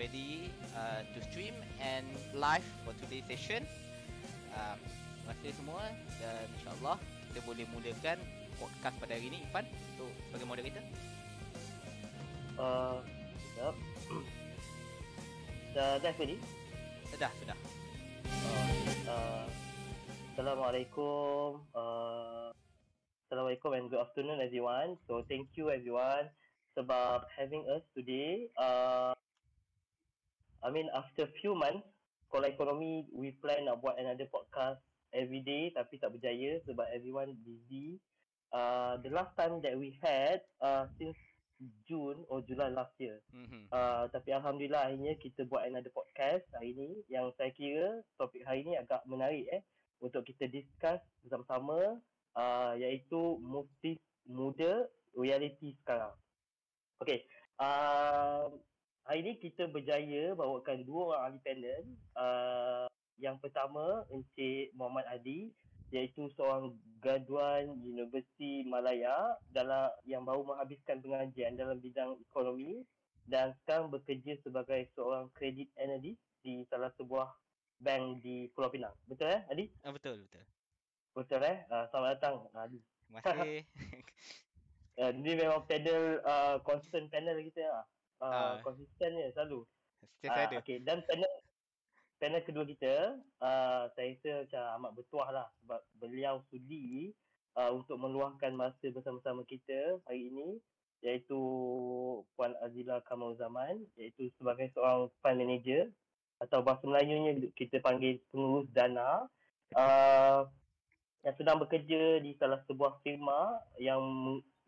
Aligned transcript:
ready 0.00 0.48
uh, 0.72 1.04
to 1.12 1.20
stream 1.28 1.52
and 1.76 2.08
live 2.32 2.64
for 2.88 2.96
today's 3.04 3.20
session. 3.28 3.60
Uh, 4.56 4.72
terima 4.80 5.32
kasih 5.36 5.52
semua 5.60 5.84
dan 6.16 6.48
insyaAllah 6.56 6.96
kita 7.28 7.40
boleh 7.44 7.64
mulakan 7.76 8.16
podcast 8.56 8.96
pada 8.96 9.12
hari 9.12 9.28
ini 9.28 9.44
Ifan 9.44 9.68
untuk 9.68 10.08
sebagai 10.24 10.46
moderator. 10.48 10.84
Uh, 12.56 13.04
sekejap. 13.04 13.74
Dah 15.76 16.00
live 16.00 16.16
tadi? 16.16 16.36
Sudah, 17.12 17.30
sudah. 17.44 17.58
Uh, 18.24 18.72
uh, 19.04 19.44
Assalamualaikum. 20.32 21.60
Uh, 21.76 22.48
Assalamualaikum 23.28 23.70
and 23.76 23.92
good 23.92 24.00
afternoon 24.00 24.40
everyone. 24.40 24.96
So 25.04 25.28
thank 25.28 25.52
you 25.60 25.68
everyone 25.68 26.32
sebab 26.72 27.28
having 27.36 27.68
us 27.68 27.84
today. 27.92 28.48
Uh, 28.56 29.12
I 30.60 30.68
mean 30.72 30.88
after 30.92 31.28
few 31.40 31.56
months, 31.56 31.86
kalau 32.30 32.46
ekonomi 32.46 33.08
we 33.10 33.34
plan 33.40 33.66
nak 33.66 33.80
buat 33.82 33.98
another 33.98 34.28
podcast 34.30 34.80
every 35.10 35.42
day 35.42 35.74
tapi 35.74 35.98
tak 35.98 36.14
berjaya 36.14 36.62
sebab 36.68 36.86
everyone 36.94 37.34
busy. 37.42 37.98
Uh, 38.50 38.98
the 39.06 39.10
last 39.14 39.30
time 39.38 39.62
that 39.62 39.78
we 39.78 39.94
had 40.02 40.42
uh, 40.58 40.90
since 40.98 41.14
June 41.86 42.24
or 42.26 42.40
July 42.42 42.72
last 42.72 42.94
year. 42.98 43.20
Mm-hmm. 43.30 43.68
Uh, 43.70 44.08
tapi 44.10 44.32
Alhamdulillah 44.32 44.90
akhirnya 44.90 45.14
kita 45.20 45.44
buat 45.46 45.68
another 45.68 45.92
podcast 45.92 46.42
hari 46.56 46.72
ni 46.74 46.90
yang 47.12 47.30
saya 47.36 47.52
kira 47.52 48.00
topik 48.16 48.42
hari 48.48 48.64
ni 48.64 48.74
agak 48.80 49.04
menarik 49.04 49.44
eh 49.52 49.62
untuk 50.00 50.24
kita 50.24 50.48
discuss 50.48 50.98
bersama-sama 51.22 52.00
uh, 52.34 52.72
iaitu 52.80 53.38
motif 53.44 54.00
muda 54.24 54.88
reality 55.12 55.76
sekarang. 55.84 56.16
Okay, 57.00 57.24
uh, 57.60 58.48
hari 59.04 59.20
ni 59.24 59.32
kita 59.40 59.68
berjaya 59.70 60.32
bawakan 60.36 60.84
dua 60.84 61.16
orang 61.16 61.22
ahli 61.32 61.38
panel. 61.44 61.82
Uh, 62.16 62.86
yang 63.20 63.36
pertama 63.36 64.04
Encik 64.08 64.72
Muhammad 64.72 65.04
Adi 65.12 65.52
iaitu 65.92 66.30
seorang 66.38 66.72
graduan 67.02 67.68
Universiti 67.82 68.64
Malaya 68.64 69.36
dalam 69.50 69.90
yang 70.06 70.24
baru 70.24 70.46
menghabiskan 70.46 71.02
pengajian 71.02 71.58
dalam 71.58 71.82
bidang 71.82 72.16
ekonomi 72.30 72.86
dan 73.28 73.52
sekarang 73.62 73.92
bekerja 73.92 74.38
sebagai 74.40 74.88
seorang 74.96 75.28
credit 75.36 75.68
analyst 75.76 76.20
di 76.40 76.64
salah 76.72 76.88
sebuah 76.96 77.28
bank 77.82 78.24
di 78.24 78.48
Pulau 78.56 78.72
Pinang. 78.72 78.94
Betul 79.04 79.32
eh 79.34 79.42
Adi? 79.52 79.68
Ah, 79.84 79.92
betul, 79.92 80.24
betul. 80.24 80.44
Betul 81.12 81.40
eh? 81.44 81.66
Uh, 81.68 81.84
selamat 81.90 82.10
datang 82.16 82.36
Adi. 82.56 82.80
Terima 82.80 83.20
kasih. 83.24 83.60
Uh, 85.00 85.16
ini 85.16 85.32
memang 85.32 85.64
panel 85.64 86.20
uh, 86.28 86.60
constant 86.60 87.08
panel 87.08 87.40
kita 87.40 87.64
lah. 87.64 87.88
Uh, 88.20 88.28
Ah. 88.28 88.54
Konsisten 88.60 89.16
je 89.16 89.32
selalu. 89.32 89.64
Setiap 90.20 90.32
saya 90.36 90.46
ada. 90.52 90.56
okay. 90.60 90.76
Dan 90.84 91.00
panel 91.08 91.32
panel 92.20 92.44
kedua 92.44 92.64
kita, 92.68 93.16
uh, 93.40 93.88
saya 93.96 94.12
rasa 94.12 94.32
macam 94.44 94.62
amat 94.76 94.90
bertuah 94.92 95.28
lah 95.32 95.46
sebab 95.64 95.80
beliau 95.96 96.44
sudi 96.52 97.16
uh, 97.56 97.72
untuk 97.72 97.96
meluangkan 97.96 98.52
masa 98.52 98.92
bersama-sama 98.92 99.40
kita 99.48 99.96
hari 100.04 100.28
ini 100.28 100.60
iaitu 101.00 101.40
Puan 102.36 102.52
Azila 102.60 103.00
Kamal 103.08 103.32
Zaman 103.40 103.80
iaitu 103.96 104.28
sebagai 104.36 104.68
seorang 104.76 105.08
fund 105.24 105.40
manager 105.40 105.88
atau 106.44 106.60
bahasa 106.60 106.84
Melayunya 106.84 107.40
kita 107.56 107.80
panggil 107.80 108.20
pengurus 108.28 108.68
dana 108.76 109.24
uh, 109.76 110.44
yang 111.24 111.36
sedang 111.36 111.56
bekerja 111.60 112.20
di 112.20 112.36
salah 112.36 112.60
sebuah 112.68 113.00
firma 113.00 113.60
yang 113.80 114.00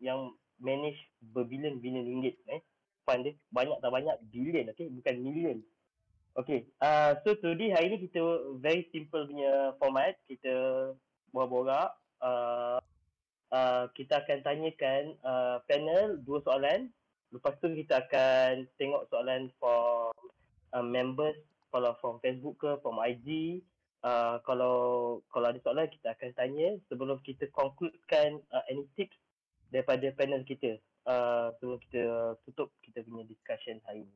yang 0.01 0.33
manage 0.57 0.97
berbilion-bilion 1.21 2.05
ringgit 2.05 2.35
eh 2.49 2.61
fund 3.03 3.27
dia 3.27 3.33
banyak 3.51 3.77
tak 3.79 3.91
banyak 3.91 4.15
bilion 4.31 4.71
okey 4.71 4.87
bukan 4.91 5.15
million 5.19 5.57
Okay, 6.33 6.65
uh, 6.81 7.13
so 7.21 7.37
today 7.37 7.69
hari 7.69 7.93
ni 7.93 8.09
kita 8.09 8.17
very 8.57 8.89
simple 8.89 9.21
punya 9.29 9.77
format. 9.77 10.17
Kita 10.25 10.89
borak-borak. 11.29 11.93
Uh, 12.17 12.81
uh, 13.53 13.85
kita 13.93 14.25
akan 14.25 14.41
tanyakan 14.41 15.13
uh, 15.21 15.61
panel 15.69 16.17
dua 16.25 16.41
soalan. 16.41 16.89
Lepas 17.29 17.53
tu 17.61 17.69
kita 17.69 18.01
akan 18.09 18.65
tengok 18.81 19.05
soalan 19.13 19.53
from 19.61 20.09
uh, 20.73 20.81
members 20.81 21.37
kalau 21.69 21.93
from 22.01 22.17
Facebook 22.25 22.57
ke, 22.57 22.81
from 22.81 22.97
IG. 22.97 23.61
Uh, 24.01 24.41
kalau 24.41 25.21
kalau 25.29 25.53
ada 25.53 25.61
soalan 25.61 25.85
kita 25.85 26.17
akan 26.17 26.33
tanya 26.33 26.81
sebelum 26.89 27.21
kita 27.21 27.45
concludekan 27.53 28.41
uh, 28.49 28.65
any 28.73 28.89
tips 28.97 29.21
daripada 29.69 30.09
panel 30.17 30.41
kita. 30.41 30.81
Uh, 31.03 31.51
sebelum 31.59 31.79
kita 31.83 32.03
tutup 32.47 32.71
kita 32.79 33.03
punya 33.03 33.27
discussion 33.27 33.83
hari 33.83 34.07
ni. 34.07 34.15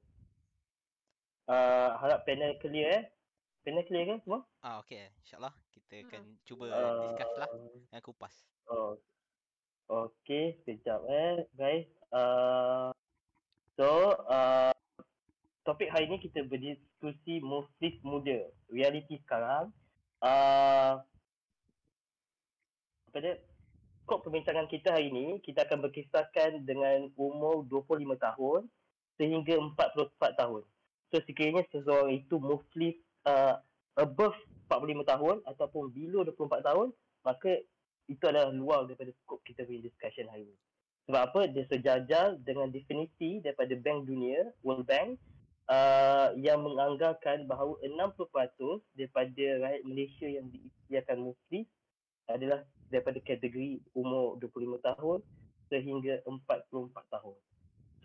Uh, 1.48 1.96
harap 2.00 2.24
panel 2.24 2.56
clear 2.64 2.88
eh. 2.88 3.04
Panel 3.68 3.84
clear 3.84 4.08
kan 4.08 4.20
semua? 4.24 4.42
Ah, 4.64 4.80
okey. 4.80 5.12
InsyaAllah 5.24 5.52
kita 5.76 6.08
akan 6.08 6.24
cuba 6.48 6.66
Uh, 6.72 7.12
discuss 7.12 7.34
lah 7.36 7.50
dan 7.92 8.02
kupas. 8.04 8.34
Oh. 8.72 8.96
Okay, 9.88 10.60
sekejap 10.64 11.00
eh 11.08 11.48
guys. 11.56 11.88
Uh, 12.12 12.92
so, 13.80 14.16
uh, 14.28 14.76
topik 15.64 15.88
hari 15.88 16.12
ni 16.12 16.20
kita 16.20 16.44
berdiskusi 16.44 17.40
muslim 17.40 17.96
muda. 18.04 18.48
Reality 18.68 19.20
sekarang. 19.24 19.72
Uh, 20.20 21.00
pada 23.16 23.40
skop 24.08 24.24
perbincangan 24.24 24.72
kita 24.72 24.96
hari 24.96 25.12
ni, 25.12 25.44
kita 25.44 25.68
akan 25.68 25.84
berkisahkan 25.84 26.64
dengan 26.64 27.12
umur 27.20 27.68
25 27.68 28.08
tahun 28.16 28.64
sehingga 29.20 29.60
44 29.76 30.16
tahun. 30.40 30.64
So 31.12 31.20
sekiranya 31.28 31.68
seseorang 31.76 32.16
itu 32.16 32.40
muslim 32.40 32.96
uh, 33.28 33.60
above 34.00 34.32
45 34.72 35.04
tahun 35.04 35.36
ataupun 35.44 35.92
below 35.92 36.24
24 36.24 36.64
tahun, 36.64 36.88
maka 37.28 37.60
itu 38.08 38.24
adalah 38.24 38.56
luar 38.56 38.88
daripada 38.88 39.12
skop 39.28 39.44
kita 39.44 39.68
punya 39.68 39.84
discussion 39.84 40.32
hari 40.32 40.48
ini. 40.48 40.58
Sebab 41.12 41.22
apa? 41.28 41.42
Dia 41.52 41.68
sejajar 41.68 42.40
dengan 42.48 42.72
definisi 42.72 43.44
daripada 43.44 43.76
Bank 43.76 44.08
Dunia, 44.08 44.48
World 44.64 44.88
Bank, 44.88 45.20
uh, 45.68 46.32
yang 46.40 46.64
menganggarkan 46.64 47.44
bahawa 47.44 47.76
60% 47.84 48.24
daripada 48.96 49.46
rakyat 49.68 49.84
Malaysia 49.84 50.28
yang 50.32 50.48
diisytiharkan 50.48 51.20
muslim 51.28 51.68
adalah 52.32 52.64
daripada 52.88 53.20
kategori 53.20 53.84
umur 53.94 54.40
25 54.40 54.80
tahun 54.82 55.20
sehingga 55.68 56.24
44 56.24 56.94
tahun. 57.12 57.38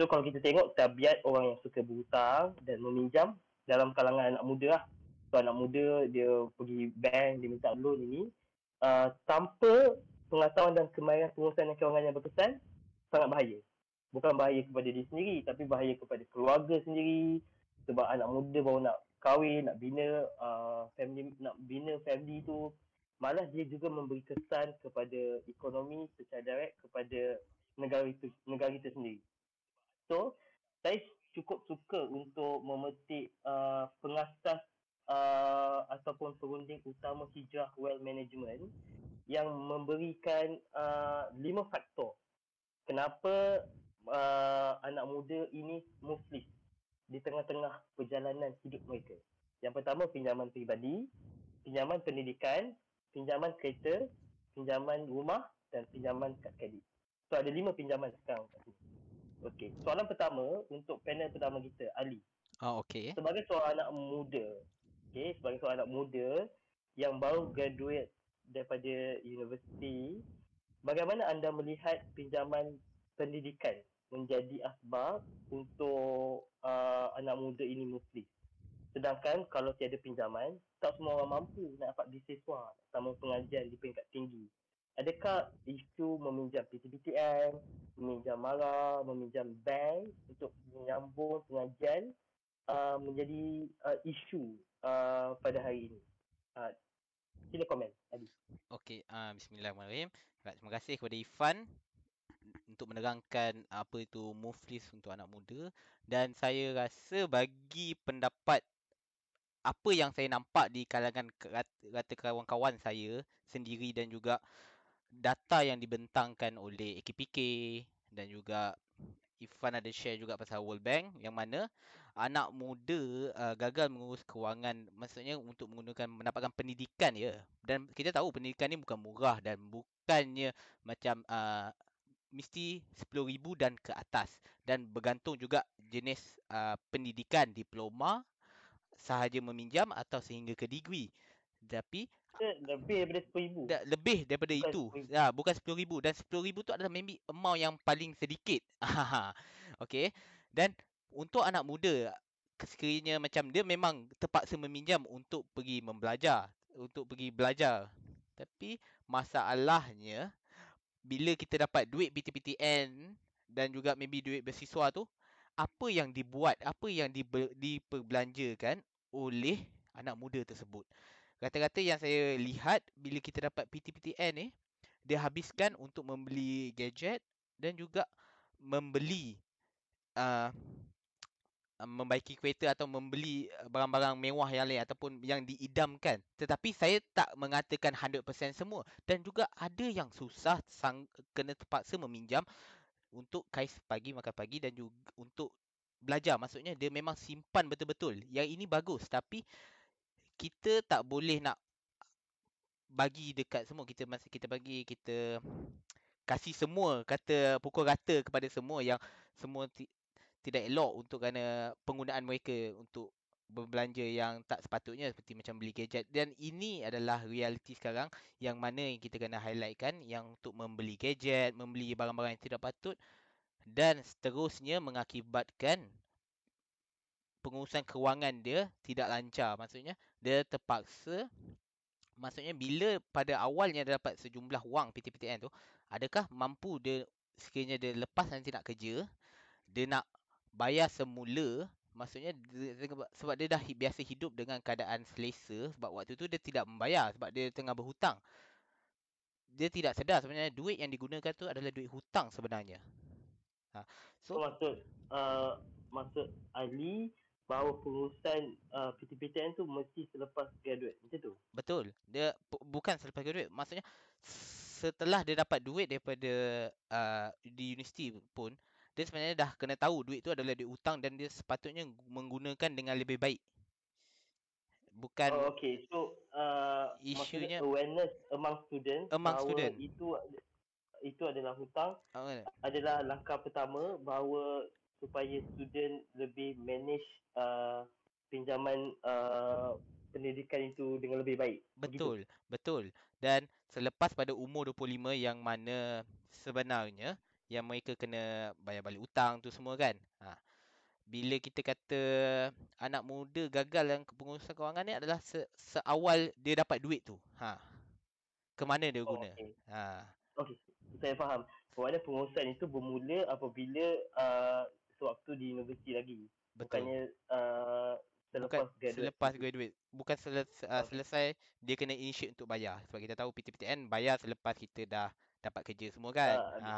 So 0.00 0.09
kalau 0.09 0.25
kita 0.25 0.41
tengok 0.41 0.75
tabiat 0.75 1.20
orang 1.22 1.54
yang 1.54 1.59
suka 1.60 1.84
berhutang 1.84 2.56
dan 2.65 2.81
meminjam 2.81 3.37
dalam 3.69 3.93
kalangan 3.94 4.34
anak 4.34 4.44
muda 4.44 4.66
lah. 4.78 4.82
So 5.31 5.38
anak 5.41 5.56
muda 5.56 6.09
dia 6.09 6.28
pergi 6.56 6.91
bank, 6.97 7.41
dia 7.44 7.48
minta 7.48 7.70
loan 7.76 8.03
ini. 8.03 8.22
Uh, 8.82 9.15
tanpa 9.31 9.94
pengetahuan 10.26 10.75
dan 10.75 10.87
kemahiran 10.97 11.31
pengurusan 11.37 11.70
dan 11.70 11.76
kewangan 11.78 12.03
yang 12.03 12.14
berkesan, 12.16 12.50
sangat 13.12 13.28
bahaya. 13.31 13.59
Bukan 14.10 14.32
bahaya 14.37 14.60
kepada 14.64 14.87
diri 14.91 15.04
sendiri, 15.09 15.37
tapi 15.47 15.62
bahaya 15.64 15.94
kepada 15.97 16.25
keluarga 16.32 16.76
sendiri. 16.84 17.41
Sebab 17.87 18.04
anak 18.09 18.28
muda 18.28 18.59
baru 18.59 18.81
nak 18.82 18.97
kahwin, 19.22 19.69
nak 19.69 19.76
bina 19.78 20.26
uh, 20.41 20.88
family, 20.99 21.32
nak 21.38 21.54
bina 21.62 21.94
family 22.03 22.43
tu. 22.43 22.72
Malah 23.22 23.47
dia 23.55 23.62
juga 23.71 23.87
memberi 23.87 24.27
kesan 24.27 24.75
kepada 24.83 25.22
ekonomi 25.47 26.10
secara 26.19 26.43
direct 26.43 26.75
kepada 26.83 27.38
negara 27.78 28.10
itu 28.10 28.27
negara 28.50 28.75
kita 28.75 28.91
sendiri. 28.91 29.22
So, 30.10 30.34
saya 30.83 30.99
cukup 31.31 31.62
suka 31.71 32.11
untuk 32.11 32.66
memetik 32.66 33.31
uh, 33.47 33.87
pengasas 34.03 34.59
uh, 35.06 35.87
ataupun 35.94 36.34
perunding 36.43 36.82
utama 36.82 37.31
hijrah 37.31 37.71
wealth 37.78 38.03
management 38.03 38.66
yang 39.31 39.47
memberikan 39.49 40.59
uh, 40.75 41.31
lima 41.38 41.62
faktor 41.71 42.19
kenapa 42.84 43.62
uh, 44.11 44.82
anak 44.82 45.06
muda 45.06 45.47
ini 45.55 45.81
muslim 46.02 46.43
di 47.06 47.19
tengah-tengah 47.20 47.73
perjalanan 47.94 48.56
hidup 48.64 48.82
mereka. 48.88 49.14
Yang 49.61 49.79
pertama 49.79 50.08
pinjaman 50.11 50.49
peribadi, 50.50 51.06
pinjaman 51.62 52.02
pendidikan, 52.02 52.75
pinjaman 53.12 53.53
kereta, 53.61 54.09
pinjaman 54.56 55.09
rumah 55.09 55.44
dan 55.73 55.88
pinjaman 55.93 56.37
kad 56.44 56.53
kredit. 56.61 56.85
So 57.29 57.41
ada 57.41 57.49
lima 57.49 57.73
pinjaman 57.73 58.12
sekarang 58.25 58.44
kat 58.53 58.61
sini. 58.69 58.81
Okey, 59.43 59.70
soalan 59.82 60.06
pertama 60.06 60.62
untuk 60.70 61.03
panel 61.03 61.32
pertama 61.32 61.59
kita, 61.59 61.91
Ali. 61.99 62.23
Oh, 62.62 62.85
okey. 62.87 63.11
Sebagai 63.19 63.43
seorang 63.50 63.75
anak 63.75 63.91
muda, 63.91 64.47
okey, 65.11 65.35
sebagai 65.41 65.59
seorang 65.59 65.82
anak 65.82 65.91
muda 65.91 66.29
yang 66.94 67.19
baru 67.19 67.50
graduate 67.50 68.12
daripada 68.47 69.19
universiti, 69.26 70.23
bagaimana 70.87 71.26
anda 71.26 71.50
melihat 71.50 71.99
pinjaman 72.14 72.79
pendidikan 73.19 73.75
menjadi 74.14 74.62
asbab 74.62 75.25
untuk 75.50 76.47
uh, 76.62 77.11
anak 77.19 77.35
muda 77.35 77.64
ini 77.67 77.88
muslim? 77.88 78.26
Sedangkan 78.93 79.49
kalau 79.49 79.73
tiada 79.81 79.97
pinjaman, 79.97 80.61
tak 80.77 80.93
semua 81.00 81.17
orang 81.17 81.41
mampu 81.41 81.73
nak 81.81 81.97
dapat 81.97 82.12
beasiswa 82.12 82.77
sama 82.93 83.17
pengajian 83.17 83.73
di 83.73 83.77
peringkat 83.81 84.05
tinggi. 84.12 84.44
Adakah 85.00 85.49
isu 85.65 86.21
meminjam 86.21 86.69
PTBTM, 86.69 87.56
meminjam 87.97 88.37
MARA, 88.37 89.00
meminjam 89.09 89.49
bank 89.65 90.12
untuk 90.29 90.53
menyambung 90.77 91.41
pengajian 91.49 92.12
uh, 92.69 93.00
menjadi 93.00 93.73
uh, 93.89 93.97
isu 94.05 94.61
uh, 94.85 95.33
pada 95.41 95.65
hari 95.65 95.88
ini? 95.88 96.00
Uh, 96.53 96.69
sila 97.49 97.65
komen, 97.65 97.88
Adi. 98.12 98.29
Okey, 98.69 99.00
uh, 99.09 99.33
bismillahirrahmanirrahim. 99.33 100.12
Terima 100.45 100.71
kasih 100.77 101.00
kepada 101.00 101.17
Ifan 101.17 101.65
untuk 102.69 102.93
menerangkan 102.93 103.65
apa 103.73 103.97
itu 104.05 104.37
move 104.37 104.59
list 104.69 104.93
untuk 104.93 105.12
anak 105.12 105.29
muda 105.29 105.73
dan 106.05 106.33
saya 106.37 106.73
rasa 106.77 107.25
bagi 107.31 107.95
pendapat 108.05 108.65
apa 109.62 109.91
yang 109.94 110.11
saya 110.11 110.26
nampak 110.26 110.75
di 110.75 110.82
kalangan 110.87 111.31
rata 111.91 112.14
kawan-kawan 112.19 112.75
saya 112.82 113.23
sendiri 113.47 113.94
dan 113.94 114.11
juga 114.11 114.43
data 115.06 115.62
yang 115.62 115.79
dibentangkan 115.79 116.59
oleh 116.59 116.99
AKPK 116.99 117.38
dan 118.11 118.26
juga 118.26 118.75
Ifan 119.43 119.75
ada 119.75 119.91
share 119.91 120.19
juga 120.19 120.38
pasal 120.38 120.62
World 120.62 120.82
Bank 120.87 121.19
yang 121.19 121.35
mana 121.35 121.67
anak 122.14 122.53
muda 122.55 123.32
uh, 123.35 123.55
gagal 123.59 123.91
mengurus 123.91 124.23
kewangan 124.23 124.87
maksudnya 124.94 125.35
untuk 125.35 125.67
menggunakan 125.67 126.06
mendapatkan 126.06 126.53
pendidikan 126.55 127.11
ya. 127.17 127.35
Dan 127.59 127.91
kita 127.91 128.14
tahu 128.14 128.31
pendidikan 128.31 128.70
ni 128.70 128.79
bukan 128.79 129.00
murah 129.00 129.43
dan 129.43 129.59
bukannya 129.67 130.55
macam 130.87 131.26
uh, 131.26 131.75
mesti 132.31 132.85
10000 133.11 133.43
dan 133.59 133.73
ke 133.81 133.91
atas. 133.91 134.38
Dan 134.62 134.87
bergantung 134.87 135.35
juga 135.35 135.67
jenis 135.91 136.38
uh, 136.53 136.79
pendidikan 136.93 137.50
diploma 137.50 138.23
sahaja 139.02 139.43
meminjam 139.43 139.90
atau 139.90 140.22
sehingga 140.22 140.54
ke 140.54 140.70
degree. 140.70 141.10
Tapi 141.66 142.06
lebih 142.43 143.06
daripada 143.06 143.20
RM10,000. 143.22 143.56
Da, 143.69 143.78
lebih 143.87 144.19
daripada 144.26 144.54
bukan 144.54 144.70
itu. 144.70 144.82
Ya, 145.10 145.25
bukan 145.31 145.52
RM10,000 145.58 145.93
dan 146.02 146.12
RM10,000 146.14 146.56
tu 146.62 146.72
adalah 146.75 146.90
maybe 146.90 147.14
amount 147.26 147.58
yang 147.58 147.75
paling 147.82 148.14
sedikit. 148.19 148.62
okay. 149.82 150.10
Dan 150.50 150.75
untuk 151.12 151.44
anak 151.44 151.62
muda 151.66 152.14
sekiranya 152.62 153.19
macam 153.19 153.50
dia 153.50 153.66
memang 153.66 154.06
terpaksa 154.22 154.54
meminjam 154.54 155.02
untuk 155.10 155.43
pergi 155.50 155.82
membelajar, 155.82 156.46
untuk 156.78 157.10
pergi 157.10 157.34
belajar. 157.34 157.90
Tapi 158.38 158.78
masalahnya 159.06 160.31
bila 161.02 161.34
kita 161.34 161.66
dapat 161.66 161.90
duit 161.90 162.14
PTPTN 162.14 163.14
dan 163.50 163.66
juga 163.75 163.99
maybe 163.99 164.22
duit 164.22 164.40
beasiswa 164.46 164.94
tu, 164.94 165.04
apa 165.58 165.87
yang 165.90 166.14
dibuat, 166.14 166.56
apa 166.62 166.87
yang 166.88 167.10
diperbelanjakan 167.58 168.81
oleh 169.12 169.62
anak 169.93 170.17
muda 170.17 170.41
tersebut. 170.43 170.88
Kata-kata 171.38 171.79
yang 171.82 171.99
saya 172.00 172.38
lihat 172.38 172.81
bila 172.97 173.19
kita 173.19 173.50
dapat 173.50 173.69
PTPTN 173.69 174.32
ni, 174.35 174.47
dia 175.03 175.19
habiskan 175.20 175.75
untuk 175.76 176.06
membeli 176.06 176.70
gadget 176.73 177.19
dan 177.59 177.75
juga 177.75 178.06
membeli 178.62 179.35
uh, 180.14 180.55
membaiki 181.82 182.38
kereta 182.38 182.70
atau 182.70 182.87
membeli 182.87 183.50
barang-barang 183.67 184.14
mewah 184.14 184.47
yang 184.55 184.70
lain 184.70 184.87
ataupun 184.87 185.19
yang 185.19 185.43
diidamkan. 185.43 186.23
Tetapi 186.38 186.70
saya 186.70 187.03
tak 187.11 187.35
mengatakan 187.35 187.91
100% 187.91 188.23
semua 188.55 188.87
dan 189.03 189.19
juga 189.19 189.50
ada 189.59 189.87
yang 189.87 190.06
susah 190.14 190.62
sang, 190.70 191.11
kena 191.35 191.59
terpaksa 191.59 191.99
meminjam 191.99 192.47
untuk 193.11 193.44
kais 193.50 193.76
pagi 193.85 194.14
makan 194.14 194.32
pagi 194.32 194.62
dan 194.62 194.73
juga 194.73 194.94
untuk 195.19 195.50
belajar. 196.02 196.37
Maksudnya 196.37 196.75
dia 196.75 196.90
memang 196.90 197.14
simpan 197.14 197.70
betul-betul. 197.70 198.20
Yang 198.28 198.58
ini 198.58 198.64
bagus 198.66 199.06
tapi 199.06 199.46
kita 200.37 200.82
tak 200.82 201.06
boleh 201.06 201.38
nak 201.38 201.56
bagi 202.90 203.32
dekat 203.32 203.64
semua. 203.64 203.87
Kita 203.87 204.04
masa 204.04 204.26
kita 204.26 204.50
bagi 204.50 204.84
kita 204.84 205.40
kasih 206.26 206.54
semua 206.54 207.02
kata 207.02 207.58
pukul 207.58 207.87
rata 207.87 208.22
kepada 208.22 208.46
semua 208.46 208.78
yang 208.78 208.99
semua 209.34 209.66
ti- 209.66 209.90
tidak 210.43 210.66
elok 210.70 211.06
untuk 211.06 211.19
kerana 211.22 211.75
penggunaan 211.82 212.22
mereka 212.22 212.75
untuk 212.78 213.10
berbelanja 213.52 214.02
yang 214.02 214.40
tak 214.49 214.64
sepatutnya 214.64 215.12
seperti 215.12 215.37
macam 215.37 215.60
beli 215.60 215.76
gadget 215.76 216.08
dan 216.08 216.32
ini 216.40 216.82
adalah 216.88 217.20
realiti 217.20 217.76
sekarang 217.76 218.08
yang 218.40 218.56
mana 218.56 218.81
yang 218.81 218.96
kita 218.96 219.20
kena 219.20 219.37
highlightkan 219.38 220.00
yang 220.08 220.25
untuk 220.32 220.56
membeli 220.56 220.96
gadget, 220.96 221.52
membeli 221.52 221.93
barang-barang 221.93 222.32
yang 222.32 222.43
tidak 222.43 222.64
patut 222.64 222.96
dan 223.67 224.03
seterusnya 224.03 224.82
mengakibatkan 224.82 225.81
pengurusan 227.43 227.82
kewangan 227.82 228.32
dia 228.43 228.70
tidak 228.87 229.11
lancar. 229.11 229.59
Maksudnya 229.59 229.99
dia 230.23 230.47
terpaksa 230.47 231.26
maksudnya 232.14 232.55
bila 232.55 233.03
pada 233.11 233.41
awalnya 233.43 233.82
dia 233.82 233.99
dapat 233.99 234.14
sejumlah 234.20 234.62
wang 234.69 234.94
PTPTN 234.94 235.43
tu 235.43 235.50
adakah 235.91 236.29
mampu 236.31 236.79
dia 236.79 237.03
sekiranya 237.41 237.81
dia 237.81 237.97
lepas 237.99 238.31
nanti 238.31 238.55
nak 238.55 238.62
kerja 238.62 239.03
dia 239.67 239.85
nak 239.88 240.06
bayar 240.55 240.87
semula? 240.87 241.67
Maksudnya 241.93 242.32
sebab 243.20 243.37
dia 243.37 243.53
dah 243.53 243.61
biasa 243.61 244.00
hidup 244.00 244.32
dengan 244.32 244.56
keadaan 244.64 245.05
selesa 245.12 245.76
sebab 245.76 245.93
waktu 245.93 246.17
tu 246.17 246.25
dia 246.25 246.41
tidak 246.41 246.64
membayar 246.64 247.12
sebab 247.12 247.29
dia 247.29 247.53
tengah 247.53 247.76
berhutang. 247.76 248.17
Dia 249.53 249.69
tidak 249.69 249.93
sedar 249.93 250.25
sebenarnya 250.25 250.49
duit 250.49 250.81
yang 250.81 250.88
digunakan 250.88 251.37
tu 251.37 251.44
adalah 251.44 251.69
duit 251.69 251.93
hutang 251.93 252.32
sebenarnya 252.32 252.81
ha. 253.75 253.83
so, 254.23 254.37
so 254.37 254.41
maksud 254.41 254.75
uh, 255.13 255.59
maksud 255.93 256.29
Ali 256.57 257.13
bahawa 257.51 257.77
pengurusan 257.85 258.57
uh, 258.73 258.97
PTPTN 258.97 259.59
tu 259.59 259.69
mesti 259.69 260.09
selepas 260.09 260.49
graduate 260.65 260.97
macam 261.05 261.19
tu 261.21 261.33
betul 261.53 261.85
dia 262.09 262.33
bukan 262.65 262.97
selepas 262.97 263.21
graduate 263.21 263.53
maksudnya 263.53 263.85
setelah 264.83 265.23
dia 265.23 265.39
dapat 265.39 265.61
duit 265.63 265.87
daripada 265.91 266.33
uh, 266.91 267.29
di 267.45 267.77
universiti 267.77 268.15
pun 268.35 268.57
dia 268.93 269.05
sebenarnya 269.09 269.37
dah 269.49 269.51
kena 269.57 269.73
tahu 269.73 270.05
duit 270.05 270.21
tu 270.21 270.29
adalah 270.29 270.53
duit 270.53 270.69
hutang 270.69 271.01
dan 271.01 271.17
dia 271.17 271.29
sepatutnya 271.33 271.89
menggunakan 272.05 272.71
dengan 272.77 272.93
lebih 272.93 273.17
baik. 273.17 273.41
Bukan 274.93 275.33
Oh 275.33 275.57
okay. 275.57 275.89
So 275.89 276.21
uh, 276.37 276.93
isunya 277.01 277.65
awareness 277.65 278.13
among 278.29 278.61
students 278.69 279.09
among 279.09 279.41
student. 279.41 279.73
itu 279.81 280.13
itu 281.02 281.22
adalah 281.26 281.52
hutang 281.58 281.99
oh, 282.14 282.31
adalah 282.62 283.02
langkah 283.02 283.38
pertama 283.43 283.99
bahawa 284.00 284.66
supaya 285.02 285.43
student 285.54 286.06
lebih 286.14 286.54
manage 286.62 287.04
uh, 287.34 287.82
pinjaman 288.31 288.94
uh, 289.02 289.75
pendidikan 290.14 290.70
itu 290.70 290.96
dengan 291.02 291.20
lebih 291.20 291.37
baik. 291.37 291.58
Betul, 291.75 292.22
Begitu? 292.22 292.46
betul. 292.46 292.82
Dan 293.19 293.50
selepas 293.72 294.14
pada 294.14 294.31
umur 294.37 294.70
25 294.70 295.16
yang 295.19 295.43
mana 295.43 296.06
sebenarnya 296.31 297.19
yang 297.50 297.66
mereka 297.66 297.93
kena 297.99 298.54
bayar 298.62 298.81
balik 298.81 299.02
hutang 299.02 299.43
tu 299.43 299.50
semua 299.52 299.75
kan. 299.75 299.99
Ha. 300.22 300.38
Bila 301.02 301.37
kita 301.37 301.61
kata 301.61 302.02
anak 302.78 303.02
muda 303.02 303.50
gagal 303.50 303.85
dalam 303.85 304.06
kepengurusan 304.06 304.54
kewangan 304.54 304.85
ni 304.87 304.94
adalah 304.97 305.18
se- 305.21 305.50
seawal 305.52 306.30
dia 306.40 306.62
dapat 306.62 306.78
duit 306.78 307.04
tu. 307.04 307.18
Ha. 307.37 307.59
Ke 308.56 308.64
mana 308.64 308.88
dia 308.88 309.02
oh, 309.04 309.12
guna? 309.12 309.28
Okay. 309.35 309.52
Ha. 309.68 310.06
Okey, 310.40 310.56
saya 311.00 311.14
faham. 311.16 311.46
Kerana 311.72 311.99
pengurusan 312.04 312.52
itu 312.52 312.64
bermula 312.68 313.25
apabila 313.32 313.87
uh, 314.18 314.64
sewaktu 315.00 315.30
di 315.40 315.46
universiti 315.56 315.96
lagi. 315.96 316.20
Betul. 316.52 316.68
Bukannya 316.68 317.00
uh, 317.32 317.94
selepas 318.32 318.68
Bukan 318.68 318.80
graduate. 318.80 319.00
Selepas 319.00 319.32
graduate. 319.37 319.75
Bukan 319.92 320.16
selesai, 320.20 320.66
uh, 320.68 320.84
selesai 320.84 321.25
dia 321.64 321.75
kena 321.76 321.96
initiate 321.96 322.37
untuk 322.37 322.49
bayar. 322.49 322.80
Sebab 322.88 323.00
kita 323.00 323.14
tahu 323.16 323.32
PTPTN 323.32 323.88
bayar 323.88 324.20
selepas 324.20 324.52
kita 324.56 324.84
dah 324.84 325.08
dapat 325.40 325.62
kerja 325.72 325.92
semua 325.92 326.12
kan. 326.12 326.37
Uh, 326.38 326.61
ha. 326.64 326.76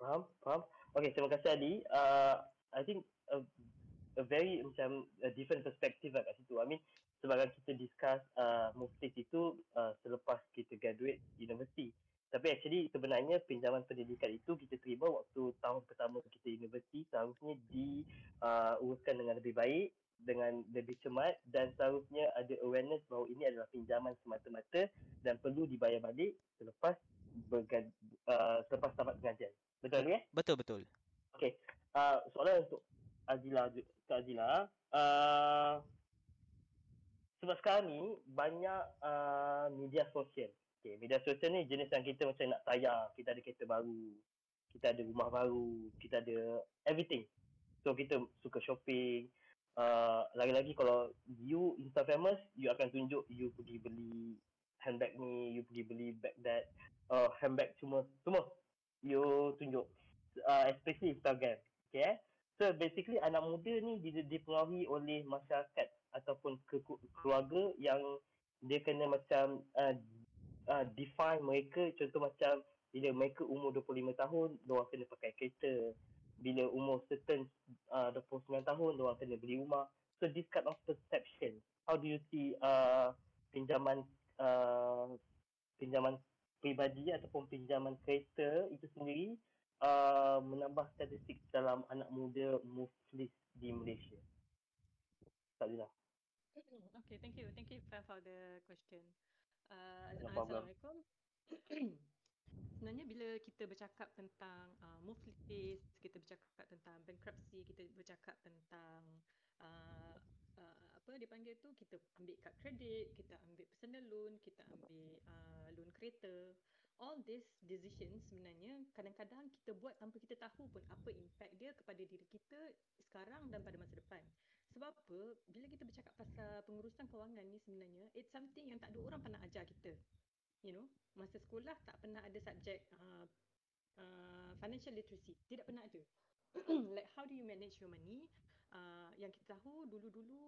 Faham, 0.00 0.22
faham. 0.42 0.62
Okay, 0.96 1.10
terima 1.14 1.30
kasih 1.32 1.48
Adi. 1.54 1.72
Uh, 1.88 2.36
I 2.74 2.82
think 2.82 3.06
a, 3.30 3.40
a 4.18 4.24
very 4.26 4.60
macam 4.60 5.06
a 5.22 5.30
different 5.32 5.62
perspective 5.62 6.12
lah 6.12 6.26
kat 6.26 6.34
situ. 6.42 6.58
I 6.58 6.66
mean, 6.66 6.82
sebabkan 7.22 7.48
kita 7.62 7.72
discuss 7.78 8.20
uh, 8.36 8.68
muftis 8.76 9.14
itu 9.16 9.56
uh, 9.78 9.96
selepas 10.04 10.42
kita 10.52 10.76
graduate 10.76 11.22
university. 11.40 11.94
Tapi 12.34 12.50
actually 12.50 12.90
sebenarnya 12.90 13.38
pinjaman 13.46 13.86
pendidikan 13.86 14.26
itu 14.34 14.58
kita 14.58 14.74
terima 14.82 15.06
waktu 15.06 15.54
tahun 15.62 15.86
pertama 15.86 16.18
kita 16.34 16.50
universiti 16.50 17.06
seharusnya 17.06 17.54
diuruskan 17.70 19.14
uh, 19.14 19.18
dengan 19.22 19.34
lebih 19.38 19.54
baik 19.54 19.94
dengan 20.18 20.66
lebih 20.74 20.98
cermat 20.98 21.38
dan 21.46 21.70
seharusnya 21.78 22.26
ada 22.34 22.58
awareness 22.66 23.06
bahawa 23.06 23.30
ini 23.30 23.46
adalah 23.46 23.70
pinjaman 23.70 24.18
semata-mata 24.26 24.90
dan 25.22 25.38
perlu 25.38 25.62
dibayar 25.70 26.02
balik 26.02 26.34
selepas 26.58 26.98
bergad, 27.46 27.86
uh, 28.26 28.66
selepas 28.66 28.90
tamat 28.98 29.14
pengajian. 29.22 29.54
Betul 29.78 30.10
ya? 30.10 30.18
Betul 30.34 30.58
betul. 30.58 30.80
Okey. 31.38 31.54
Uh, 31.94 32.18
soalan 32.34 32.66
untuk 32.66 32.82
Azila 33.30 33.70
Kak 34.10 34.26
Azila. 34.26 34.66
Uh, 34.90 35.74
sebab 37.42 37.56
sekarang 37.60 37.86
ni 37.86 38.02
banyak 38.26 38.82
uh, 39.04 39.70
media 39.70 40.08
sosial. 40.10 40.50
Okey, 40.84 41.00
media 41.00 41.16
sosial 41.24 41.48
ni 41.48 41.64
jenis 41.64 41.88
yang 41.88 42.04
kita 42.04 42.28
macam 42.28 42.52
nak 42.52 42.60
tayar, 42.68 43.08
kita 43.16 43.32
ada 43.32 43.40
kereta 43.40 43.64
baru, 43.64 44.04
kita 44.76 44.92
ada 44.92 45.00
rumah 45.00 45.32
baru, 45.32 45.88
kita 45.96 46.20
ada 46.20 46.60
everything. 46.84 47.24
So 47.80 47.96
kita 47.96 48.20
suka 48.44 48.60
shopping. 48.60 49.32
Uh, 49.80 50.28
lagi-lagi 50.36 50.76
kalau 50.76 51.08
you 51.24 51.80
Insta 51.80 52.04
famous, 52.04 52.36
you 52.52 52.68
akan 52.68 52.92
tunjuk 52.92 53.24
you 53.32 53.48
pergi 53.56 53.80
beli 53.80 54.36
handbag 54.84 55.16
ni, 55.16 55.56
you 55.56 55.64
pergi 55.64 55.88
beli 55.88 56.20
bag 56.20 56.36
that, 56.44 56.68
uh, 57.08 57.32
handbag 57.40 57.72
semua, 57.80 58.04
semua 58.20 58.44
you 59.00 59.56
tunjuk 59.56 59.88
uh, 60.44 60.68
especially 60.68 61.16
Instagram 61.16 61.56
okay 61.88 62.12
eh? 62.12 62.16
so 62.60 62.76
basically 62.76 63.16
anak 63.24 63.40
muda 63.40 63.80
ni 63.80 64.04
dipengaruhi 64.04 64.84
oleh 64.84 65.24
masyarakat 65.24 65.88
ataupun 66.12 66.60
ke 66.68 66.76
keluarga 67.24 67.72
yang 67.80 68.04
dia 68.64 68.80
kena 68.80 69.08
macam 69.08 69.64
uh, 69.76 69.96
uh, 70.70 70.84
define 70.94 71.40
mereka 71.42 71.92
contoh 71.98 72.30
macam 72.30 72.54
bila 72.94 73.08
mereka 73.10 73.42
umur 73.42 73.74
25 73.74 74.14
tahun 74.14 74.48
dia 74.62 74.82
kena 74.90 75.04
pakai 75.10 75.30
kereta 75.34 75.74
bila 76.38 76.64
umur 76.70 77.02
certain 77.10 77.46
uh, 77.90 78.10
29 78.14 78.62
tahun 78.62 78.90
dia 78.98 79.12
kena 79.18 79.34
beli 79.38 79.54
rumah 79.58 79.86
so 80.22 80.30
this 80.30 80.46
kind 80.54 80.66
of 80.70 80.78
perception 80.86 81.58
how 81.90 81.98
do 81.98 82.06
you 82.06 82.20
see 82.30 82.54
uh, 82.62 83.10
pinjaman 83.50 84.06
uh, 84.38 85.10
pinjaman 85.78 86.16
peribadi 86.64 87.12
ataupun 87.12 87.44
pinjaman 87.52 87.98
kereta 88.08 88.70
itu 88.72 88.88
sendiri 88.96 89.36
uh, 89.84 90.40
menambah 90.40 90.88
statistik 90.96 91.36
dalam 91.52 91.84
anak 91.92 92.08
muda 92.08 92.56
muflis 92.64 93.32
di 93.52 93.68
Malaysia. 93.68 94.18
Sabilah. 95.60 95.90
Okay, 97.04 97.20
thank 97.20 97.36
you. 97.36 97.52
Thank 97.52 97.68
you 97.68 97.84
for 98.08 98.16
the 98.24 98.64
question. 98.64 99.04
Uh, 99.70 100.10
no 100.20 100.28
Assalamualaikum. 100.28 100.96
Sebenarnya 102.76 103.04
bila 103.08 103.28
kita 103.40 103.64
bercakap 103.64 104.12
tentang 104.12 104.76
uh, 104.84 105.00
muflis, 105.06 105.80
kita 106.04 106.20
bercakap 106.20 106.66
tentang 106.68 106.98
bankruptcy, 107.08 107.64
kita 107.64 107.86
bercakap 107.96 108.36
tentang 108.44 109.00
uh, 109.62 110.16
uh, 110.60 110.86
apa 110.92 111.16
dipanggil 111.16 111.56
tu, 111.64 111.72
kita 111.80 111.96
ambil 112.20 112.36
kad 112.44 112.54
kredit, 112.60 113.16
kita 113.16 113.40
ambil 113.48 113.64
personal 113.72 114.04
loan, 114.10 114.36
kita 114.44 114.60
ambil 114.68 115.16
uh, 115.32 115.68
loan 115.72 115.88
kereta, 115.96 116.52
all 117.02 117.18
these 117.26 117.46
decisions 117.66 118.22
sebenarnya 118.30 118.86
kadang-kadang 118.94 119.50
kita 119.50 119.74
buat 119.78 119.94
tanpa 119.98 120.20
kita 120.22 120.38
tahu 120.38 120.70
pun 120.70 120.82
apa 120.86 121.10
impact 121.10 121.52
dia 121.58 121.74
kepada 121.74 122.02
diri 122.06 122.26
kita 122.30 122.60
sekarang 123.10 123.50
dan 123.50 123.64
pada 123.64 123.80
masa 123.80 123.98
depan. 123.98 124.22
Sebab 124.74 124.90
apa? 124.90 125.20
Bila 125.54 125.66
kita 125.70 125.86
bercakap 125.86 126.14
pasal 126.18 126.66
pengurusan 126.66 127.06
kewangan 127.06 127.46
ni 127.46 127.62
sebenarnya 127.62 128.10
it's 128.18 128.30
something 128.34 128.66
yang 128.66 128.82
tak 128.82 128.90
ada 128.90 129.06
orang 129.06 129.22
pernah 129.22 129.40
ajar 129.46 129.62
kita. 129.62 129.94
You 130.66 130.74
know, 130.74 130.86
masa 131.14 131.38
sekolah 131.38 131.76
tak 131.86 131.96
pernah 132.02 132.18
ada 132.24 132.38
subjek 132.42 132.82
uh, 132.98 133.24
uh, 134.02 134.50
financial 134.58 134.96
literacy. 134.98 135.38
Tidak 135.46 135.62
pernah 135.62 135.86
ada. 135.86 136.02
like 136.96 137.06
how 137.14 137.22
do 137.22 137.34
you 137.38 137.46
manage 137.46 137.78
your 137.78 137.94
money? 137.94 138.26
Uh, 138.74 139.14
yang 139.22 139.30
kita 139.30 139.54
tahu 139.54 139.86
dulu-dulu 139.86 140.42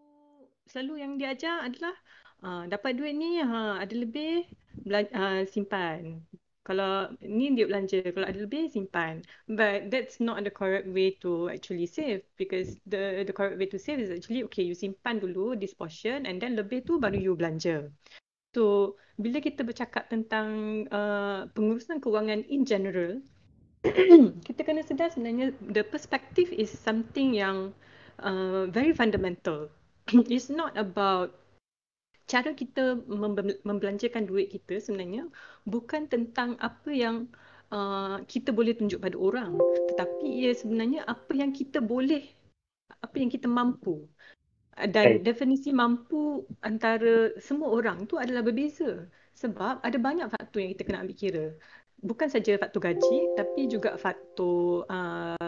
selalu 0.66 0.94
yang 0.98 1.12
diajar 1.14 1.62
adalah 1.62 1.94
uh, 2.42 2.64
dapat 2.66 2.98
duit 2.98 3.14
ni 3.14 3.38
ha, 3.38 3.78
ada 3.78 3.94
lebih 3.94 4.50
belan- 4.82 5.14
uh, 5.14 5.42
simpan. 5.46 6.26
Kalau 6.66 7.14
ni 7.22 7.54
dia 7.54 7.70
belanja, 7.70 8.02
kalau 8.10 8.26
ada 8.26 8.42
lebih 8.42 8.74
simpan. 8.74 9.22
But 9.46 9.94
that's 9.94 10.18
not 10.18 10.42
the 10.42 10.50
correct 10.50 10.90
way 10.90 11.14
to 11.22 11.46
actually 11.46 11.86
save 11.86 12.26
because 12.34 12.74
the 12.90 13.22
the 13.22 13.30
correct 13.30 13.62
way 13.62 13.70
to 13.70 13.78
save 13.78 14.02
is 14.02 14.10
actually 14.10 14.42
okay 14.50 14.66
you 14.66 14.74
simpan 14.74 15.22
dulu 15.22 15.54
this 15.54 15.70
portion 15.70 16.26
and 16.26 16.42
then 16.42 16.58
lebih 16.58 16.82
tu 16.82 16.98
baru 16.98 17.14
you 17.14 17.32
belanja. 17.38 17.86
So 18.50 18.98
bila 19.14 19.38
kita 19.38 19.62
bercakap 19.62 20.10
tentang 20.10 20.90
uh, 20.90 21.46
pengurusan 21.54 22.02
kewangan 22.02 22.42
in 22.50 22.66
general, 22.66 23.22
kita 24.50 24.60
kena 24.66 24.82
sedar 24.82 25.14
sebenarnya 25.14 25.54
the 25.70 25.86
perspective 25.86 26.50
is 26.50 26.74
something 26.74 27.30
yang 27.30 27.70
uh, 28.18 28.66
very 28.74 28.90
fundamental. 28.90 29.70
It's 30.34 30.50
not 30.50 30.74
about 30.74 31.45
cara 32.26 32.50
kita 32.52 32.98
membelanjakan 33.62 34.26
duit 34.26 34.50
kita 34.50 34.82
sebenarnya 34.82 35.30
bukan 35.62 36.10
tentang 36.10 36.58
apa 36.58 36.90
yang 36.90 37.30
uh, 37.70 38.18
kita 38.26 38.50
boleh 38.50 38.74
tunjuk 38.74 38.98
pada 38.98 39.14
orang. 39.14 39.62
Tetapi 39.86 40.26
ia 40.26 40.50
sebenarnya 40.52 41.06
apa 41.06 41.32
yang 41.38 41.54
kita 41.54 41.78
boleh 41.78 42.26
apa 42.98 43.16
yang 43.16 43.30
kita 43.30 43.46
mampu. 43.46 44.06
Dan 44.76 45.18
okay. 45.18 45.24
definisi 45.24 45.72
mampu 45.72 46.44
antara 46.60 47.32
semua 47.40 47.72
orang 47.72 48.04
tu 48.04 48.20
adalah 48.20 48.44
berbeza. 48.44 49.08
Sebab 49.38 49.80
ada 49.80 49.98
banyak 50.00 50.28
faktor 50.28 50.60
yang 50.60 50.70
kita 50.76 50.84
kena 50.84 51.00
ambil 51.06 51.16
kira. 51.16 51.46
Bukan 51.96 52.28
saja 52.28 52.60
faktor 52.60 52.92
gaji 52.92 53.32
tapi 53.38 53.70
juga 53.72 53.96
faktor 53.96 54.84
uh, 54.90 55.45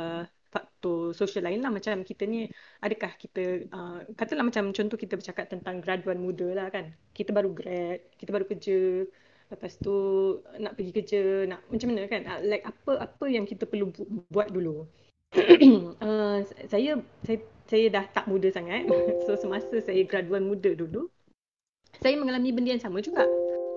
faktor 0.58 1.14
sosial 1.14 1.46
lain 1.46 1.62
lah. 1.62 1.70
Macam 1.70 2.02
kita 2.02 2.26
ni 2.26 2.50
adakah 2.82 3.14
kita 3.14 3.70
uh, 3.70 4.02
katalah 4.18 4.42
macam 4.42 4.74
contoh 4.74 4.98
kita 4.98 5.14
bercakap 5.14 5.46
tentang 5.46 5.78
graduan 5.78 6.18
muda 6.18 6.50
lah 6.58 6.66
kan. 6.74 6.90
Kita 7.14 7.30
baru 7.30 7.54
grad 7.54 8.02
kita 8.18 8.30
baru 8.34 8.44
kerja. 8.50 9.06
Lepas 9.48 9.80
tu 9.80 9.96
nak 10.60 10.76
pergi 10.76 10.92
kerja 10.92 11.20
nak 11.48 11.64
macam 11.70 11.86
mana 11.94 12.10
kan? 12.10 12.22
Uh, 12.26 12.40
like 12.50 12.66
apa 12.66 12.92
apa 12.98 13.24
yang 13.30 13.46
kita 13.46 13.64
perlu 13.64 13.94
bu- 13.94 14.26
buat 14.28 14.50
dulu? 14.50 14.84
Uh, 15.98 16.40
saya 16.70 16.96
saya 17.26 17.38
saya 17.68 17.86
dah 17.92 18.04
tak 18.10 18.26
muda 18.26 18.48
sangat. 18.50 18.88
So 19.28 19.36
semasa 19.36 19.78
saya 19.84 20.02
graduan 20.08 20.48
muda 20.48 20.72
dulu 20.72 21.12
saya 21.98 22.14
mengalami 22.20 22.52
benda 22.52 22.76
yang 22.76 22.84
sama 22.84 23.00
juga. 23.00 23.24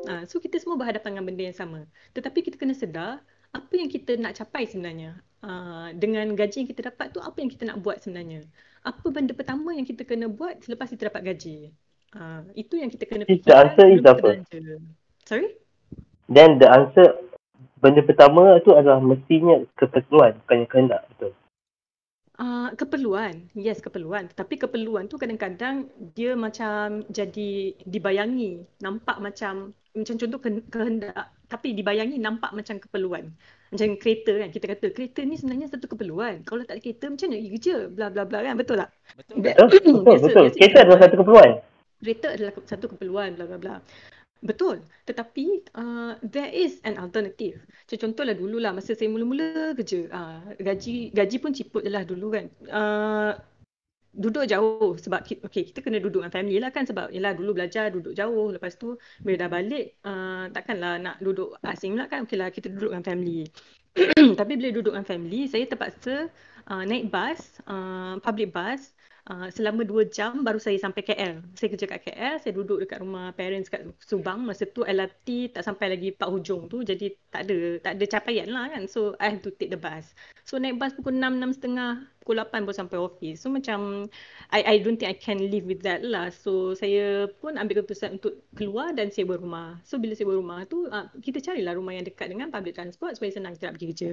Uh, 0.05 0.25
so 0.25 0.41
kita 0.41 0.57
semua 0.59 0.77
berhadapan 0.77 1.15
dengan 1.17 1.25
benda 1.31 1.43
yang 1.47 1.57
sama. 1.57 1.79
Tetapi 2.13 2.39
kita 2.45 2.55
kena 2.57 2.75
sedar 2.75 3.21
apa 3.51 3.73
yang 3.75 3.89
kita 3.91 4.15
nak 4.15 4.35
capai 4.37 4.63
sebenarnya 4.63 5.19
uh, 5.45 5.89
dengan 5.97 6.33
gaji 6.33 6.65
yang 6.65 6.69
kita 6.69 6.93
dapat 6.93 7.13
tu 7.13 7.19
apa 7.21 7.37
yang 7.41 7.49
kita 7.51 7.63
nak 7.69 7.81
buat 7.81 8.01
sebenarnya? 8.01 8.45
Apa 8.81 9.13
benda 9.13 9.33
pertama 9.37 9.73
yang 9.73 9.85
kita 9.85 10.05
kena 10.05 10.25
buat 10.29 10.61
selepas 10.65 10.89
kita 10.89 11.09
dapat 11.09 11.33
gaji? 11.33 11.69
Uh, 12.11 12.43
itu 12.59 12.75
yang 12.75 12.91
kita 12.91 13.07
kena 13.07 13.23
fikirkan 13.23 13.47
the 13.47 13.55
answer 13.55 13.87
is 13.87 14.03
apa? 14.03 14.29
sorry? 15.23 15.55
Then 16.27 16.59
the 16.59 16.67
answer 16.67 17.15
benda 17.81 18.03
pertama 18.05 18.61
tu 18.61 18.75
adalah 18.77 19.01
mestinya 19.01 19.63
keperluan 19.79 20.37
bukan 20.45 20.59
kehendak 20.69 21.01
betul? 21.13 21.31
Uh, 22.41 22.73
keperluan, 22.73 23.53
yes 23.53 23.77
keperluan. 23.85 24.25
Tapi 24.33 24.57
keperluan 24.57 25.05
tu 25.05 25.21
kadang-kadang 25.21 25.93
dia 26.17 26.33
macam 26.33 27.05
jadi 27.05 27.77
dibayangi, 27.85 28.65
nampak 28.81 29.21
macam 29.21 29.77
macam 29.93 30.15
contoh 30.17 30.39
kehendak. 30.73 31.13
Tapi 31.45 31.77
dibayangi 31.77 32.17
nampak 32.17 32.49
macam 32.55 32.81
keperluan. 32.81 33.29
Macam 33.71 33.95
kereta 33.95 34.35
kan, 34.35 34.49
kita 34.51 34.65
kata 34.67 34.85
kereta 34.91 35.19
ni 35.23 35.39
sebenarnya 35.39 35.71
satu 35.71 35.87
keperluan. 35.87 36.43
Kalau 36.43 36.67
tak 36.67 36.75
ada 36.75 36.81
kereta 36.83 37.07
macam 37.07 37.31
mana 37.31 37.39
pergi 37.39 37.51
kerja? 37.55 37.75
Bla 37.87 38.07
bla 38.11 38.23
bla 38.27 38.39
kan, 38.43 38.55
betul 38.59 38.75
tak? 38.83 38.89
Betul. 39.15 39.35
Betul, 39.39 39.67
betul. 39.71 39.95
Biasa, 40.03 40.25
betul. 40.27 40.43
Biasa 40.43 40.57
kereta 40.59 40.77
adalah 40.83 40.99
satu 40.99 41.15
keperluan. 41.23 41.49
Kereta 42.03 42.27
adalah 42.35 42.53
satu 42.67 42.85
keperluan, 42.91 43.29
bla 43.39 43.45
bla 43.47 43.57
bla. 43.57 43.75
Betul. 44.41 44.75
Tetapi 45.07 45.45
uh, 45.77 46.13
there 46.25 46.49
is 46.51 46.81
an 46.83 46.97
alternative. 46.97 47.61
So, 47.87 47.95
contohlah 47.95 48.33
dululah 48.33 48.73
masa 48.73 48.91
saya 48.97 49.07
mula-mula 49.07 49.77
kerja. 49.77 50.09
Uh, 50.09 50.41
gaji 50.59 51.15
gaji 51.15 51.37
pun 51.39 51.55
ciput 51.55 51.85
je 51.85 51.93
lah 51.93 52.03
dulu 52.03 52.27
kan. 52.33 52.45
Uh, 52.67 53.31
duduk 54.11 54.43
jauh 54.43 54.99
sebab 54.99 55.23
okay, 55.23 55.63
kita 55.63 55.79
kena 55.79 56.03
duduk 56.03 56.19
dengan 56.23 56.35
family 56.35 56.59
lah 56.59 56.71
kan 56.75 56.83
sebab 56.83 57.15
yelah 57.15 57.31
dulu 57.31 57.55
belajar 57.55 57.87
duduk 57.87 58.11
jauh 58.11 58.51
lepas 58.51 58.75
tu 58.75 58.99
bila 59.23 59.47
dah 59.47 59.49
balik 59.49 59.95
uh, 60.03 60.51
takkanlah 60.51 60.99
nak 60.99 61.15
duduk 61.23 61.55
asing 61.63 61.95
pula 61.95 62.11
kan 62.11 62.27
okay 62.27 62.35
lah 62.35 62.51
kita 62.51 62.67
duduk 62.67 62.91
dengan 62.91 63.07
family 63.07 63.47
tapi 64.39 64.53
bila 64.59 64.69
duduk 64.75 64.91
dengan 64.91 65.07
family 65.07 65.47
saya 65.47 65.63
terpaksa 65.63 66.27
uh, 66.67 66.83
naik 66.83 67.07
bus 67.07 67.63
uh, 67.71 68.19
public 68.19 68.51
bus 68.51 68.91
Uh, 69.21 69.53
selama 69.53 69.85
dua 69.85 70.09
jam 70.09 70.41
baru 70.41 70.57
saya 70.57 70.81
sampai 70.81 71.05
KL. 71.05 71.45
Saya 71.53 71.67
kerja 71.69 71.85
kat 71.85 72.09
KL, 72.09 72.35
saya 72.41 72.53
duduk 72.57 72.81
dekat 72.81 73.05
rumah 73.05 73.29
parents 73.37 73.69
kat 73.69 73.85
Subang. 74.01 74.41
Masa 74.41 74.65
tu 74.65 74.81
LRT 74.81 75.53
tak 75.53 75.61
sampai 75.61 75.93
lagi 75.93 76.09
Pak 76.09 76.25
Hujung 76.25 76.65
tu. 76.65 76.81
Jadi 76.81 77.13
tak 77.29 77.45
ada 77.45 77.77
tak 77.85 78.01
ada 78.01 78.05
capaian 78.09 78.49
lah 78.49 78.73
kan. 78.73 78.89
So 78.89 79.13
I 79.21 79.37
have 79.37 79.45
to 79.45 79.53
take 79.53 79.69
the 79.69 79.77
bus. 79.77 80.17
So 80.41 80.57
naik 80.57 80.81
bus 80.81 80.97
pukul 80.97 81.21
6, 81.21 81.37
6.30, 81.37 82.20
pukul 82.31 82.47
8 82.47 82.63
pun 82.63 82.71
sampai 82.71 82.95
office. 82.95 83.43
So 83.43 83.51
macam 83.51 84.07
I 84.55 84.63
I 84.63 84.75
don't 84.79 84.95
think 84.95 85.11
I 85.11 85.17
can 85.19 85.51
live 85.51 85.67
with 85.67 85.83
that 85.83 85.99
lah. 85.99 86.31
So 86.31 86.71
saya 86.79 87.27
pun 87.43 87.59
ambil 87.59 87.83
keputusan 87.83 88.23
untuk 88.23 88.47
keluar 88.55 88.95
dan 88.95 89.11
sewa 89.11 89.35
rumah. 89.35 89.83
So 89.83 89.99
bila 89.99 90.15
sewa 90.15 90.39
rumah 90.39 90.63
tu 90.63 90.87
uh, 90.87 91.11
kita 91.19 91.43
carilah 91.43 91.75
rumah 91.75 91.91
yang 91.91 92.07
dekat 92.07 92.31
dengan 92.31 92.47
public 92.47 92.79
transport 92.79 93.19
supaya 93.19 93.35
senang 93.35 93.51
kita 93.59 93.67
nak 93.67 93.75
pergi 93.75 93.87
kerja. 93.91 94.11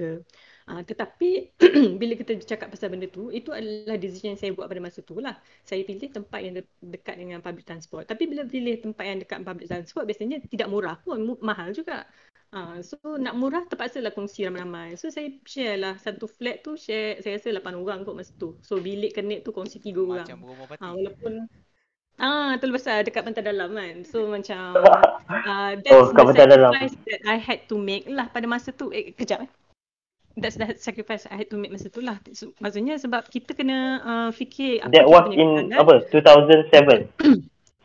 Uh, 0.67 0.81
tetapi 0.83 1.55
bila 2.01 2.13
kita 2.19 2.43
cakap 2.43 2.75
pasal 2.75 2.91
benda 2.91 3.07
tu, 3.07 3.31
itu 3.31 3.49
adalah 3.55 3.95
decision 3.95 4.35
yang 4.35 4.39
saya 4.39 4.51
buat 4.51 4.67
pada 4.67 4.83
masa 4.83 4.99
tu 5.01 5.17
lah. 5.17 5.39
Saya 5.63 5.81
pilih 5.87 6.11
tempat 6.11 6.39
yang 6.43 6.53
de- 6.59 6.75
dekat 6.83 7.15
dengan 7.15 7.39
public 7.39 7.65
transport. 7.65 8.03
Tapi 8.05 8.27
bila 8.27 8.43
pilih 8.45 8.77
tempat 8.83 9.01
yang 9.07 9.17
dekat 9.23 9.41
public 9.41 9.65
transport, 9.65 10.03
biasanya 10.05 10.43
tidak 10.45 10.67
murah 10.69 10.99
pun, 11.01 11.39
mahal 11.41 11.71
juga. 11.73 12.05
Uh, 12.49 12.81
so 12.81 12.97
nak 13.21 13.37
murah 13.37 13.61
terpaksa 13.69 14.01
lah 14.01 14.09
kongsi 14.09 14.49
ramai-ramai. 14.49 14.97
So 14.97 15.13
saya 15.13 15.29
share 15.45 15.77
lah 15.77 15.93
satu 16.01 16.25
flat 16.25 16.65
tu 16.65 16.73
share 16.73 17.21
saya 17.21 17.37
rasa 17.37 17.61
8 17.61 17.77
orang 17.77 18.01
kot 18.01 18.17
masa 18.17 18.33
tu. 18.41 18.57
So 18.65 18.81
bilik 18.81 19.13
kenik 19.13 19.45
tu 19.45 19.53
kongsi 19.53 19.77
3 19.77 19.93
orang. 20.01 20.25
Macam 20.25 20.41
rumah 20.41 20.65
parti. 20.65 20.81
Uh, 20.81 20.93
walaupun 20.97 21.33
Ah, 22.19 22.59
tu 22.59 22.67
besar 22.67 22.99
dekat 23.07 23.23
pantai 23.23 23.47
dalam 23.47 23.71
kan. 23.71 24.03
So 24.03 24.27
macam 24.27 24.75
uh, 24.75 25.71
that's 25.79 25.95
oh, 25.95 26.11
the 26.11 26.35
sacrifice 26.35 26.51
dalam. 26.51 26.71
that 27.07 27.21
I 27.23 27.39
had 27.39 27.63
to 27.71 27.79
make 27.79 28.11
lah 28.11 28.27
pada 28.27 28.43
masa 28.43 28.75
tu. 28.75 28.91
Eh, 28.91 29.15
kejap 29.15 29.47
eh 29.47 29.51
that's 30.41 30.55
the 30.55 30.75
sacrifice 30.77 31.27
I 31.29 31.43
had 31.43 31.49
to 31.51 31.57
make 31.59 31.71
masa 31.71 31.91
tu 31.91 32.01
lah. 32.01 32.17
So, 32.31 32.55
maksudnya 32.63 32.95
sebab 32.97 33.27
kita 33.27 33.53
kena 33.53 34.01
uh, 34.01 34.29
fikir 34.31 34.81
apa 34.83 34.91
That 34.95 35.07
was 35.07 35.27
in 35.35 35.69
apa? 35.75 36.07
2007. 36.09 37.11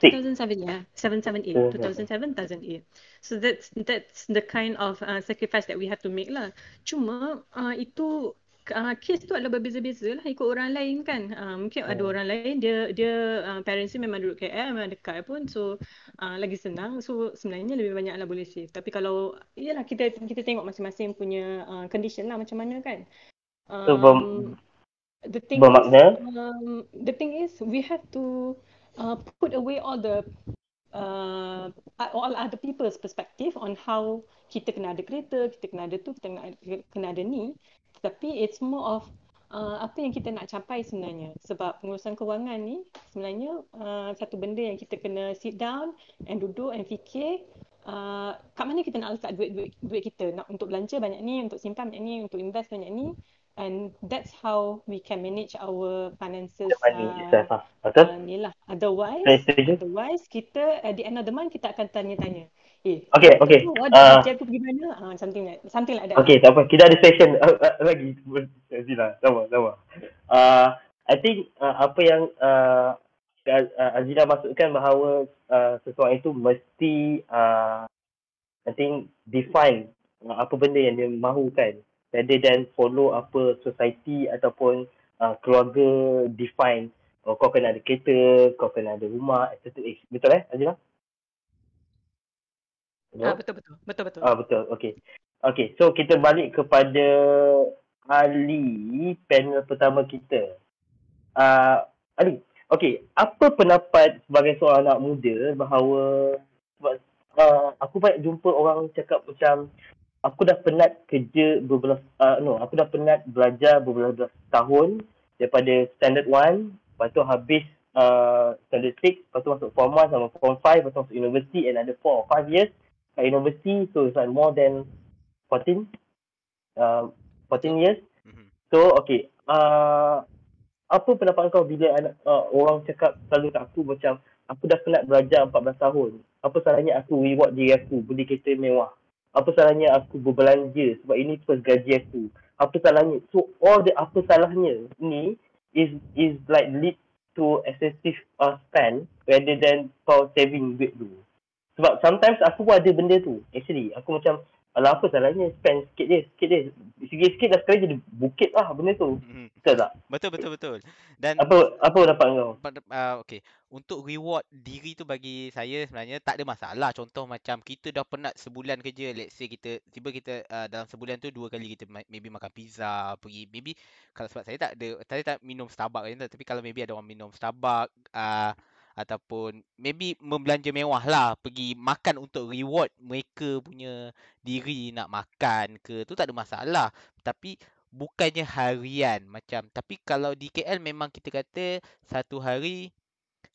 2007 0.01 0.63
yeah. 0.67 0.81
778. 0.95 1.75
2007 1.75 2.35
2008. 2.37 2.85
So 3.25 3.41
that's 3.41 3.73
that's 3.73 4.29
the 4.29 4.45
kind 4.45 4.77
of 4.77 5.01
uh, 5.01 5.25
sacrifice 5.25 5.65
that 5.73 5.81
we 5.81 5.89
have 5.89 6.05
to 6.05 6.13
make 6.13 6.29
lah. 6.29 6.53
Cuma 6.85 7.41
uh, 7.57 7.73
itu 7.73 8.37
uh, 8.69 8.93
kes 9.01 9.25
tu 9.25 9.33
adalah 9.33 9.57
berbeza-beza 9.57 10.21
lah 10.21 10.29
ikut 10.29 10.45
orang 10.45 10.77
lain 10.77 11.01
kan. 11.09 11.33
Uh, 11.33 11.57
mungkin 11.57 11.89
oh. 11.89 11.93
ada 11.97 12.03
orang 12.05 12.29
lain 12.29 12.61
dia 12.61 12.93
dia 12.93 13.41
uh, 13.41 13.61
parents 13.65 13.97
dia 13.97 14.05
memang 14.05 14.21
duduk 14.21 14.45
KL 14.45 14.77
memang 14.77 14.93
dekat 14.93 15.25
pun 15.25 15.49
so 15.49 15.81
uh, 16.21 16.37
lagi 16.37 16.61
senang. 16.61 17.01
So 17.01 17.33
sebenarnya 17.33 17.81
lebih 17.81 17.97
banyak 17.97 18.13
lah 18.13 18.29
boleh 18.29 18.45
save. 18.45 18.69
Tapi 18.69 18.93
kalau 18.93 19.41
iyalah 19.57 19.89
kita 19.89 20.13
kita 20.21 20.45
tengok 20.45 20.69
masing-masing 20.69 21.17
punya 21.17 21.65
uh, 21.65 21.89
condition 21.89 22.29
lah 22.29 22.37
macam 22.37 22.61
mana 22.61 22.85
kan. 22.85 23.09
Um, 23.73 23.89
so, 23.89 23.97
the 25.33 25.41
thing 25.41 25.65
bermakna? 25.65 26.21
is 26.21 26.37
um, 26.37 26.85
the 26.93 27.17
thing 27.17 27.33
is 27.41 27.57
we 27.65 27.81
have 27.81 28.05
to 28.13 28.53
uh, 29.01 29.17
put 29.41 29.57
away 29.57 29.81
all 29.81 29.97
the 29.97 30.21
uh, 30.95 31.69
all 32.15 32.33
other 32.33 32.57
people's 32.57 32.97
perspective 32.97 33.53
on 33.59 33.75
how 33.75 34.23
kita 34.49 34.71
kena 34.71 34.95
ada 34.95 35.03
kereta, 35.03 35.51
kita 35.51 35.75
kena 35.75 35.91
ada 35.91 35.97
tu, 35.99 36.15
kita 36.17 36.31
kena 36.31 36.43
kena 36.95 37.07
ada 37.11 37.23
ni. 37.27 37.53
Tapi 38.01 38.41
it's 38.41 38.63
more 38.63 39.01
of 39.01 39.03
uh, 39.51 39.83
apa 39.83 39.99
yang 40.01 40.15
kita 40.15 40.31
nak 40.31 40.47
capai 40.49 40.87
sebenarnya. 40.87 41.35
Sebab 41.45 41.83
pengurusan 41.83 42.15
kewangan 42.15 42.63
ni 42.63 42.87
sebenarnya 43.11 43.61
uh, 43.77 44.11
satu 44.15 44.39
benda 44.39 44.63
yang 44.63 44.79
kita 44.79 44.97
kena 45.03 45.35
sit 45.35 45.59
down 45.59 45.93
and 46.31 46.39
duduk 46.39 46.71
and 46.71 46.87
fikir 46.87 47.43
uh, 47.85 48.39
kat 48.55 48.65
mana 48.65 48.87
kita 48.87 49.03
nak 49.03 49.19
letak 49.19 49.35
duit-duit 49.35 49.75
duit 49.83 50.03
kita. 50.07 50.31
Nak 50.33 50.47
untuk 50.47 50.71
belanja 50.71 51.03
banyak 51.03 51.21
ni, 51.21 51.43
untuk 51.43 51.59
simpan 51.59 51.91
banyak 51.91 52.03
ni, 52.03 52.15
untuk 52.23 52.39
invest 52.39 52.71
banyak 52.71 52.89
ni 52.95 53.13
and 53.57 53.95
that's 54.03 54.35
how 54.43 54.83
we 54.87 54.99
can 54.99 55.23
manage 55.23 55.55
our 55.63 56.11
finances 56.19 56.67
the 56.67 56.79
money 56.83 57.07
uh, 57.07 57.23
itself 57.23 57.47
lah. 57.51 57.63
betul? 57.87 58.07
uh, 58.11 58.19
ni 58.19 58.37
lah. 58.43 58.53
Otherwise 58.67 59.25
otherwise 59.49 60.23
kita 60.27 60.83
at 60.83 60.99
the 60.99 61.05
end 61.07 61.17
of 61.19 61.25
the 61.27 61.35
month 61.35 61.55
kita 61.55 61.71
akan 61.71 61.87
tanya-tanya. 61.91 62.51
Eh 62.85 63.07
okay 63.17 63.39
okay. 63.41 63.65
what 63.65 63.89
uh, 63.95 64.21
aku 64.21 64.45
pergi 64.45 64.61
mana? 64.61 64.87
Uh, 65.01 65.15
something 65.17 65.47
like 65.47 65.63
something 65.71 65.97
like 65.97 66.11
that. 66.11 66.19
Okay 66.21 66.37
tak 66.43 66.53
apa. 66.53 66.67
Kita 66.69 66.83
ada 66.85 66.97
session 67.01 67.39
uh, 67.41 67.57
uh, 67.57 67.75
lagi. 67.81 68.19
Azina 68.75 69.17
sama 69.23 69.47
sama. 69.49 69.79
Uh, 70.29 70.69
I 71.07 71.17
think 71.21 71.53
uh, 71.63 71.75
apa 71.79 72.01
yang 72.03 72.23
uh, 72.43 72.99
Azina 73.97 74.25
masukkan 74.25 74.73
bahawa 74.73 75.29
uh, 75.53 75.75
sesuatu 75.85 76.13
itu 76.13 76.31
mesti 76.33 77.25
uh, 77.29 77.85
I 78.65 78.73
think 78.73 79.13
define 79.29 79.93
uh, 80.25 80.43
apa 80.43 80.57
benda 80.57 80.81
yang 80.81 80.97
dia 80.97 81.09
mahukan 81.09 81.81
rather 82.15 82.39
than 82.39 82.71
follow 82.79 83.19
apa 83.19 83.59
society 83.67 84.31
ataupun 84.31 84.87
uh, 85.19 85.35
keluarga 85.43 86.25
define 86.31 86.95
oh, 87.27 87.35
kau 87.35 87.51
kena 87.51 87.73
ada 87.73 87.81
kereta, 87.81 88.53
kau 88.61 88.71
kena 88.71 88.97
ada 88.97 89.07
rumah, 89.09 89.51
etc. 89.57 89.81
Eh, 89.83 89.99
betul 90.13 90.37
eh, 90.37 90.45
Azila? 90.53 90.75
Ah, 93.23 93.35
betul 93.35 93.55
betul. 93.59 93.75
Betul 93.87 94.05
betul. 94.11 94.21
Ah, 94.23 94.35
betul. 94.37 94.63
Okay. 94.75 94.93
Okay, 95.45 95.77
so 95.77 95.93
kita 95.93 96.17
balik 96.17 96.57
kepada 96.57 97.09
Ali, 98.09 99.13
panel 99.29 99.61
pertama 99.69 100.01
kita. 100.09 100.57
Uh, 101.37 101.85
Ali, 102.17 102.41
okay, 102.73 103.05
apa 103.13 103.53
pendapat 103.53 104.25
sebagai 104.25 104.57
seorang 104.57 104.89
anak 104.89 105.03
muda 105.05 105.37
bahawa 105.53 106.03
uh, 106.81 107.69
aku 107.77 108.01
banyak 108.01 108.25
jumpa 108.25 108.49
orang 108.49 108.89
cakap 108.97 109.21
macam 109.29 109.69
aku 110.25 110.49
dah 110.49 110.57
penat 110.65 111.05
kerja 111.05 111.61
beberapa 111.61 112.01
uh, 112.17 112.41
no 112.41 112.57
aku 112.57 112.81
dah 112.81 112.89
penat 112.89 113.21
belajar 113.29 113.85
beberapa 113.85 114.33
tahun 114.49 115.05
daripada 115.37 115.85
standard 116.01 116.27
1 116.27 116.73
lepas 116.97 117.09
tu 117.13 117.21
habis 117.21 117.63
uh, 117.93 118.57
standard 118.67 118.97
6 119.05 119.21
lepas 119.29 119.41
tu 119.45 119.51
masuk 119.53 119.71
form 119.77 119.93
1 119.93 120.09
sama 120.09 120.27
form 120.41 120.57
5 120.57 120.81
lepas 120.81 120.91
tu 120.97 121.01
masuk 121.05 121.17
university 121.21 121.69
and 121.69 121.77
ada 121.77 121.93
4 122.01 122.09
or 122.09 122.25
5 122.33 122.49
years 122.49 122.73
kat 123.15 123.29
university 123.29 123.87
so 123.93 124.09
it's 124.09 124.17
like 124.17 124.33
more 124.33 124.51
than 124.57 124.89
14 125.53 125.87
uh, 126.81 127.13
14 127.53 127.83
years 127.85 128.01
mm-hmm. 128.25 128.49
so 128.73 128.97
okay 128.97 129.29
uh, 129.47 130.25
apa 130.89 131.11
pendapat 131.21 131.53
kau 131.53 131.69
bila 131.69 131.95
anak 132.01 132.17
uh, 132.25 132.49
orang 132.51 132.81
cakap 132.89 133.21
selalu 133.29 133.53
kat 133.53 133.63
aku 133.63 133.81
macam 133.85 134.13
aku 134.49 134.63
dah 134.67 134.79
penat 134.81 135.03
belajar 135.05 135.47
14 135.53 135.85
tahun 135.85 136.11
apa 136.41 136.57
salahnya 136.65 137.01
aku 137.01 137.21
reward 137.21 137.53
diri 137.53 137.77
aku 137.77 138.01
beli 138.01 138.25
kereta 138.25 138.57
mewah 138.57 138.93
apa 139.35 139.51
salahnya 139.53 139.91
aku 139.99 140.23
berbelanja 140.23 140.97
sebab 141.03 141.17
ini 141.19 141.43
first 141.43 141.67
gaji 141.67 142.01
aku? 142.01 142.31
Apa 142.57 142.79
salahnya? 142.79 143.19
So 143.35 143.51
all 143.59 143.83
the 143.83 143.91
apa 143.99 144.23
salahnya 144.31 144.87
ni 145.03 145.35
is 145.75 145.91
is 146.15 146.39
like 146.47 146.71
lead 146.71 146.95
to 147.35 147.61
excessive 147.67 148.15
uh, 148.39 148.57
spend 148.71 149.11
rather 149.27 149.59
than 149.59 149.91
for 150.07 150.31
saving 150.39 150.79
duit 150.79 150.95
dulu 150.95 151.25
sebab 151.75 151.99
sometimes 151.99 152.39
aku 152.47 152.63
pun 152.63 152.79
ada 152.79 152.91
benda 152.95 153.19
tu. 153.19 153.43
Actually 153.51 153.91
aku 153.99 154.19
macam 154.19 154.43
Alah 154.75 154.99
apa 154.99 155.07
salahnya 155.07 155.55
spend 155.63 155.87
sikit 155.95 156.07
je, 156.11 156.19
sikit 156.35 156.49
je. 156.51 156.59
Sikit-sikit 157.07 157.49
dah 157.55 157.61
sekali 157.63 157.79
jadi 157.87 157.97
bukit 158.11 158.51
lah 158.51 158.75
benda 158.75 158.91
tu. 158.99 159.23
Hmm. 159.23 159.47
Betul 159.55 159.75
tak? 159.79 159.91
Betul, 160.11 160.31
betul, 160.35 160.51
betul. 160.59 160.79
Dan 161.15 161.39
apa 161.39 161.79
apa 161.79 161.99
dapat 162.11 162.27
kau? 162.35 162.59
Uh, 162.59 163.15
okay. 163.23 163.39
Untuk 163.71 164.03
reward 164.03 164.43
diri 164.51 164.99
tu 164.99 165.07
bagi 165.07 165.55
saya 165.55 165.87
sebenarnya 165.87 166.19
tak 166.19 166.43
ada 166.43 166.45
masalah. 166.47 166.91
Contoh 166.91 167.23
macam 167.23 167.63
kita 167.63 167.95
dah 167.95 168.03
penat 168.03 168.35
sebulan 168.35 168.83
kerja. 168.83 169.15
Let's 169.15 169.39
say 169.39 169.47
kita, 169.47 169.79
tiba 169.95 170.11
kita 170.11 170.43
uh, 170.51 170.67
dalam 170.67 170.91
sebulan 170.91 171.23
tu 171.23 171.31
dua 171.31 171.47
kali 171.47 171.79
kita 171.79 171.87
maybe 172.11 172.27
makan 172.27 172.51
pizza, 172.51 173.15
pergi. 173.23 173.47
Maybe 173.55 173.79
kalau 174.11 174.27
sebab 174.27 174.43
saya 174.43 174.59
tak 174.59 174.73
ada, 174.75 174.89
saya 175.07 175.23
tak 175.23 175.39
minum 175.47 175.71
Starbucks. 175.71 176.35
Tapi 176.35 176.43
kalau 176.43 176.67
maybe 176.67 176.83
ada 176.83 176.99
orang 176.99 177.07
minum 177.07 177.31
Starbucks, 177.31 177.95
uh, 178.11 178.51
ataupun 178.95 179.59
maybe 179.75 180.15
membelanja 180.23 180.71
mewah 180.71 181.03
lah 181.03 181.29
pergi 181.35 181.75
makan 181.75 182.23
untuk 182.23 182.55
reward 182.55 182.95
mereka 183.03 183.59
punya 183.59 184.15
diri 184.39 184.95
nak 184.95 185.11
makan 185.11 185.83
ke 185.83 186.07
tu 186.07 186.15
tak 186.15 186.31
ada 186.31 186.35
masalah. 186.35 186.89
Tapi 187.27 187.59
bukannya 187.91 188.47
harian 188.47 189.27
macam 189.27 189.67
tapi 189.71 189.99
kalau 190.03 190.35
di 190.35 190.51
KL 190.51 190.79
memang 190.83 191.11
kita 191.11 191.31
kata 191.31 191.83
satu 192.07 192.39
hari 192.43 192.91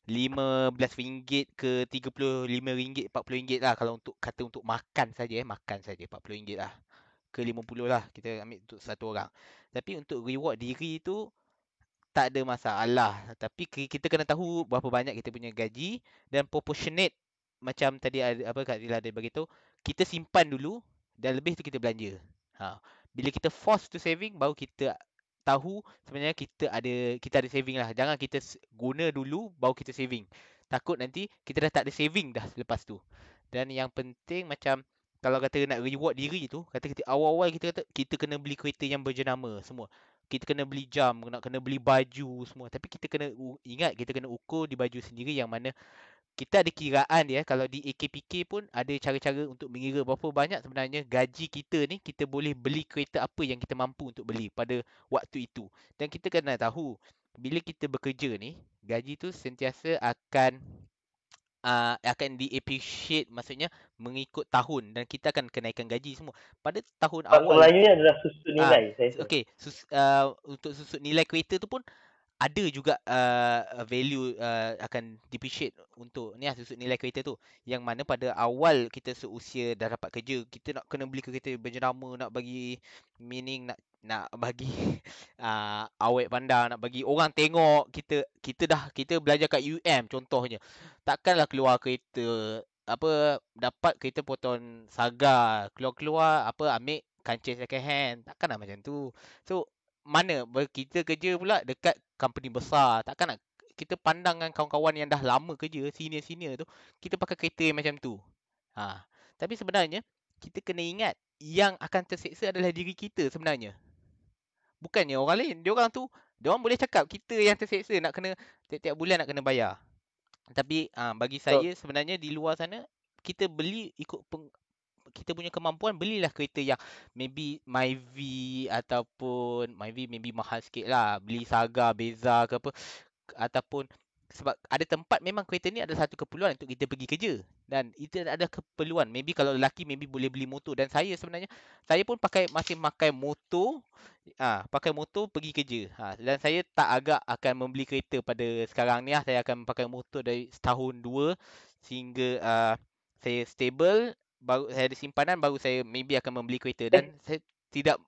RM15 0.08 1.52
ke 1.56 1.86
RM35 1.86 3.12
RM40 3.12 3.60
lah 3.60 3.74
kalau 3.76 4.00
untuk 4.00 4.16
kata 4.16 4.40
untuk 4.48 4.64
makan 4.64 5.12
saja 5.12 5.34
eh 5.38 5.46
makan 5.46 5.78
saja 5.80 6.04
RM40 6.04 6.56
lah. 6.56 6.72
Ke 7.30 7.46
RM50 7.46 7.80
lah 7.88 8.04
kita 8.12 8.44
ambil 8.44 8.58
untuk 8.64 8.80
satu 8.82 9.04
orang. 9.16 9.30
Tapi 9.70 10.02
untuk 10.02 10.20
reward 10.26 10.58
diri 10.58 10.98
tu 11.00 11.30
tak 12.10 12.34
ada 12.34 12.40
masalah. 12.42 13.22
Tapi 13.38 13.66
kita 13.66 14.06
kena 14.10 14.26
tahu 14.26 14.66
berapa 14.66 14.86
banyak 14.86 15.14
kita 15.22 15.30
punya 15.30 15.50
gaji 15.54 16.02
dan 16.28 16.46
proportionate 16.46 17.14
macam 17.60 18.00
tadi 18.00 18.24
apa 18.24 18.60
Kak 18.64 18.80
Dila 18.80 18.98
ada 18.98 19.10
bagi 19.12 19.28
tu 19.28 19.44
kita 19.84 20.02
simpan 20.02 20.48
dulu 20.48 20.80
dan 21.14 21.36
lebih 21.36 21.54
tu 21.54 21.62
kita 21.62 21.76
belanja. 21.76 22.16
Ha. 22.58 22.80
Bila 23.12 23.28
kita 23.28 23.52
force 23.52 23.86
to 23.86 24.00
saving 24.00 24.34
baru 24.34 24.56
kita 24.56 24.96
tahu 25.44 25.84
sebenarnya 26.08 26.34
kita 26.36 26.72
ada 26.72 26.94
kita 27.20 27.44
ada 27.44 27.48
saving 27.48 27.76
lah. 27.78 27.92
Jangan 27.92 28.16
kita 28.16 28.40
guna 28.74 29.12
dulu 29.12 29.52
baru 29.60 29.76
kita 29.76 29.92
saving. 29.92 30.24
Takut 30.70 30.96
nanti 30.96 31.28
kita 31.44 31.68
dah 31.68 31.70
tak 31.70 31.82
ada 31.86 31.92
saving 31.92 32.32
dah 32.34 32.46
lepas 32.56 32.82
tu. 32.82 32.98
Dan 33.50 33.70
yang 33.70 33.90
penting 33.90 34.46
macam 34.46 34.80
kalau 35.20 35.36
kata 35.36 35.68
nak 35.68 35.84
reward 35.84 36.16
diri 36.16 36.48
tu 36.48 36.64
kata 36.72 36.96
kita 36.96 37.02
awal-awal 37.04 37.52
kita 37.52 37.76
kata 37.76 37.82
kita 37.92 38.14
kena 38.16 38.40
beli 38.40 38.56
kereta 38.56 38.88
yang 38.88 39.04
berjenama 39.04 39.60
semua 39.60 39.84
kita 40.30 40.46
kena 40.46 40.62
beli 40.62 40.86
jam, 40.86 41.18
nak 41.26 41.42
kena 41.42 41.58
beli 41.58 41.82
baju 41.82 42.46
semua. 42.46 42.70
Tapi 42.70 42.86
kita 42.86 43.10
kena 43.10 43.34
ingat 43.66 43.98
kita 43.98 44.14
kena 44.14 44.30
ukur 44.30 44.70
di 44.70 44.78
baju 44.78 45.02
sendiri 45.02 45.34
yang 45.34 45.50
mana 45.50 45.74
kita 46.38 46.62
ada 46.62 46.70
kiraan 46.72 47.24
dia 47.26 47.42
kalau 47.44 47.66
di 47.66 47.84
AKPK 47.90 48.32
pun 48.48 48.62
ada 48.72 48.94
cara-cara 48.96 49.44
untuk 49.44 49.68
mengira 49.68 50.00
berapa 50.06 50.30
banyak 50.30 50.64
sebenarnya 50.64 51.04
gaji 51.04 51.50
kita 51.50 51.84
ni 51.84 52.00
kita 52.00 52.24
boleh 52.24 52.54
beli 52.56 52.86
kereta 52.86 53.26
apa 53.26 53.42
yang 53.44 53.58
kita 53.60 53.74
mampu 53.76 54.08
untuk 54.14 54.24
beli 54.24 54.48
pada 54.48 54.80
waktu 55.10 55.50
itu. 55.50 55.66
Dan 55.98 56.06
kita 56.08 56.32
kena 56.32 56.56
tahu 56.56 56.96
bila 57.36 57.60
kita 57.60 57.90
bekerja 57.90 58.38
ni 58.40 58.56
gaji 58.80 59.20
tu 59.20 59.28
sentiasa 59.34 60.00
akan 60.00 60.62
uh, 61.64 61.94
akan 62.00 62.36
di 62.36 62.52
appreciate 62.56 63.28
maksudnya 63.28 63.68
mengikut 64.00 64.48
tahun 64.48 64.96
dan 64.96 65.04
kita 65.04 65.32
akan 65.32 65.48
kenaikan 65.48 65.86
gaji 65.88 66.16
semua. 66.16 66.34
Pada 66.60 66.80
tahun 67.00 67.28
Pasal 67.28 67.44
awal 67.44 67.56
Melayu 67.56 67.82
adalah 67.88 68.16
susut 68.24 68.52
nilai 68.52 68.82
uh, 68.92 68.96
saya 68.96 69.10
okey 69.24 69.42
sus, 69.56 69.84
uh, 69.92 70.32
untuk 70.48 70.72
susut 70.72 71.00
nilai 71.00 71.24
kereta 71.24 71.60
tu 71.60 71.68
pun 71.68 71.84
ada 72.40 72.64
juga 72.72 72.96
uh, 73.04 73.84
value 73.84 74.32
uh, 74.40 74.72
akan 74.80 75.20
depreciate 75.28 75.76
untuk 76.00 76.32
ni 76.40 76.48
lah 76.48 76.56
susut 76.56 76.80
nilai 76.80 76.96
kereta 76.96 77.20
tu. 77.20 77.36
Yang 77.68 77.84
mana 77.84 78.00
pada 78.00 78.32
awal 78.32 78.88
kita 78.88 79.12
seusia 79.12 79.76
dah 79.76 79.92
dapat 79.92 80.08
kerja 80.08 80.40
kita 80.48 80.80
nak 80.80 80.88
kena 80.88 81.04
beli 81.04 81.20
kereta 81.20 81.52
berjenama 81.60 82.16
nak 82.16 82.32
bagi 82.32 82.80
meaning 83.20 83.68
nak 83.68 83.76
nak 84.00 84.32
bagi 84.36 84.70
uh, 85.40 85.84
awet 86.06 86.32
pandang 86.32 86.72
nak 86.72 86.80
bagi 86.80 87.04
orang 87.04 87.28
tengok 87.32 87.92
kita 87.92 88.24
kita 88.40 88.64
dah 88.64 88.82
kita 88.96 89.20
belajar 89.20 89.46
kat 89.50 89.62
UM 89.64 90.08
contohnya. 90.08 90.58
Takkanlah 91.04 91.46
keluar 91.50 91.76
kereta 91.76 92.60
apa 92.88 93.38
dapat 93.54 93.94
kereta 94.02 94.24
potong 94.26 94.88
saga 94.90 95.70
keluar-keluar 95.76 96.48
apa 96.48 96.76
ambil 96.80 97.04
kancing 97.22 97.60
second 97.60 97.84
hand. 97.84 98.16
Takkanlah 98.26 98.56
macam 98.56 98.78
tu. 98.80 99.12
So 99.44 99.68
mana? 100.02 100.48
Kita 100.72 101.04
kerja 101.04 101.36
pula 101.36 101.60
dekat 101.62 101.94
company 102.16 102.48
besar. 102.48 103.04
Takkan 103.04 103.36
nak 103.36 103.38
kita 103.76 103.96
pandang 103.96 104.36
dengan 104.36 104.52
kawan-kawan 104.52 104.92
yang 104.92 105.08
dah 105.08 105.20
lama 105.24 105.56
kerja 105.56 105.88
senior-senior 105.92 106.60
tu 106.60 106.66
kita 107.00 107.16
pakai 107.16 107.36
kereta 107.36 107.62
yang 107.68 107.76
macam 107.80 107.96
tu. 108.00 108.16
Ha 108.76 109.10
tapi 109.40 109.56
sebenarnya 109.56 110.04
kita 110.36 110.60
kena 110.60 110.84
ingat 110.84 111.14
yang 111.40 111.72
akan 111.80 112.04
terseksa 112.04 112.52
adalah 112.52 112.68
diri 112.68 112.92
kita 112.92 113.32
sebenarnya 113.32 113.72
Bukannya 114.80 115.20
orang 115.20 115.38
lain. 115.44 115.56
Dia 115.60 115.70
orang 115.76 115.92
tu, 115.92 116.08
dia 116.40 116.48
orang 116.50 116.64
boleh 116.64 116.80
cakap 116.80 117.04
kita 117.04 117.36
yang 117.36 117.54
terseksa 117.54 117.92
nak 118.00 118.16
kena 118.16 118.32
tiap-tiap 118.66 118.96
bulan 118.96 119.20
nak 119.20 119.28
kena 119.28 119.44
bayar. 119.44 119.76
Tapi 120.50 120.90
uh, 120.96 121.14
bagi 121.14 121.38
saya 121.38 121.70
sebenarnya 121.76 122.18
di 122.18 122.34
luar 122.34 122.58
sana 122.58 122.82
kita 123.20 123.46
beli 123.46 123.92
ikut 124.00 124.24
peng, 124.26 124.48
kita 125.12 125.36
punya 125.36 125.50
kemampuan 125.52 125.94
belilah 125.94 126.32
kereta 126.32 126.62
yang 126.62 126.80
maybe 127.12 127.60
Myv 127.68 128.16
ataupun 128.72 129.76
Myv 129.76 129.98
maybe 130.08 130.32
mahal 130.32 130.58
sikit 130.64 130.88
lah. 130.88 131.20
Beli 131.20 131.44
Saga, 131.44 131.92
Beza 131.94 132.48
ke 132.48 132.56
apa 132.58 132.70
ataupun 133.36 133.86
sebab 134.30 134.54
ada 134.70 134.84
tempat 134.86 135.18
memang 135.18 135.42
kereta 135.42 135.74
ni 135.74 135.82
adalah 135.82 136.06
satu 136.06 136.14
keperluan 136.14 136.54
untuk 136.54 136.70
kita 136.70 136.86
pergi 136.86 137.06
kerja. 137.10 137.32
Dan 137.66 137.90
itu 137.98 138.22
ada 138.22 138.46
keperluan. 138.46 139.10
Maybe 139.10 139.34
kalau 139.34 139.58
lelaki 139.58 139.82
maybe 139.82 140.06
boleh 140.06 140.30
beli 140.30 140.46
motor. 140.46 140.78
Dan 140.78 140.86
saya 140.86 141.10
sebenarnya 141.18 141.50
saya 141.82 142.06
pun 142.06 142.14
pakai 142.14 142.46
masih 142.54 142.78
pakai 142.78 143.10
motor 143.10 143.82
ah 144.38 144.62
ha, 144.62 144.70
pakai 144.70 144.94
motor 144.94 145.26
pergi 145.26 145.50
kerja. 145.50 145.82
Ha, 145.98 146.14
dan 146.14 146.38
saya 146.38 146.62
tak 146.62 146.88
agak 146.88 147.20
akan 147.26 147.52
membeli 147.66 147.82
kereta 147.82 148.22
pada 148.22 148.46
sekarang 148.70 149.02
ni 149.02 149.18
lah. 149.18 149.26
saya 149.26 149.42
akan 149.42 149.66
pakai 149.66 149.90
motor 149.90 150.22
dari 150.22 150.46
setahun 150.54 150.94
dua 151.02 151.34
sehingga 151.82 152.28
uh, 152.38 152.74
saya 153.18 153.42
stable. 153.50 154.14
Baru 154.40 154.70
saya 154.72 154.88
ada 154.88 154.96
simpanan 154.96 155.36
baru 155.42 155.58
saya 155.58 155.82
maybe 155.82 156.14
akan 156.14 156.38
membeli 156.38 156.62
kereta. 156.62 156.86
Dan 156.86 157.10
saya 157.26 157.42
tidak 157.74 157.98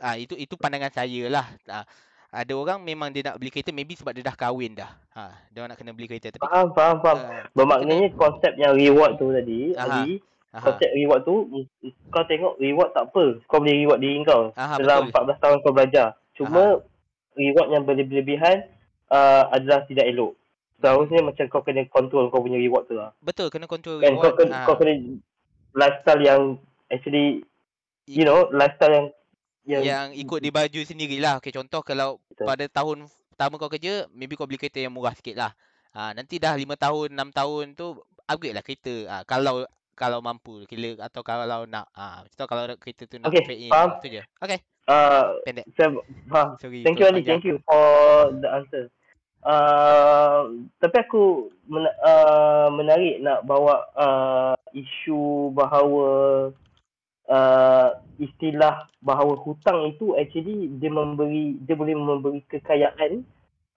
ah 0.00 0.14
ha, 0.14 0.16
itu 0.16 0.32
itu 0.40 0.56
pandangan 0.56 0.90
saya 0.90 1.28
lah. 1.28 1.44
Ha, 1.68 1.84
ada 2.28 2.52
orang 2.52 2.84
memang 2.84 3.08
dia 3.08 3.24
nak 3.24 3.40
beli 3.40 3.48
kereta 3.48 3.72
maybe 3.72 3.96
sebab 3.96 4.12
dia 4.12 4.20
dah 4.20 4.36
kahwin 4.36 4.76
dah. 4.76 4.92
Ha, 5.16 5.32
dia 5.48 5.64
nak 5.64 5.80
kena 5.80 5.96
beli 5.96 6.12
kereta. 6.12 6.36
Tapi, 6.36 6.44
faham, 6.44 6.68
faham, 6.76 6.96
faham. 7.00 7.18
Uh, 7.24 7.44
Bermaknanya 7.56 8.08
kena... 8.12 8.20
konsep 8.20 8.52
yang 8.60 8.72
reward 8.76 9.16
tu 9.16 9.32
tadi, 9.32 9.72
aha, 9.72 10.04
Ali, 10.04 10.20
aha. 10.52 10.64
konsep 10.68 10.90
reward 10.92 11.20
tu, 11.24 11.36
kau 12.12 12.24
tengok 12.28 12.54
reward 12.60 12.90
tak 12.92 13.08
apa. 13.08 13.24
Kau 13.48 13.58
boleh 13.64 13.76
reward 13.80 14.00
diri 14.04 14.20
kau. 14.28 14.52
Aha, 14.52 14.76
Dalam 14.76 15.08
betul. 15.08 15.40
14 15.40 15.42
tahun 15.42 15.56
kau 15.64 15.72
belajar. 15.72 16.08
Cuma 16.36 16.62
aha. 16.76 16.84
reward 17.40 17.68
yang 17.72 17.82
berlebihan 17.88 18.56
uh, 19.08 19.48
adalah 19.48 19.88
tidak 19.88 20.04
elok. 20.12 20.36
Seharusnya 20.78 21.20
macam 21.24 21.44
kau 21.48 21.64
kena 21.64 21.88
control 21.88 22.28
kau 22.28 22.44
punya 22.44 22.60
reward 22.60 22.84
tu 22.86 22.94
lah. 23.00 23.16
Betul, 23.24 23.48
kena 23.48 23.64
control 23.64 24.04
reward. 24.04 24.20
kau, 24.20 24.32
kena, 24.36 24.68
kau 24.68 24.76
kena 24.76 25.16
lifestyle 25.72 26.20
yang 26.20 26.42
actually, 26.92 27.40
you 28.04 28.28
know, 28.28 28.52
lifestyle 28.52 28.92
yang 28.92 29.08
yang, 29.68 29.84
yang 29.84 30.06
ikut 30.16 30.40
di 30.40 30.48
baju 30.48 30.80
sendirilah. 30.80 31.44
Okay, 31.44 31.52
contoh 31.52 31.84
kalau 31.84 32.16
Betul. 32.32 32.48
pada 32.48 32.64
tahun 32.72 33.04
pertama 33.36 33.60
kau 33.60 33.68
kerja, 33.68 34.08
maybe 34.16 34.32
kau 34.34 34.48
beli 34.48 34.56
kereta 34.56 34.80
yang 34.80 34.96
murah 34.96 35.12
sikit 35.12 35.36
lah. 35.36 35.52
Ha, 35.92 36.16
nanti 36.16 36.40
dah 36.40 36.56
5 36.56 36.64
tahun, 36.74 37.08
6 37.12 37.38
tahun 37.38 37.64
tu, 37.76 38.00
upgrade 38.24 38.56
lah 38.56 38.64
kereta. 38.64 38.96
Ha, 39.06 39.14
kalau 39.28 39.68
kalau 39.98 40.22
mampu 40.22 40.62
kira 40.70 40.94
atau 41.02 41.26
kalau 41.26 41.66
nak 41.66 41.90
ha, 41.90 42.22
contoh 42.22 42.46
kalau 42.46 42.62
kereta 42.78 43.02
tu 43.10 43.18
nak 43.18 43.34
okay, 43.34 43.66
in 43.66 43.70
faham. 43.74 43.98
tu 43.98 44.06
je. 44.06 44.22
Okay. 44.38 44.62
Uh, 44.88 45.42
Pendek. 45.42 45.66
Saya 45.74 45.90
faham. 46.30 46.54
Sorry, 46.62 46.86
thank 46.86 47.02
you 47.02 47.06
Ali, 47.10 47.20
thank 47.26 47.44
you 47.44 47.58
for 47.66 47.84
the 48.38 48.48
answer. 48.48 48.88
Uh, 49.42 50.66
tapi 50.82 50.96
aku 51.02 51.50
men- 51.66 51.98
uh, 52.02 52.70
menarik 52.74 53.22
nak 53.22 53.42
bawa 53.42 53.86
uh, 53.94 54.54
isu 54.74 55.50
bahawa 55.54 56.06
uh, 57.28 58.00
istilah 58.18 58.88
bahawa 59.04 59.38
hutang 59.44 59.94
itu 59.94 60.16
actually 60.18 60.72
dia 60.80 60.90
memberi 60.90 61.60
dia 61.62 61.76
boleh 61.78 61.94
memberi 61.94 62.42
kekayaan 62.48 63.22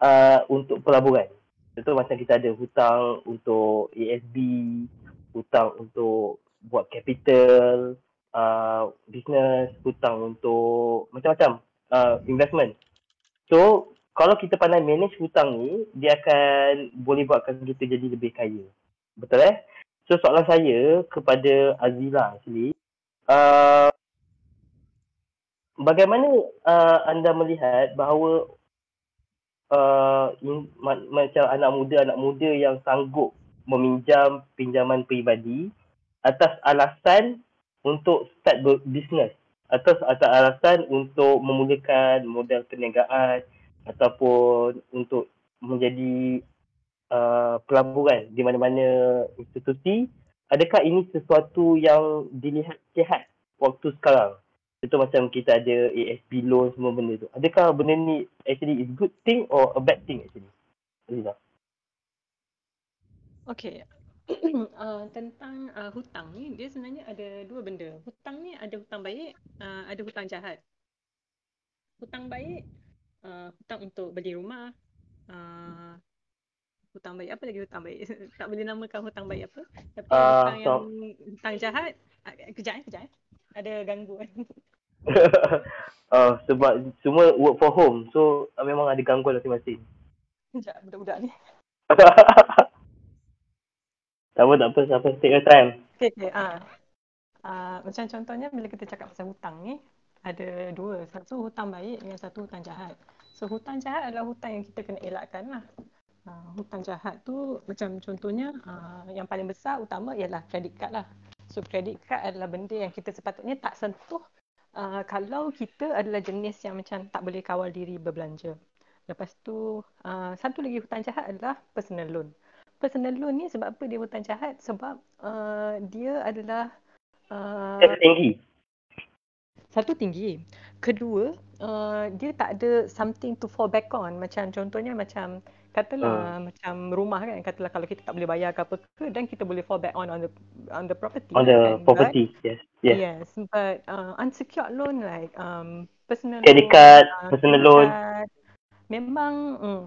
uh, 0.02 0.40
untuk 0.50 0.82
pelaburan. 0.82 1.30
Contoh 1.72 1.96
macam 1.96 2.16
kita 2.20 2.36
ada 2.36 2.52
hutang 2.52 3.24
untuk 3.24 3.96
ASB, 3.96 4.36
hutang 5.32 5.72
untuk 5.80 6.44
buat 6.68 6.92
capital, 6.92 7.96
uh, 8.36 8.92
business, 9.08 9.72
hutang 9.82 10.36
untuk 10.36 11.08
macam-macam 11.16 11.64
uh, 11.96 12.20
investment. 12.28 12.76
So, 13.48 13.92
kalau 14.12 14.36
kita 14.36 14.60
pandai 14.60 14.84
manage 14.84 15.16
hutang 15.16 15.56
ni, 15.64 15.88
dia 15.96 16.20
akan 16.20 16.92
boleh 17.02 17.24
buatkan 17.24 17.64
kita 17.64 17.88
jadi 17.88 18.08
lebih 18.12 18.36
kaya. 18.36 18.68
Betul 19.16 19.48
eh? 19.48 19.64
So, 20.12 20.20
soalan 20.20 20.44
saya 20.44 21.08
kepada 21.08 21.80
Azila 21.80 22.36
actually, 22.36 22.76
uh, 23.32 23.89
bagaimana 25.80 26.28
uh, 26.67 27.00
anda 27.08 27.32
melihat 27.32 27.96
bahawa 27.96 28.52
uh, 29.72 30.36
in, 30.44 30.67
ma- 30.78 31.08
macam 31.10 31.48
anak 31.48 31.72
muda 31.72 31.98
anak 32.04 32.17
muda 32.20 32.50
yang 32.52 32.78
sanggup 32.84 33.32
meminjam 33.63 34.44
pinjaman 34.60 35.08
peribadi 35.08 35.72
atas 36.28 36.60
alasan 36.67 37.39
untuk 37.82 38.30
start 38.41 38.62
bisnes 38.86 39.34
atas 39.72 39.98
atas 40.06 40.30
alasan 40.30 40.84
untuk 40.91 41.39
memulakan 41.39 42.28
modal 42.28 42.67
perniagaan 42.67 43.41
ataupun 43.88 44.84
untuk 44.91 45.32
menjadi 45.63 46.44
uh, 47.10 47.58
pelaburan 47.65 48.30
di 48.36 48.41
mana-mana 48.44 48.88
institusi 49.39 50.12
adakah 50.52 50.84
ini 50.84 51.08
sesuatu 51.16 51.80
yang 51.80 52.28
dilihat 52.36 52.78
sihat 52.94 53.32
waktu 53.58 53.96
sekarang 53.98 54.36
Contoh 54.82 55.06
macam 55.06 55.30
kita 55.30 55.62
ada 55.62 55.94
ASP 55.94 56.42
loan 56.42 56.74
semua 56.74 56.90
benda 56.90 57.14
tu. 57.22 57.30
Adakah 57.38 57.70
benda 57.70 57.94
ni 57.94 58.26
actually 58.50 58.82
is 58.82 58.90
good 58.98 59.14
thing 59.22 59.46
or 59.54 59.70
a 59.78 59.82
bad 59.82 60.02
thing 60.10 60.26
actually? 60.26 60.50
Aliza. 61.06 61.38
Okay. 63.46 63.86
uh, 64.82 65.06
tentang 65.14 65.70
uh, 65.78 65.94
hutang 65.94 66.34
ni, 66.34 66.58
dia 66.58 66.66
sebenarnya 66.74 67.06
ada 67.06 67.46
dua 67.46 67.62
benda. 67.62 67.94
Hutang 68.02 68.42
ni 68.42 68.58
ada 68.58 68.74
hutang 68.74 69.06
baik, 69.06 69.38
uh, 69.62 69.84
ada 69.86 70.02
hutang 70.02 70.26
jahat. 70.26 70.58
Hutang 72.02 72.26
baik, 72.26 72.66
uh, 73.22 73.54
hutang 73.54 73.86
untuk 73.86 74.18
beli 74.18 74.34
rumah. 74.34 74.74
Uh, 75.30 75.94
hutang 76.91 77.15
baik, 77.15 77.32
apa 77.34 77.43
lagi 77.47 77.60
hutang 77.63 77.84
baik? 77.84 77.99
tak 78.39 78.47
boleh 78.51 78.63
namakan 78.63 79.01
hutang 79.08 79.25
baik 79.27 79.43
apa. 79.51 79.62
Tapi 79.95 80.10
uh, 80.12 80.19
hutang 80.19 80.60
so... 80.60 80.63
yang 80.63 80.84
hutang 81.36 81.56
jahat, 81.60 81.91
uh, 82.27 82.36
kejap 82.56 82.75
eh, 82.80 82.84
kejap 82.88 83.01
eh. 83.08 83.12
Ada 83.51 83.84
gangguan. 83.84 84.32
uh, 86.12 86.32
sebab 86.47 86.73
semua 87.01 87.34
work 87.36 87.58
for 87.58 87.71
home 87.73 88.10
so 88.13 88.47
uh, 88.58 88.65
memang 88.65 88.86
ada 88.86 89.01
gangguan 89.01 89.41
masing-masing 89.41 89.82
sekejap 90.51 90.75
budak-budak 90.86 91.17
ni 91.25 91.30
tak 94.36 94.43
apa 94.47 94.54
tak 94.56 94.69
apa 94.71 94.80
siapa 94.88 95.08
take 95.19 95.34
your 95.34 95.45
time 95.47 95.67
okay, 95.97 96.10
okay. 96.13 96.32
Uh. 96.32 96.60
Uh, 97.41 97.82
macam 97.82 98.06
contohnya 98.06 98.54
bila 98.54 98.69
kita 98.69 98.86
cakap 98.86 99.10
pasal 99.10 99.34
hutang 99.34 99.65
ni 99.65 99.82
ada 100.21 100.69
dua 100.77 101.10
satu 101.10 101.49
hutang 101.49 101.73
baik 101.73 102.06
dengan 102.06 102.19
satu 102.21 102.45
hutang 102.45 102.62
jahat 102.62 102.93
so 103.34 103.49
hutang 103.49 103.82
jahat 103.82 104.13
adalah 104.13 104.30
hutang 104.30 104.62
yang 104.62 104.65
kita 104.69 104.86
kena 104.86 105.01
elakkan 105.01 105.49
lah 105.49 105.63
Uh, 106.21 106.53
hutang 106.53 106.86
jahat 106.86 107.17
tu 107.25 107.57
macam 107.65 107.97
contohnya 107.97 108.53
uh, 108.69 109.10
yang 109.10 109.25
paling 109.25 109.49
besar 109.49 109.81
utama 109.81 110.13
ialah 110.13 110.45
credit 110.53 110.77
card 110.77 111.01
lah. 111.01 111.05
So 111.49 111.65
credit 111.65 111.97
card 112.05 112.21
adalah 112.21 112.45
benda 112.45 112.77
yang 112.77 112.93
kita 112.93 113.10
sepatutnya 113.10 113.57
tak 113.57 113.73
sentuh 113.73 114.21
uh, 114.77 115.01
kalau 115.10 115.49
kita 115.49 115.97
adalah 115.97 116.21
jenis 116.21 116.62
yang 116.62 116.77
macam 116.77 117.10
tak 117.10 117.25
boleh 117.25 117.41
kawal 117.41 117.73
diri 117.73 117.97
berbelanja. 117.97 118.53
Lepas 119.10 119.34
tu, 119.41 119.81
uh, 120.05 120.34
satu 120.38 120.62
lagi 120.62 120.77
hutang 120.77 121.01
jahat 121.01 121.25
adalah 121.25 121.57
personal 121.73 122.05
loan. 122.05 122.29
Personal 122.77 123.17
loan 123.17 123.41
ni 123.41 123.49
sebab 123.49 123.73
apa 123.73 123.84
dia 123.89 123.97
hutang 123.97 124.21
jahat? 124.21 124.62
Sebab 124.62 125.01
uh, 125.25 125.81
dia 125.89 126.21
adalah... 126.21 126.69
Uh, 127.34 127.81
tinggi. 127.97 128.38
Satu 129.73 129.97
tinggi. 129.97 130.38
Kedua, 130.77 131.34
uh, 131.65 132.05
dia 132.13 132.31
tak 132.38 132.62
ada 132.62 132.86
something 132.86 133.34
to 133.36 133.49
fall 133.49 133.67
back 133.67 133.89
on. 133.91 134.21
Macam 134.21 134.53
contohnya 134.53 134.93
macam 134.93 135.41
katalah 135.71 136.36
uh. 136.36 136.51
macam 136.51 136.91
rumah 136.91 137.23
kan 137.23 137.39
katalah 137.39 137.71
kalau 137.71 137.88
kita 137.88 138.03
tak 138.03 138.12
boleh 138.12 138.27
bayar 138.27 138.51
ke 138.51 138.60
apa 138.60 138.75
ke 138.99 139.05
dan 139.07 139.23
kita 139.23 139.47
boleh 139.47 139.63
fall 139.63 139.79
back 139.79 139.95
on 139.95 140.12
on 140.12 140.19
the 140.19 140.29
on 140.75 140.84
the 140.91 140.95
property 140.95 141.31
on 141.31 141.47
the 141.47 141.79
kan, 141.79 141.88
property 141.88 142.23
right? 142.27 142.43
yes 142.43 142.60
yes. 142.84 142.97
yes 142.99 143.27
but 143.47 143.79
uh, 143.88 144.12
unsecured 144.19 144.75
loan 144.75 144.99
like 144.99 145.31
um 145.39 145.88
personal 146.12 146.43
credit 146.43 146.67
loan, 146.67 146.75
card 146.75 147.05
uh, 147.07 147.29
personal 147.31 147.62
loan. 147.63 147.88
card, 147.88 148.29
memang 148.91 149.34
mm, 149.63 149.84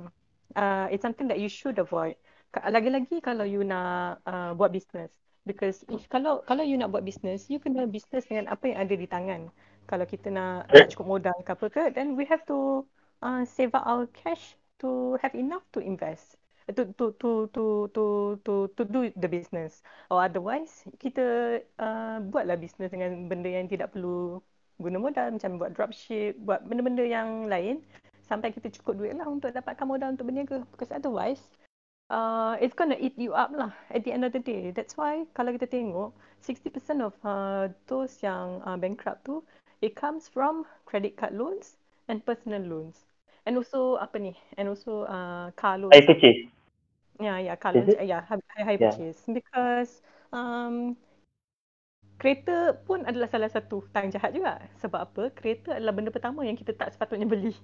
uh, 0.56 0.86
it's 0.88 1.04
something 1.04 1.28
that 1.28 1.36
you 1.36 1.52
should 1.52 1.76
avoid. 1.76 2.16
Lagi-lagi 2.54 3.20
kalau 3.20 3.44
you 3.44 3.60
nak 3.66 4.24
uh, 4.24 4.56
buat 4.56 4.72
business 4.72 5.12
because 5.44 5.84
if 5.92 6.08
kalau 6.08 6.40
kalau 6.48 6.64
you 6.64 6.80
nak 6.80 6.88
buat 6.88 7.04
business 7.04 7.52
you 7.52 7.60
kena 7.60 7.84
business 7.84 8.24
dengan 8.24 8.48
apa 8.48 8.72
yang 8.72 8.78
ada 8.80 8.94
di 8.96 9.04
tangan. 9.04 9.52
Kalau 9.84 10.08
kita 10.08 10.32
nak, 10.32 10.72
nak 10.72 10.88
cukup 10.88 11.20
modal 11.20 11.36
ke 11.44 11.50
apa 11.52 11.66
ke 11.68 11.82
then 11.92 12.16
we 12.16 12.24
have 12.24 12.40
to 12.48 12.88
uh, 13.20 13.44
save 13.44 13.76
up 13.76 13.84
our 13.84 14.08
cash 14.16 14.56
to 14.80 15.18
have 15.22 15.34
enough 15.34 15.62
to 15.72 15.80
invest 15.80 16.38
to 16.72 16.88
to 16.96 17.12
to 17.20 17.30
to 17.52 17.64
to 17.92 18.04
to 18.40 18.54
to 18.72 18.82
do 18.88 19.12
the 19.20 19.28
business. 19.28 19.84
Or 20.08 20.24
otherwise 20.24 20.88
kita 20.96 21.60
uh, 21.76 22.24
buatlah 22.24 22.56
business 22.56 22.88
dengan 22.88 23.28
benda 23.28 23.52
yang 23.52 23.68
tidak 23.68 23.92
perlu 23.92 24.40
guna 24.80 24.96
modal 24.96 25.36
macam 25.36 25.60
buat 25.60 25.76
dropship 25.76 26.34
buat 26.42 26.64
benda-benda 26.66 27.04
yang 27.06 27.46
lain 27.46 27.78
sampai 28.26 28.50
kita 28.50 28.72
cukup 28.80 28.98
duit 28.98 29.14
lah 29.14 29.28
untuk 29.28 29.52
dapatkan 29.52 29.84
modal 29.84 30.16
untuk 30.16 30.32
berniaga. 30.32 30.64
Because 30.72 30.88
otherwise 30.88 31.44
uh, 32.08 32.56
it's 32.64 32.72
gonna 32.72 32.96
eat 32.96 33.14
you 33.20 33.36
up 33.36 33.52
lah 33.52 33.76
at 33.92 34.00
the 34.08 34.12
end 34.16 34.24
of 34.24 34.32
the 34.32 34.40
day. 34.40 34.72
That's 34.72 34.96
why 34.96 35.28
kalau 35.36 35.52
kita 35.52 35.68
tengok 35.68 36.16
60% 36.40 37.04
of 37.04 37.12
uh, 37.28 37.68
those 37.84 38.16
yang 38.24 38.64
uh, 38.64 38.80
bankrupt 38.80 39.28
tu 39.28 39.44
it 39.84 39.92
comes 39.92 40.32
from 40.32 40.64
credit 40.88 41.20
card 41.20 41.36
loans 41.36 41.76
and 42.08 42.24
personal 42.24 42.64
loans. 42.64 43.04
And 43.44 43.60
also 43.60 44.00
apa 44.00 44.16
ni? 44.16 44.32
And 44.56 44.72
also 44.72 45.04
uh, 45.04 45.52
car 45.52 45.76
loans. 45.76 45.92
I 45.92 46.00
purchase. 46.00 46.48
Yeah, 47.20 47.38
yeah, 47.38 47.56
car 47.60 47.76
loans. 47.76 47.92
it? 47.92 48.00
Yeah, 48.00 48.24
high, 48.24 48.40
high 48.64 48.80
Yeah. 48.80 48.90
purchase. 48.90 49.20
Because 49.28 50.00
um, 50.32 50.96
kereta 52.16 52.80
pun 52.88 53.04
adalah 53.04 53.28
salah 53.28 53.52
satu 53.52 53.84
hutang 53.84 54.08
jahat 54.08 54.32
juga. 54.32 54.64
Sebab 54.80 55.00
apa? 55.12 55.22
Kereta 55.36 55.76
adalah 55.76 55.92
benda 55.92 56.10
pertama 56.10 56.42
yang 56.48 56.56
kita 56.56 56.72
tak 56.72 56.92
sepatutnya 56.96 57.28
beli. 57.28 57.52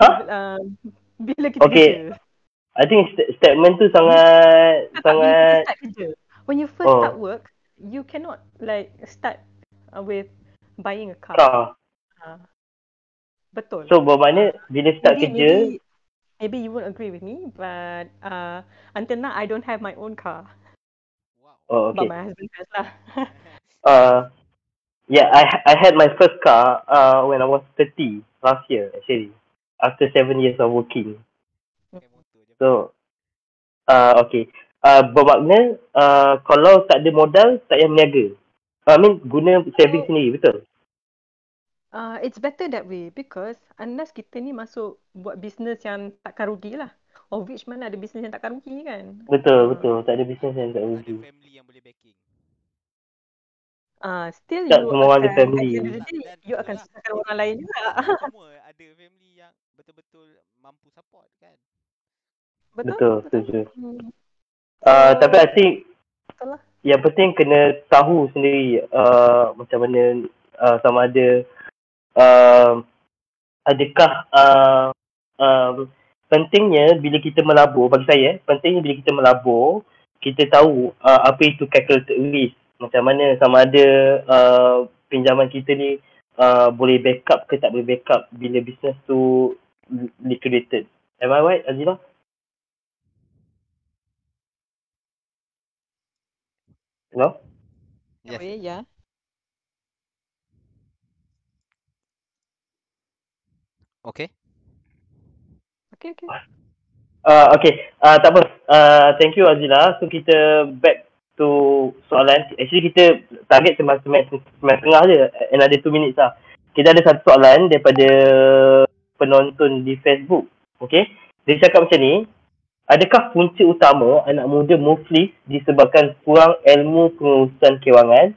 Huh? 0.00 0.24
um, 0.32 0.80
bila 1.20 1.52
kita 1.52 1.68
Okay. 1.68 2.08
kerja. 2.08 2.16
I 2.74 2.88
think 2.88 3.12
st- 3.12 3.36
statement 3.36 3.76
tu 3.76 3.86
sangat 3.92 4.88
Tak, 4.96 5.02
sangat 5.04 5.68
start 5.68 5.78
kerja. 5.84 6.06
When 6.48 6.56
you 6.56 6.66
first 6.66 6.88
Oh. 6.88 7.04
start 7.04 7.16
work, 7.20 7.52
you 7.76 8.00
cannot 8.02 8.40
like 8.64 8.90
start 9.04 9.44
uh, 9.92 10.00
with 10.00 10.32
buying 10.80 11.12
a 11.12 11.18
car. 11.20 11.36
car. 11.36 11.76
Uh, 12.24 12.40
betul. 13.54 13.86
So 13.86 14.02
bermakna 14.02 14.52
bila 14.68 14.90
start 14.98 15.22
maybe, 15.22 15.30
kerja, 15.30 15.50
maybe, 15.54 15.78
maybe 16.42 16.58
you 16.66 16.70
won't 16.74 16.90
agree 16.90 17.14
with 17.14 17.22
me, 17.22 17.48
but 17.54 18.10
uh, 18.20 18.66
until 18.98 19.22
now 19.22 19.32
I 19.32 19.46
don't 19.46 19.64
have 19.64 19.78
my 19.80 19.94
own 19.94 20.18
car. 20.18 20.50
Wow. 21.38 21.56
oh 21.70 21.94
But 21.94 22.04
okay. 22.04 22.10
my 22.10 22.20
husband 22.28 22.50
has 22.58 22.68
lah. 22.74 22.88
Uh, 23.84 24.32
yeah, 25.12 25.28
I 25.28 25.44
I 25.68 25.74
had 25.76 25.92
my 25.92 26.08
first 26.16 26.40
car 26.40 26.80
uh 26.88 27.28
when 27.28 27.44
I 27.44 27.48
was 27.48 27.60
30 27.76 28.24
last 28.40 28.64
year 28.72 28.88
actually. 28.96 29.28
After 29.76 30.08
seven 30.16 30.40
years 30.40 30.56
of 30.56 30.72
working. 30.72 31.20
So, 32.56 32.96
uh, 33.84 34.24
okay. 34.24 34.48
Uh, 34.80 35.04
bermakna 35.12 35.76
uh, 35.92 36.40
kalau 36.48 36.88
tak 36.88 37.04
ada 37.04 37.10
modal, 37.12 37.60
tak 37.68 37.76
payah 37.76 37.88
berniaga. 37.92 38.26
I 38.88 38.96
mean, 39.00 39.20
guna 39.24 39.64
saving 39.76 40.04
Oh. 40.04 40.06
sendiri, 40.08 40.40
betul? 40.40 40.64
Uh, 41.94 42.18
it's 42.20 42.36
better 42.36 42.66
that 42.66 42.82
way 42.82 43.06
because 43.08 43.54
unless 43.78 44.10
kita 44.10 44.42
ni 44.42 44.50
masuk 44.50 44.98
buat 45.14 45.38
bisnes 45.38 45.78
yang 45.80 46.10
takkan 46.20 46.50
rugi 46.50 46.74
lah. 46.74 46.90
Of 47.30 47.46
which 47.46 47.64
mana 47.64 47.86
ada 47.86 47.94
bisnes 47.94 48.20
yang 48.20 48.34
takkan 48.34 48.58
rugi 48.58 48.82
kan. 48.82 49.22
Betul, 49.24 49.58
Hmm. 49.60 49.70
betul. 49.70 49.96
Tak 50.02 50.12
ada 50.12 50.24
business 50.24 50.54
yang 50.54 50.70
tak 50.70 50.82
Ada 50.82 50.90
rugi. 50.90 51.14
family 51.16 51.50
yang 51.52 51.64
boleh 51.64 51.78
backing. 51.80 52.16
Uh, 53.98 54.28
still 54.30 54.66
Tak 54.66 54.76
you 54.76 54.88
semua 54.90 55.04
orang 55.06 55.16
ada 55.16 55.28
akan, 55.30 55.38
family. 55.38 55.70
day, 55.70 55.80
Dan 55.80 55.94
you 56.44 56.52
betul 56.52 56.60
akan 56.60 56.74
susahkan 56.76 57.12
orang 57.16 57.36
lain 57.38 57.54
juga. 57.56 57.80
Semua 58.20 58.48
ada 58.60 58.84
family 58.92 59.30
yang 59.32 59.52
betul-betul 59.72 60.26
mampu 60.60 60.86
support 60.90 61.26
kan. 61.38 61.56
Betul, 62.74 63.14
setuju. 63.24 63.58
Hmm. 63.72 64.10
Uh, 64.82 65.12
So, 65.14 65.18
tapi 65.22 65.36
I 65.40 65.48
think 65.48 65.72
betul 66.26 66.46
lah. 66.52 66.60
yang 66.84 67.00
penting 67.00 67.32
kena 67.32 67.60
tahu 67.86 68.28
sendiri 68.34 68.84
uh, 68.92 69.56
macam 69.56 69.78
mana 69.80 70.02
uh, 70.58 70.76
sama 70.82 71.08
ada 71.08 71.46
uh, 72.18 72.82
adakah 73.64 74.12
uh, 74.30 74.88
um, 75.38 75.90
pentingnya 76.28 76.98
bila 76.98 77.18
kita 77.20 77.40
melabur 77.44 77.86
bagi 77.92 78.08
saya 78.08 78.28
eh, 78.34 78.36
pentingnya 78.42 78.80
bila 78.82 78.94
kita 78.98 79.10
melabur 79.14 79.86
kita 80.18 80.48
tahu 80.48 80.90
uh, 81.04 81.20
apa 81.28 81.42
itu 81.44 81.68
calculated 81.68 82.16
risk 82.32 82.56
macam 82.80 83.02
mana 83.06 83.36
sama 83.38 83.62
ada 83.62 83.86
uh, 84.26 84.76
pinjaman 85.08 85.48
kita 85.52 85.76
ni 85.76 86.00
uh, 86.40 86.68
boleh 86.74 86.98
backup 87.00 87.46
ke 87.46 87.60
tak 87.60 87.70
boleh 87.70 87.86
backup 87.86 88.26
bila 88.34 88.58
business 88.64 88.96
tu 89.06 89.52
liquidated 90.24 90.88
am 91.20 91.32
I 91.32 91.40
right 91.40 91.64
Azila? 91.68 92.00
Hello? 97.14 97.38
Yes. 98.26 98.42
Okay, 98.42 98.58
yeah. 98.58 98.82
Okay. 104.04 104.28
Okay, 105.96 106.12
okay. 106.12 106.28
Uh, 107.24 107.48
okay, 107.56 107.88
uh, 108.04 108.20
tak 108.20 108.36
apa. 108.36 108.42
Uh, 108.68 109.08
thank 109.16 109.32
you 109.32 109.48
Azila. 109.48 109.96
So 109.96 110.12
kita 110.12 110.68
back 110.76 111.08
to 111.40 111.48
soalan. 112.12 112.52
Actually 112.60 112.92
kita 112.92 113.24
target 113.48 113.80
semasa 113.80 114.04
semasa 114.04 114.80
tengah 114.84 115.02
je. 115.08 115.16
Another 115.56 115.80
2 115.80 115.88
minutes 115.88 116.20
lah. 116.20 116.36
Kita 116.76 116.92
ada 116.92 117.00
satu 117.00 117.32
soalan 117.32 117.72
daripada 117.72 118.08
penonton 119.16 119.88
di 119.88 119.96
Facebook. 120.04 120.52
Okay. 120.84 121.08
Dia 121.48 121.64
cakap 121.64 121.88
macam 121.88 122.00
ni. 122.04 122.14
Adakah 122.84 123.32
punca 123.32 123.64
utama 123.64 124.20
anak 124.28 124.44
muda 124.44 124.76
muflis 124.76 125.32
disebabkan 125.48 126.12
kurang 126.20 126.60
ilmu 126.68 127.16
pengurusan 127.16 127.80
kewangan 127.80 128.36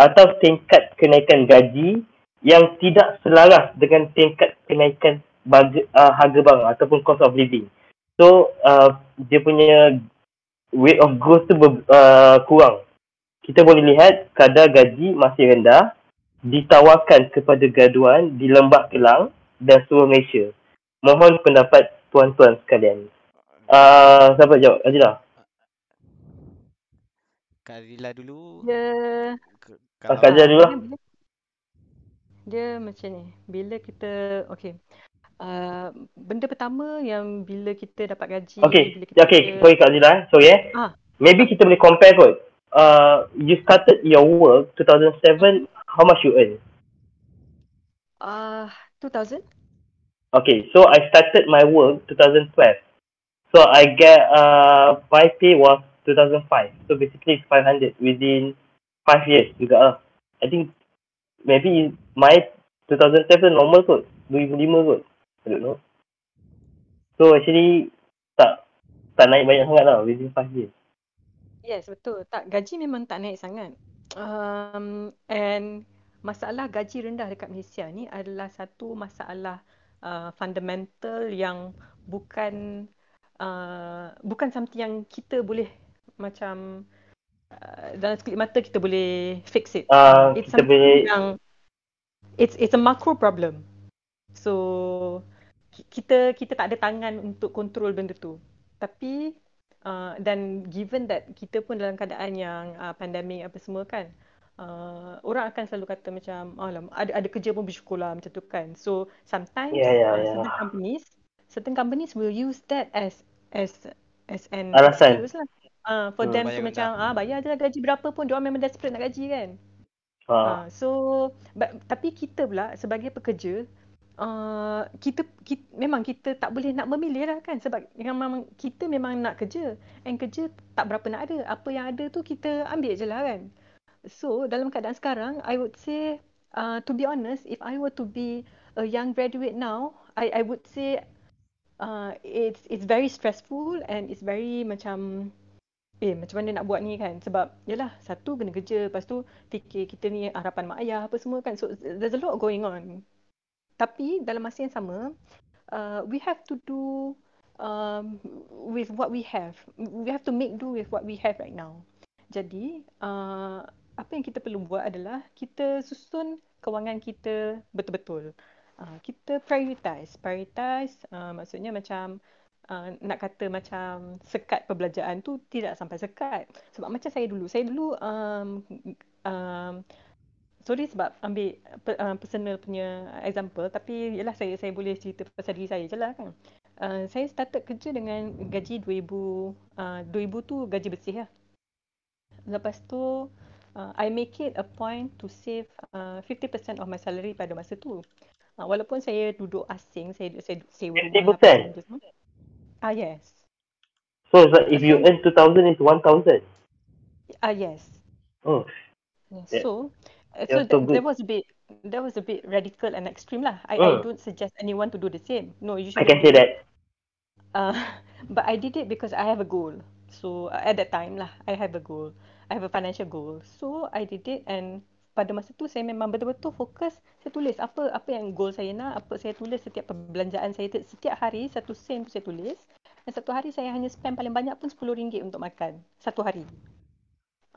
atau 0.00 0.32
tingkat 0.40 0.96
kenaikan 0.96 1.44
gaji 1.44 2.00
yang 2.42 2.74
tidak 2.82 3.22
selaras 3.22 3.70
dengan 3.78 4.10
tingkat 4.12 4.58
kenaikan 4.66 5.22
baga, 5.46 5.82
uh, 5.94 6.12
harga 6.14 6.40
barang 6.42 6.66
ataupun 6.74 7.02
cost 7.06 7.22
of 7.22 7.34
living. 7.38 7.70
So 8.18 8.54
uh, 8.66 8.98
dia 9.30 9.38
punya 9.42 9.98
rate 10.74 11.00
of 11.02 11.18
growth 11.22 11.46
tu 11.46 11.54
ber, 11.54 11.82
uh, 11.86 12.42
kurang. 12.46 12.82
Kita 13.42 13.66
boleh 13.66 13.94
lihat 13.94 14.30
kadar 14.38 14.70
gaji 14.70 15.14
masih 15.18 15.54
rendah 15.54 15.94
ditawarkan 16.42 17.30
kepada 17.30 17.66
gaduan 17.70 18.38
di 18.38 18.50
Lembah 18.50 18.90
Kelang 18.90 19.30
dan 19.62 19.82
seluruh 19.86 20.10
Malaysia. 20.10 20.50
Mohon 21.02 21.42
pendapat 21.42 21.90
tuan-tuan 22.14 22.58
sekalian. 22.62 23.06
Uh, 23.66 24.34
siapa 24.38 24.58
jawab? 24.62 24.78
Azila? 24.86 25.22
Kak 27.62 27.78
Rila 27.82 28.10
dulu. 28.10 28.66
Dia 28.66 28.82
Ke- 29.62 29.78
Ah, 30.02 30.18
Kalau 30.18 30.18
Kak 30.18 30.30
Azila 30.34 30.46
dulu 30.50 30.62
lah. 30.62 30.72
Dia, 32.44 32.78
macam 32.78 33.08
ni. 33.08 33.24
Bila 33.46 33.76
kita 33.78 34.12
okay. 34.48 34.76
Uh, 35.42 35.90
benda 36.14 36.46
pertama 36.46 37.02
yang 37.02 37.42
bila 37.42 37.74
kita 37.74 38.14
dapat 38.14 38.38
gaji, 38.38 38.62
Okay, 38.62 38.94
bila 38.94 39.04
kita 39.10 39.18
okay. 39.26 39.40
kerja- 39.42 39.58
Sorry 39.58 39.74
Kak 39.74 39.88
Azila. 39.90 40.08
eh. 40.08 40.20
Sorry 40.30 40.46
eh. 40.46 40.60
Ah. 40.72 40.90
Maybe 41.18 41.50
kita 41.50 41.66
boleh 41.66 41.80
compare 41.80 42.14
kot. 42.14 42.34
Uh, 42.72 43.26
you 43.36 43.58
started 43.66 44.00
your 44.06 44.22
work 44.24 44.70
2007, 44.78 45.66
how 45.84 46.06
much 46.06 46.22
you 46.22 46.32
earn? 46.38 46.56
Ah, 48.16 48.70
2000? 49.02 49.42
Okay, 50.32 50.70
so 50.72 50.86
I 50.88 51.10
started 51.10 51.44
my 51.50 51.66
work 51.66 52.06
2012. 52.08 52.54
So 53.52 53.60
I 53.60 53.84
get 53.92 54.16
uh 54.32 55.04
my 55.12 55.28
pay 55.36 55.52
was 55.52 55.84
2005. 56.08 56.72
So 56.88 56.96
basically 56.96 57.36
it's 57.36 57.46
500 57.52 57.92
within 58.00 58.56
5 59.04 59.28
years 59.28 59.52
juga 59.60 59.76
lah. 59.76 59.94
I 60.40 60.48
think 60.48 60.72
maybe 61.44 61.94
my 62.14 62.34
2007 62.88 63.54
normal 63.54 63.82
kot. 63.86 64.02
2005 64.30 64.88
kot. 64.88 65.00
I 65.42 65.46
don't 65.50 65.62
know. 65.62 65.76
So 67.18 67.34
actually 67.34 67.90
tak 68.38 68.66
tak 69.14 69.28
naik 69.28 69.44
banyak 69.44 69.68
sangat 69.68 69.84
lah 69.84 70.02
within 70.02 70.32
5 70.32 70.56
years. 70.56 70.72
Yes, 71.62 71.86
betul. 71.86 72.26
Tak, 72.26 72.50
gaji 72.50 72.74
memang 72.82 73.06
tak 73.06 73.22
naik 73.22 73.38
sangat. 73.38 73.78
Um, 74.18 75.14
and 75.30 75.86
masalah 76.26 76.66
gaji 76.66 77.06
rendah 77.06 77.30
dekat 77.30 77.50
Malaysia 77.50 77.86
ni 77.90 78.10
adalah 78.10 78.50
satu 78.50 78.98
masalah 78.98 79.62
uh, 80.02 80.34
fundamental 80.34 81.30
yang 81.30 81.70
bukan 82.06 82.86
uh, 83.38 84.10
bukan 84.26 84.48
something 84.50 84.82
yang 84.82 84.94
kita 85.06 85.40
boleh 85.40 85.70
macam 86.18 86.86
uh, 87.60 87.88
dalam 88.00 88.16
sekelip 88.18 88.38
mata 88.40 88.58
kita 88.64 88.78
boleh 88.80 89.40
fix 89.46 89.76
it. 89.78 89.86
Uh, 89.92 90.32
It's 90.34 90.48
kita 90.48 90.62
something 90.64 90.68
boleh 90.68 90.96
yang 91.04 91.24
it's 92.38 92.56
it's 92.56 92.74
a 92.74 92.80
macro 92.80 93.14
problem. 93.14 93.64
So 94.34 95.22
ki- 95.74 95.88
kita 95.88 96.32
kita 96.36 96.52
tak 96.58 96.72
ada 96.72 96.76
tangan 96.80 97.20
untuk 97.20 97.52
kontrol 97.52 97.92
benda 97.92 98.14
tu. 98.16 98.40
Tapi 98.80 99.36
uh, 99.84 100.16
dan 100.18 100.64
given 100.68 101.06
that 101.10 101.28
kita 101.36 101.60
pun 101.62 101.78
dalam 101.80 101.94
keadaan 101.98 102.32
yang 102.36 102.64
uh, 102.80 102.92
pandemik 102.96 103.46
apa 103.48 103.58
semua 103.60 103.84
kan. 103.84 104.08
Uh, 104.60 105.16
orang 105.24 105.48
akan 105.48 105.64
selalu 105.64 105.86
kata 105.96 106.12
macam 106.12 106.42
alam 106.60 106.84
ada 106.92 107.16
ada 107.16 107.24
kerja 107.24 107.56
pun 107.56 107.64
bersyukurlah 107.64 108.12
macam 108.16 108.30
tu 108.30 108.42
kan. 108.44 108.76
So 108.76 109.08
sometimes 109.24 109.80
Ya, 109.80 109.90
ya, 109.96 110.10
uh, 110.12 110.20
ya. 110.20 110.32
certain 110.36 110.52
companies 110.60 111.04
certain 111.48 111.74
companies 111.76 112.12
will 112.16 112.32
use 112.32 112.60
that 112.68 112.92
as 112.92 113.24
as 113.52 113.72
as 114.28 114.48
an 114.52 114.76
Alasan. 114.76 115.24
excuse 115.24 115.36
lah. 115.36 115.48
Uh, 115.82 116.14
for 116.14 116.30
Hmm. 116.30 116.34
them 116.34 116.46
to 116.46 116.62
macam 116.62 116.94
rendah. 116.94 117.10
ah 117.10 117.12
bayar 117.12 117.42
je 117.42 117.50
lah 117.50 117.58
gaji 117.58 117.78
berapa 117.82 118.06
pun 118.14 118.24
dia 118.30 118.38
memang 118.38 118.62
desperate 118.62 118.94
nak 118.94 119.02
gaji 119.10 119.24
kan. 119.28 119.48
uh, 120.30 120.62
Uh, 120.62 120.64
so 120.70 120.88
but, 121.58 121.74
tapi 121.90 122.14
kita 122.14 122.46
pula 122.46 122.74
sebagai 122.78 123.10
pekerja 123.10 123.66
uh, 124.22 124.86
kita, 125.02 125.26
kita 125.42 125.66
memang 125.74 126.06
kita 126.06 126.38
tak 126.38 126.54
boleh 126.54 126.70
nak 126.70 126.86
memilih 126.86 127.26
lah 127.26 127.38
kan 127.42 127.58
sebab 127.58 127.82
yang 127.98 128.14
memang 128.14 128.46
kita 128.54 128.86
memang 128.86 129.18
nak 129.26 129.42
kerja 129.42 129.74
and 130.06 130.22
kerja 130.22 130.46
tak 130.78 130.86
berapa 130.86 131.06
nak 131.10 131.22
ada 131.26 131.36
apa 131.50 131.68
yang 131.74 131.90
ada 131.90 132.06
tu 132.14 132.22
kita 132.22 132.62
ambil 132.70 132.94
je 132.94 133.06
lah 133.06 133.20
kan 133.26 133.40
so 134.06 134.46
dalam 134.46 134.70
keadaan 134.70 134.94
sekarang 134.94 135.34
I 135.42 135.58
would 135.58 135.74
say 135.74 136.22
uh, 136.54 136.78
to 136.86 136.94
be 136.94 137.02
honest 137.02 137.42
if 137.50 137.58
I 137.58 137.78
were 137.82 137.92
to 137.98 138.06
be 138.06 138.46
a 138.78 138.86
young 138.86 139.12
graduate 139.18 139.58
now 139.58 139.98
I 140.14 140.30
I 140.30 140.42
would 140.46 140.62
say 140.62 141.02
uh, 141.82 142.14
it's 142.22 142.62
it's 142.70 142.86
very 142.86 143.10
stressful 143.10 143.82
and 143.90 144.08
it's 144.14 144.22
very 144.22 144.62
macam 144.62 145.30
eh 146.02 146.18
macam 146.18 146.42
mana 146.42 146.58
nak 146.58 146.66
buat 146.66 146.82
ni 146.82 146.98
kan 146.98 147.22
sebab 147.22 147.54
yalah 147.62 147.94
satu 148.02 148.34
kena 148.34 148.50
kerja 148.50 148.90
lepas 148.90 149.06
tu 149.06 149.22
fikir 149.54 149.86
kita 149.86 150.10
ni 150.10 150.26
harapan 150.34 150.66
mak 150.66 150.82
ayah 150.82 151.06
apa 151.06 151.14
semua 151.22 151.38
kan 151.38 151.54
so 151.54 151.70
there's 151.78 152.18
a 152.18 152.18
lot 152.18 152.34
going 152.42 152.66
on 152.66 153.06
Tapi 153.78 154.22
dalam 154.22 154.42
masa 154.42 154.62
yang 154.62 154.74
sama, 154.74 155.10
uh, 155.74 156.00
we 156.06 156.22
have 156.22 156.42
to 156.46 156.58
do 156.68 157.14
um, 157.58 158.20
with 158.70 158.90
what 158.94 159.10
we 159.10 159.26
have. 159.26 159.58
We 159.74 160.12
have 160.12 160.22
to 160.28 160.34
make 160.34 160.54
do 160.58 160.70
with 160.76 160.86
what 160.92 161.02
we 161.02 161.18
have 161.18 161.40
right 161.42 161.54
now. 161.54 161.82
Jadi, 162.30 162.86
uh, 163.02 163.66
apa 163.98 164.10
yang 164.14 164.22
kita 164.22 164.38
perlu 164.38 164.62
buat 164.62 164.86
adalah 164.86 165.26
kita 165.34 165.82
susun 165.82 166.38
kewangan 166.62 167.02
kita 167.02 167.58
betul-betul. 167.74 168.32
Uh, 168.78 168.96
kita 169.02 169.42
prioritize. 169.42 170.14
Prioritize 170.20 170.94
uh, 171.10 171.34
maksudnya 171.34 171.74
macam 171.74 172.22
nak 173.02 173.18
kata 173.20 173.48
macam 173.52 174.18
sekat 174.24 174.64
perbelanjaan 174.68 175.20
tu 175.20 175.40
tidak 175.52 175.76
sampai 175.76 175.98
sekat. 175.98 176.44
Sebab 176.76 176.88
macam 176.88 177.10
saya 177.10 177.26
dulu. 177.28 177.44
Saya 177.48 177.64
dulu 177.68 177.96
um, 177.98 178.48
um, 179.26 179.74
sorry 180.62 180.86
sebab 180.86 181.10
ambil 181.26 181.58
uh, 181.98 182.14
personal 182.18 182.56
punya 182.58 183.10
example 183.26 183.66
tapi 183.66 184.14
yalah 184.14 184.34
saya 184.34 184.54
saya 184.54 184.70
boleh 184.70 184.94
cerita 184.94 185.26
pasal 185.34 185.58
diri 185.58 185.68
saya 185.68 185.84
je 185.86 185.96
lah 185.98 186.14
kan. 186.14 186.30
Uh, 186.82 187.04
saya 187.10 187.28
started 187.28 187.62
kerja 187.62 187.92
dengan 187.94 188.32
gaji 188.48 188.82
2000 188.82 189.04
uh, 189.78 190.00
2000 190.08 190.48
tu 190.48 190.56
gaji 190.70 190.88
bersih 190.88 191.16
lah. 191.26 191.30
Lepas 192.46 192.82
tu 192.86 193.28
uh, 193.76 193.92
I 193.98 194.08
make 194.08 194.38
it 194.40 194.54
a 194.56 194.64
point 194.64 195.12
to 195.18 195.26
save 195.28 195.68
uh, 195.94 196.22
50% 196.24 196.80
of 196.80 196.86
my 196.88 196.98
salary 196.98 197.34
pada 197.34 197.52
masa 197.54 197.76
tu. 197.76 198.02
Uh, 198.60 198.66
walaupun 198.68 199.00
saya 199.00 199.32
duduk 199.32 199.64
asing, 199.72 200.12
saya 200.12 200.28
saya 200.44 200.60
sewa 200.68 201.00
rumah. 201.00 201.40
50%? 201.40 202.21
Ah 202.82 202.90
yes. 202.90 203.46
So, 204.34 204.50
so 204.50 204.66
if 204.66 204.82
you 204.82 204.98
earn 205.06 205.22
2000 205.22 205.66
is 205.66 205.78
1000. 205.78 206.42
Ah 207.42 207.54
yes. 207.54 207.86
Oh. 208.44 208.66
Yeah. 209.30 209.62
So, 209.62 209.92
uh, 210.34 210.46
so, 210.50 210.66
so 210.66 210.80
that, 210.80 210.92
that 210.98 211.04
was 211.04 211.20
a 211.20 211.24
bit 211.24 211.46
that 211.84 212.02
was 212.02 212.16
a 212.16 212.22
bit 212.22 212.44
radical 212.44 212.92
and 212.94 213.06
extreme 213.08 213.42
lah. 213.42 213.62
I, 213.64 213.78
mm. 213.78 214.00
I 214.00 214.02
don't 214.02 214.20
suggest 214.20 214.52
anyone 214.60 214.90
to 214.90 214.98
do 214.98 215.08
the 215.08 215.22
same. 215.22 215.54
No, 215.60 215.76
you 215.76 215.90
should. 215.90 216.02
I 216.02 216.04
can 216.04 216.20
say 216.20 216.32
that. 216.32 216.66
Uh, 217.54 217.72
but 218.34 218.44
I 218.44 218.56
did 218.56 218.76
it 218.76 218.88
because 218.88 219.12
I 219.12 219.24
have 219.24 219.40
a 219.40 219.48
goal. 219.48 219.78
So 220.10 220.50
uh, 220.52 220.60
at 220.60 220.76
that 220.76 220.92
time 220.92 221.16
lah, 221.16 221.30
I 221.48 221.54
have 221.54 221.74
a 221.74 221.80
goal. 221.80 222.12
I 222.50 222.54
have 222.54 222.66
a 222.66 222.68
financial 222.68 223.06
goal. 223.06 223.40
So 223.46 223.88
I 223.92 224.04
did 224.04 224.26
it 224.28 224.42
and 224.46 224.82
pada 225.12 225.30
masa 225.36 225.52
tu 225.52 225.68
saya 225.68 225.84
memang 225.84 226.08
betul-betul 226.08 226.56
fokus 226.56 226.96
saya 227.20 227.30
tulis 227.30 227.56
apa 227.60 227.92
apa 227.92 228.08
yang 228.10 228.32
goal 228.32 228.50
saya 228.50 228.72
nak 228.72 229.04
apa 229.04 229.20
saya 229.20 229.36
tulis 229.36 229.60
setiap 229.60 229.92
perbelanjaan 229.92 230.56
saya. 230.56 230.72
Setiap 230.72 231.14
hari 231.20 231.46
satu 231.52 231.76
sen 231.76 232.02
tu 232.02 232.10
saya 232.10 232.24
tulis. 232.24 232.58
Dan 233.02 233.12
satu 233.18 233.34
hari 233.34 233.50
saya 233.50 233.74
hanya 233.74 233.90
spend 233.90 234.14
paling 234.14 234.30
banyak 234.30 234.54
pun 234.58 234.70
RM10 234.70 235.26
untuk 235.26 235.42
makan 235.42 235.82
satu 235.98 236.22
hari. 236.22 236.46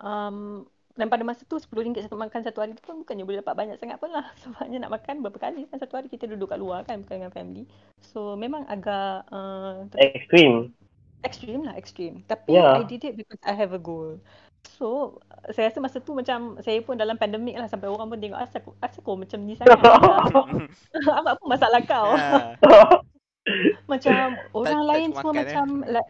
Um, 0.01 0.65
dan 0.97 1.11
pada 1.11 1.21
masa 1.21 1.45
tu 1.45 1.61
RM10 1.61 2.09
satu 2.09 2.17
makan 2.17 2.41
satu 2.41 2.65
hari 2.65 2.73
tu 2.73 2.81
pun 2.81 3.05
bukannya 3.05 3.23
boleh 3.25 3.39
dapat 3.45 3.53
banyak 3.53 3.77
sangat 3.77 4.01
pun 4.01 4.09
lah. 4.09 4.25
Sebabnya 4.41 4.85
nak 4.85 4.97
makan 4.97 5.21
berapa 5.21 5.37
kali? 5.37 5.69
Kan 5.69 5.77
satu 5.77 6.01
hari 6.01 6.09
kita 6.09 6.25
duduk 6.25 6.49
kat 6.49 6.57
luar 6.57 6.81
kan 6.85 7.01
bukan 7.05 7.25
dengan 7.25 7.33
family. 7.33 7.63
So 8.01 8.33
memang 8.33 8.65
agak 8.65 9.29
uh, 9.29 9.85
extreme. 10.01 10.73
Extreme 11.21 11.61
lah 11.65 11.77
extreme. 11.77 12.25
Tapi 12.25 12.57
yeah. 12.57 12.77
I 12.77 12.85
did 12.85 13.05
it 13.05 13.17
because 13.17 13.41
I 13.45 13.53
have 13.53 13.73
a 13.73 13.81
goal 13.81 14.17
So, 14.65 15.21
saya 15.54 15.69
rasa 15.69 15.80
masa 15.80 15.97
tu 16.01 16.17
macam 16.17 16.58
saya 16.65 16.82
pun 16.82 16.97
dalam 16.97 17.15
pandemik 17.15 17.56
lah 17.56 17.69
sampai 17.69 17.88
orang 17.88 18.10
pun 18.10 18.17
tengok 18.17 18.41
asal, 18.41 18.62
asal 18.82 18.99
kau 19.06 19.13
macam 19.13 19.39
ni 19.45 19.54
sangat. 19.54 19.78
apa, 21.21 21.30
apa 21.38 21.43
masalah 21.45 21.82
kau? 21.86 22.17
Yeah. 22.17 22.58
macam 23.91 24.41
orang 24.58 24.82
tak, 24.82 24.89
lain 24.89 25.08
tak 25.13 25.17
semua 25.21 25.34
macam 25.38 25.65
eh. 25.86 25.91
like, 25.93 26.10